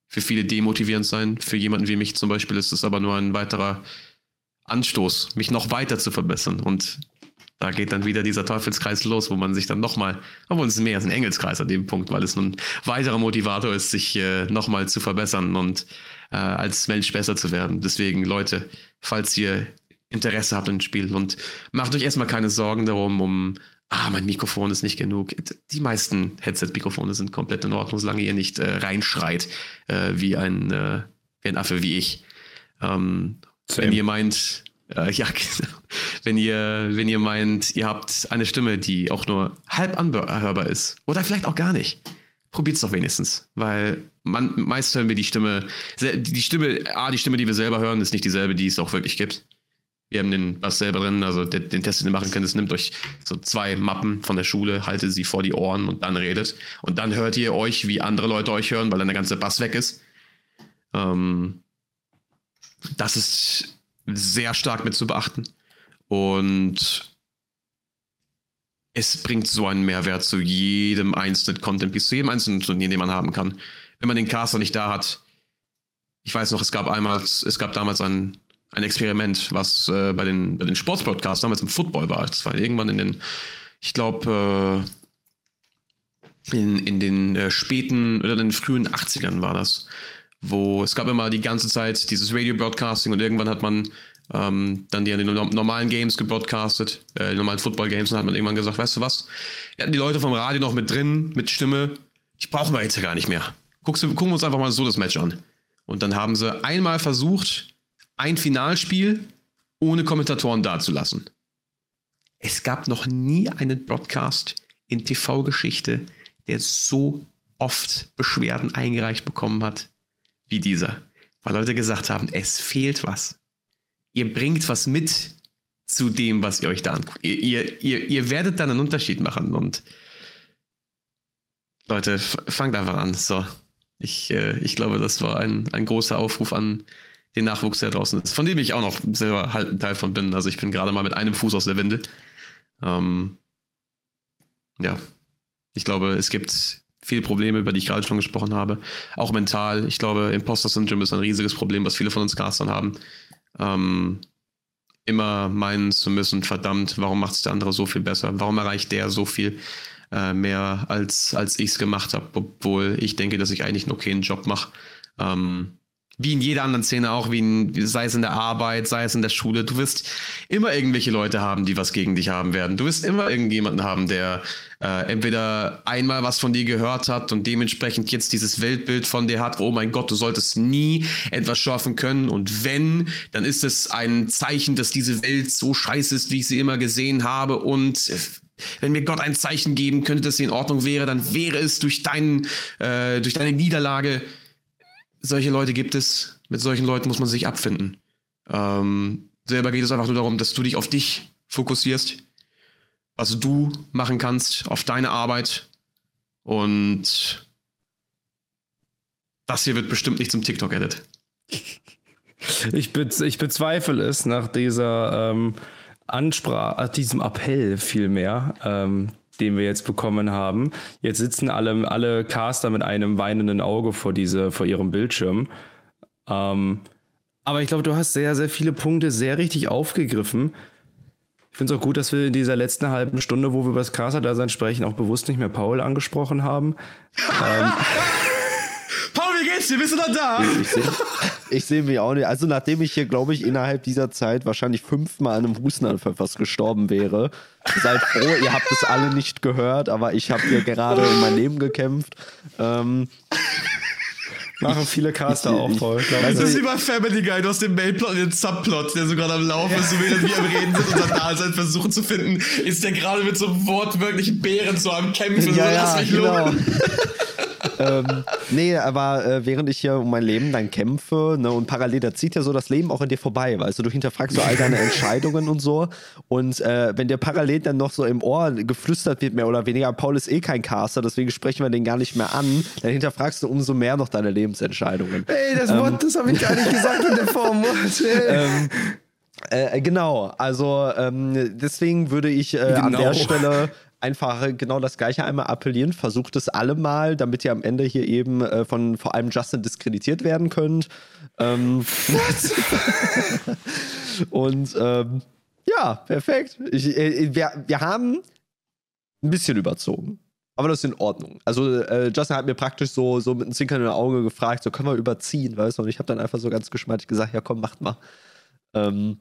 [0.08, 1.38] für viele demotivierend sein.
[1.38, 3.84] Für jemanden wie mich zum Beispiel ist es aber nur ein weiterer
[4.64, 6.98] Anstoß, mich noch weiter zu verbessern und
[7.60, 10.84] da geht dann wieder dieser Teufelskreis los, wo man sich dann nochmal, obwohl es ist
[10.84, 12.56] mehr als ein Engelskreis an dem Punkt, weil es ein
[12.86, 15.88] weiterer Motivator ist, sich äh, nochmal zu verbessern und
[16.32, 17.82] äh, als Mensch besser zu werden.
[17.82, 18.70] Deswegen, Leute,
[19.02, 19.68] falls ihr
[20.10, 21.38] Interesse habt im Spiel und
[21.72, 23.54] macht euch erstmal keine Sorgen darum, um,
[23.90, 25.36] ah, mein Mikrofon ist nicht genug.
[25.72, 29.48] Die meisten Headset-Mikrofone sind komplett in Ordnung, solange ihr nicht äh, reinschreit,
[29.88, 31.04] äh, wie, ein, äh,
[31.42, 32.24] wie ein Affe wie ich.
[32.82, 33.40] Ähm,
[33.76, 34.64] wenn ihr meint,
[34.96, 35.74] äh, ja, genau.
[36.24, 40.98] Wenn ihr, wenn ihr meint, ihr habt eine Stimme, die auch nur halb anhörbar ist.
[41.06, 42.02] Oder vielleicht auch gar nicht.
[42.52, 43.50] Probiert es doch wenigstens.
[43.56, 45.68] Weil man, meist hören wir die Stimme,
[46.00, 48.94] die Stimme, ah, die Stimme, die wir selber hören, ist nicht dieselbe, die es auch
[48.94, 49.46] wirklich gibt.
[50.10, 52.56] Wir haben den Bass selber drin, also den, den Test, den ihr machen könnt, es
[52.56, 52.94] nimmt euch
[53.26, 56.56] so zwei Mappen von der Schule, haltet sie vor die Ohren und dann redet.
[56.82, 59.60] Und dann hört ihr euch, wie andere Leute euch hören, weil dann der ganze Bass
[59.60, 60.02] weg ist.
[60.94, 61.64] Ähm,
[62.96, 65.44] das ist sehr stark mit zu beachten.
[66.08, 67.12] Und
[68.94, 73.00] es bringt so einen Mehrwert zu jedem einzelnen Content Piece, zu jedem einzelnen Turnier, den
[73.00, 73.60] man haben kann.
[74.00, 75.22] Wenn man den Caster nicht da hat,
[76.24, 78.38] ich weiß noch, es gab einmal, es gab damals ein,
[78.72, 82.26] ein Experiment, was äh, bei den, bei den Sportspodcasts damals im Football war.
[82.26, 83.22] Das war irgendwann in den,
[83.80, 84.86] ich glaube,
[86.52, 89.88] äh, in, in den äh, späten oder den frühen 80ern war das
[90.42, 93.90] wo es gab immer die ganze Zeit dieses Radio-Broadcasting und irgendwann hat man
[94.34, 98.56] ähm, dann die, die normalen Games gebroadcastet, äh, die normalen Football-Games, und hat man irgendwann
[98.56, 99.28] gesagt, weißt du was?
[99.80, 101.94] Ja, die Leute vom Radio noch mit drin, mit Stimme,
[102.38, 103.56] ich brauche wir jetzt ja gar nicht mehr.
[103.84, 105.42] Guckst, gucken wir uns einfach mal so das Match an.
[105.86, 107.74] Und dann haben sie einmal versucht,
[108.18, 109.28] ein Finalspiel
[109.80, 111.30] ohne Kommentatoren dazulassen.
[112.40, 114.56] Es gab noch nie einen Broadcast
[114.88, 116.06] in TV-Geschichte,
[116.48, 117.26] der so
[117.58, 119.90] oft Beschwerden eingereicht bekommen hat
[120.48, 121.02] wie dieser.
[121.44, 123.40] Weil Leute gesagt haben, es fehlt was.
[124.14, 125.36] Ihr bringt was mit
[125.86, 127.24] zu dem, was ihr euch da anguckt.
[127.24, 129.54] Ihr, ihr, ihr, ihr werdet dann einen Unterschied machen.
[129.54, 129.84] Und
[131.88, 133.14] Leute, fangt einfach an.
[133.14, 133.46] So.
[134.00, 136.84] Ich, äh, ich glaube, das war ein, ein großer Aufruf an
[137.38, 140.14] den Nachwuchs, der draußen ist, von dem ich auch noch selber halt ein Teil von
[140.14, 140.34] bin.
[140.34, 142.02] Also ich bin gerade mal mit einem Fuß aus der Winde.
[142.82, 143.38] Ähm,
[144.80, 144.98] ja,
[145.74, 148.80] ich glaube, es gibt viele Probleme, über die ich gerade schon gesprochen habe.
[149.16, 149.88] Auch mental.
[149.88, 152.98] Ich glaube, Imposter Syndrome ist ein riesiges Problem, was viele von uns Castern haben.
[153.60, 154.20] Ähm,
[155.06, 158.40] immer meinen zu müssen, verdammt, warum macht es der andere so viel besser?
[158.40, 159.60] Warum erreicht der so viel
[160.12, 163.94] äh, mehr, als, als ich es gemacht habe, obwohl ich denke, dass ich eigentlich einen
[163.94, 164.72] okayen Job mache.
[165.20, 165.77] Ähm,
[166.20, 169.14] wie in jeder anderen Szene auch, wie in, sei es in der Arbeit, sei es
[169.14, 170.10] in der Schule, du wirst
[170.50, 172.76] immer irgendwelche Leute haben, die was gegen dich haben werden.
[172.76, 174.42] Du wirst immer irgendjemanden haben, der
[174.80, 179.40] äh, entweder einmal was von dir gehört hat und dementsprechend jetzt dieses Weltbild von dir
[179.40, 182.30] hat, oh mein Gott, du solltest nie etwas schaffen können.
[182.30, 186.48] Und wenn, dann ist es ein Zeichen, dass diese Welt so scheiße ist, wie ich
[186.48, 187.60] sie immer gesehen habe.
[187.60, 188.12] Und
[188.80, 191.78] wenn mir Gott ein Zeichen geben könnte, dass sie in Ordnung wäre, dann wäre es
[191.78, 192.48] durch, deinen,
[192.80, 194.24] äh, durch deine Niederlage
[195.28, 197.98] solche Leute gibt es, mit solchen Leuten muss man sich abfinden.
[198.50, 202.24] Ähm, selber geht es einfach nur darum, dass du dich auf dich fokussierst,
[203.16, 205.70] was du machen kannst, auf deine Arbeit.
[206.44, 207.48] Und
[209.46, 211.04] das hier wird bestimmt nicht zum TikTok-Edit.
[212.72, 215.56] Ich, be ich bezweifle es nach dieser ähm,
[216.06, 218.54] Ansprache, diesem Appell vielmehr.
[218.64, 220.72] Ähm, den wir jetzt bekommen haben.
[221.02, 225.48] Jetzt sitzen alle, alle Caster mit einem weinenden Auge vor, diese, vor ihrem Bildschirm.
[226.28, 226.82] Ähm,
[227.44, 230.54] aber ich glaube, du hast sehr, sehr viele Punkte sehr richtig aufgegriffen.
[231.52, 233.80] Ich finde es auch gut, dass wir in dieser letzten halben Stunde, wo wir über
[233.80, 236.76] das Caster-Dasein sprechen, auch bewusst nicht mehr Paul angesprochen haben.
[237.18, 237.72] ähm,
[239.18, 239.80] Paul, wie geht's dir?
[239.80, 240.44] Bist du noch da?
[240.62, 240.84] Ich sehe
[241.50, 242.28] ich seh mich auch nicht.
[242.28, 246.38] Also, nachdem ich hier, glaube ich, innerhalb dieser Zeit wahrscheinlich fünfmal an einem Hustenanfall fast
[246.38, 247.32] gestorben wäre,
[247.82, 251.36] seid froh, ihr habt es alle nicht gehört, aber ich habe hier gerade um mein
[251.36, 252.16] Leben gekämpft.
[252.60, 253.08] Ähm,
[254.60, 256.04] Machen viele Caster auch voll.
[256.22, 259.16] Das ist wie bei Family Guy, du hast den Mainplot und den Subplot, der so
[259.16, 262.44] gerade am Laufen ist, so während wir am Reden sind, unser Dasein versuchen zu finden,
[262.66, 265.56] ist der gerade mit so wortwörtlichen Bären so am Kämpfen.
[265.56, 266.48] Ja, so, ja, lass mich genau.
[266.48, 266.56] los.
[267.80, 272.00] Ähm, nee, aber äh, während ich hier um mein Leben dann kämpfe, ne, und parallel,
[272.00, 274.42] da zieht ja so das Leben auch an dir vorbei, weißt du, du hinterfragst so
[274.42, 275.88] all deine Entscheidungen und so.
[276.28, 279.92] Und äh, wenn dir parallel dann noch so im Ohr geflüstert wird, mehr oder weniger,
[279.94, 283.44] Paul ist eh kein Caster, deswegen sprechen wir den gar nicht mehr an, dann hinterfragst
[283.44, 285.26] du umso mehr noch deine Lebensentscheidungen.
[285.28, 287.64] Ey, das Wort, das habe ich gar nicht gesagt in der Form.
[288.30, 288.70] ähm,
[289.50, 292.98] äh, genau, also ähm, deswegen würde ich äh, an Genau.
[293.00, 295.94] der Stelle einfach genau das gleiche einmal appellieren.
[295.94, 299.62] Versucht es alle mal, damit ihr am Ende hier eben äh, von vor allem Justin
[299.62, 300.88] diskreditiert werden könnt.
[301.40, 301.86] Ähm,
[304.30, 305.22] und ähm,
[305.68, 306.60] ja, perfekt.
[306.72, 308.22] Ich, äh, wir, wir haben
[309.24, 310.20] ein bisschen überzogen.
[310.56, 311.40] Aber das ist in Ordnung.
[311.46, 314.90] Also äh, Justin hat mir praktisch so, so mit einem zwinkernden Auge gefragt, so können
[314.90, 315.84] wir überziehen, weißt du?
[315.84, 317.98] Und ich habe dann einfach so ganz geschmeidig gesagt, ja komm, macht mal.
[318.74, 319.20] Ähm,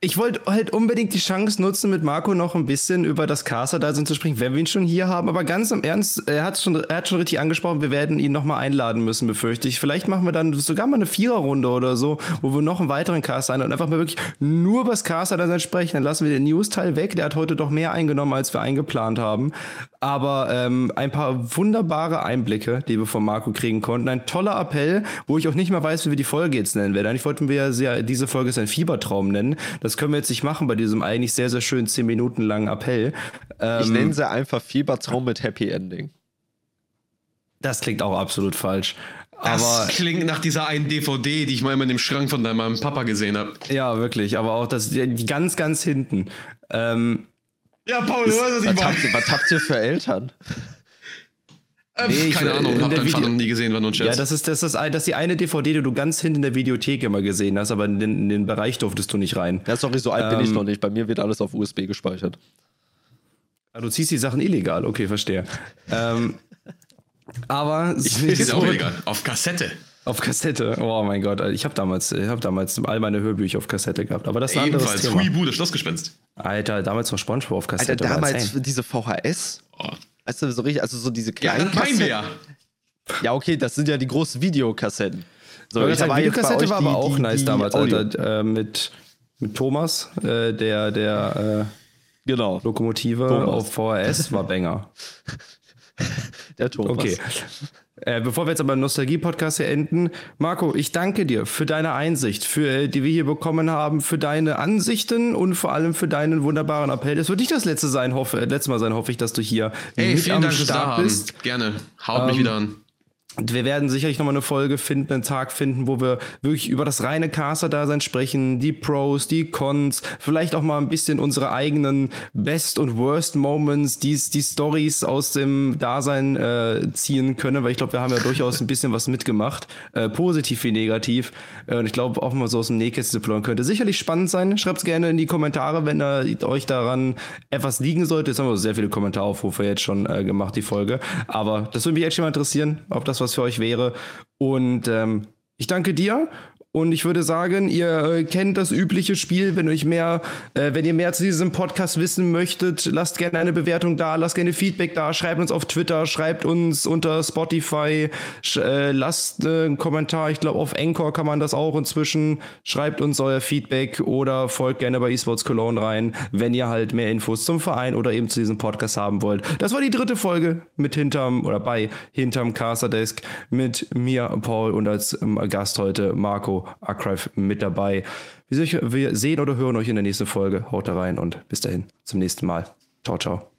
[0.00, 4.06] Ich wollte halt unbedingt die Chance nutzen, mit Marco noch ein bisschen über das Caster-Dasein
[4.06, 5.28] zu sprechen, wenn wir ihn schon hier haben.
[5.28, 8.30] Aber ganz im Ernst, er hat schon, er hat schon richtig angesprochen, wir werden ihn
[8.30, 9.80] nochmal einladen müssen, befürchte ich.
[9.80, 13.22] Vielleicht machen wir dann sogar mal eine Viererrunde oder so, wo wir noch einen weiteren
[13.22, 15.94] Caster ein und einfach mal wirklich nur über das Caster-Dasein sprechen.
[15.94, 17.16] Dann lassen wir den News-Teil weg.
[17.16, 19.50] Der hat heute doch mehr eingenommen, als wir eingeplant haben.
[19.98, 24.08] Aber ähm, ein paar wunderbare Einblicke, die wir von Marco kriegen konnten.
[24.08, 26.94] Ein toller Appell, wo ich auch nicht mehr weiß, wie wir die Folge jetzt nennen
[26.94, 27.08] werden.
[27.08, 29.56] Eigentlich wollten wir ja sehr, diese Folge ist ein Fiebertraum nennen.
[29.80, 32.68] Das können wir jetzt nicht machen bei diesem eigentlich sehr, sehr schönen 10 Minuten langen
[32.68, 33.12] Appell.
[33.60, 36.10] Ähm, ich nenne sie einfach Fiebertraum mit Happy Ending.
[37.60, 38.94] das klingt auch absolut falsch.
[39.42, 42.42] Das Aber klingt nach dieser einen DVD, die ich mal immer in dem Schrank von
[42.42, 43.52] deinem Papa gesehen habe.
[43.68, 44.36] ja, wirklich.
[44.36, 46.26] Aber auch das, die ganz, ganz hinten.
[46.70, 47.28] Ähm,
[47.86, 48.86] Ja, Paul, du weißt, was ich Was meine.
[48.88, 50.32] habt, ihr, was habt ihr für Eltern?
[52.00, 53.80] Ähm, Nee, ich- Keine in Ahnung, hab der deinen Vater Video- noch nie gesehen, war
[53.80, 54.16] nur ein Ja, Scherz.
[54.18, 56.42] das ist, das, ist, ein- das ist die eine DVD, die du ganz hinten in
[56.42, 59.60] der Videothek immer gesehen hast, aber in den, in den Bereich durftest du nicht rein.
[59.66, 60.80] Ja, sorry, so alt bin ich Ähm, noch nicht.
[60.80, 62.38] Bei mir wird alles auf USB gespeichert.
[63.72, 65.44] Ah, Du ziehst die Sachen illegal, okay, verstehe.
[65.90, 66.34] ähm,
[67.48, 68.92] aber ist ist auch egal.
[69.04, 69.70] Auf Kassette.
[70.08, 70.76] Auf Kassette.
[70.80, 74.26] Oh mein Gott, ich habe damals, ich habe damals all meine Hörbücher auf Kassette gehabt.
[74.28, 75.02] Aber das ist ein anderes Ebenfalls.
[75.02, 75.20] Thema.
[75.22, 76.18] Huibu, das Schlossgespenst.
[76.34, 78.04] Alter, damals noch SpongeBob auf Alter, Kassette.
[78.04, 79.62] war damals diese VHS.
[79.78, 79.88] Oh.
[80.24, 82.06] Weißt du, so richtig, also so diese Ja, kleinen wir Kassetten.
[82.06, 82.24] ja.
[83.22, 85.24] Ja, okay, das sind ja die großen Videokassetten.
[85.72, 87.96] So, ich war Videokassette war aber die- auch die- nice die damals, Audio.
[87.98, 88.40] Alter.
[88.40, 88.90] Äh, mit,
[89.38, 91.74] mit Thomas, äh, der, der äh,
[92.26, 93.48] Genau, Lokomotive Thomas.
[93.48, 94.90] auf VHS war Banger.
[96.58, 96.90] der Thomas.
[96.98, 97.16] Okay.
[98.02, 102.44] Äh, bevor wir jetzt aber Nostalgie-Podcast hier enden, Marco, ich danke dir für deine Einsicht,
[102.44, 106.42] für äh, die wir hier bekommen haben, für deine Ansichten und vor allem für deinen
[106.42, 107.16] wunderbaren Appell.
[107.16, 109.72] Das wird nicht das letzte sein, hoffe, letzte Mal sein, hoffe ich, dass du hier
[109.96, 111.04] Ey, mit vielen am Dank Start Dahaben.
[111.04, 111.42] bist.
[111.42, 111.72] Gerne.
[112.06, 112.74] Haut mich Ähm, wieder an.
[113.40, 117.04] Wir werden sicherlich nochmal eine Folge finden, einen Tag finden, wo wir wirklich über das
[117.04, 122.80] reine Caster-Dasein sprechen, die Pros, die Cons, vielleicht auch mal ein bisschen unsere eigenen Best-
[122.80, 128.00] und Worst-Moments, die, die Stories aus dem Dasein äh, ziehen können, weil ich glaube, wir
[128.00, 131.32] haben ja durchaus ein bisschen was mitgemacht, äh, positiv wie negativ.
[131.66, 134.58] Äh, und ich glaube, auch mal so aus dem Nähkästchen plaudern könnte sicherlich spannend sein.
[134.58, 137.14] Schreibt es gerne in die Kommentare, wenn da euch daran
[137.50, 138.32] etwas liegen sollte.
[138.32, 140.98] Jetzt haben wir sehr viele Kommentaraufrufe jetzt schon äh, gemacht, die Folge.
[141.28, 143.94] Aber das würde mich echt schon mal interessieren, ob das was für euch wäre.
[144.38, 146.28] Und ähm, ich danke dir.
[146.78, 149.56] Und ich würde sagen, ihr äh, kennt das übliche Spiel.
[149.56, 150.22] Wenn euch mehr,
[150.54, 154.36] äh, wenn ihr mehr zu diesem Podcast wissen möchtet, lasst gerne eine Bewertung da, lasst
[154.36, 158.10] gerne Feedback da, schreibt uns auf Twitter, schreibt uns unter Spotify,
[158.56, 160.30] äh, lasst äh, einen Kommentar.
[160.30, 162.38] Ich glaube, auf Anchor kann man das auch inzwischen.
[162.62, 167.10] Schreibt uns euer Feedback oder folgt gerne bei eSports Cologne rein, wenn ihr halt mehr
[167.10, 169.42] Infos zum Verein oder eben zu diesem Podcast haben wollt.
[169.58, 174.70] Das war die dritte Folge mit hinterm oder bei hinterm Caster Desk mit mir, Paul
[174.70, 178.02] und als ähm, Gast heute Marco Archive mit dabei.
[178.48, 180.70] Wir se- wir sehen oder hören euch in der nächsten Folge.
[180.70, 182.64] Haut da rein und bis dahin zum nächsten Mal.
[183.04, 183.57] Ciao, ciao.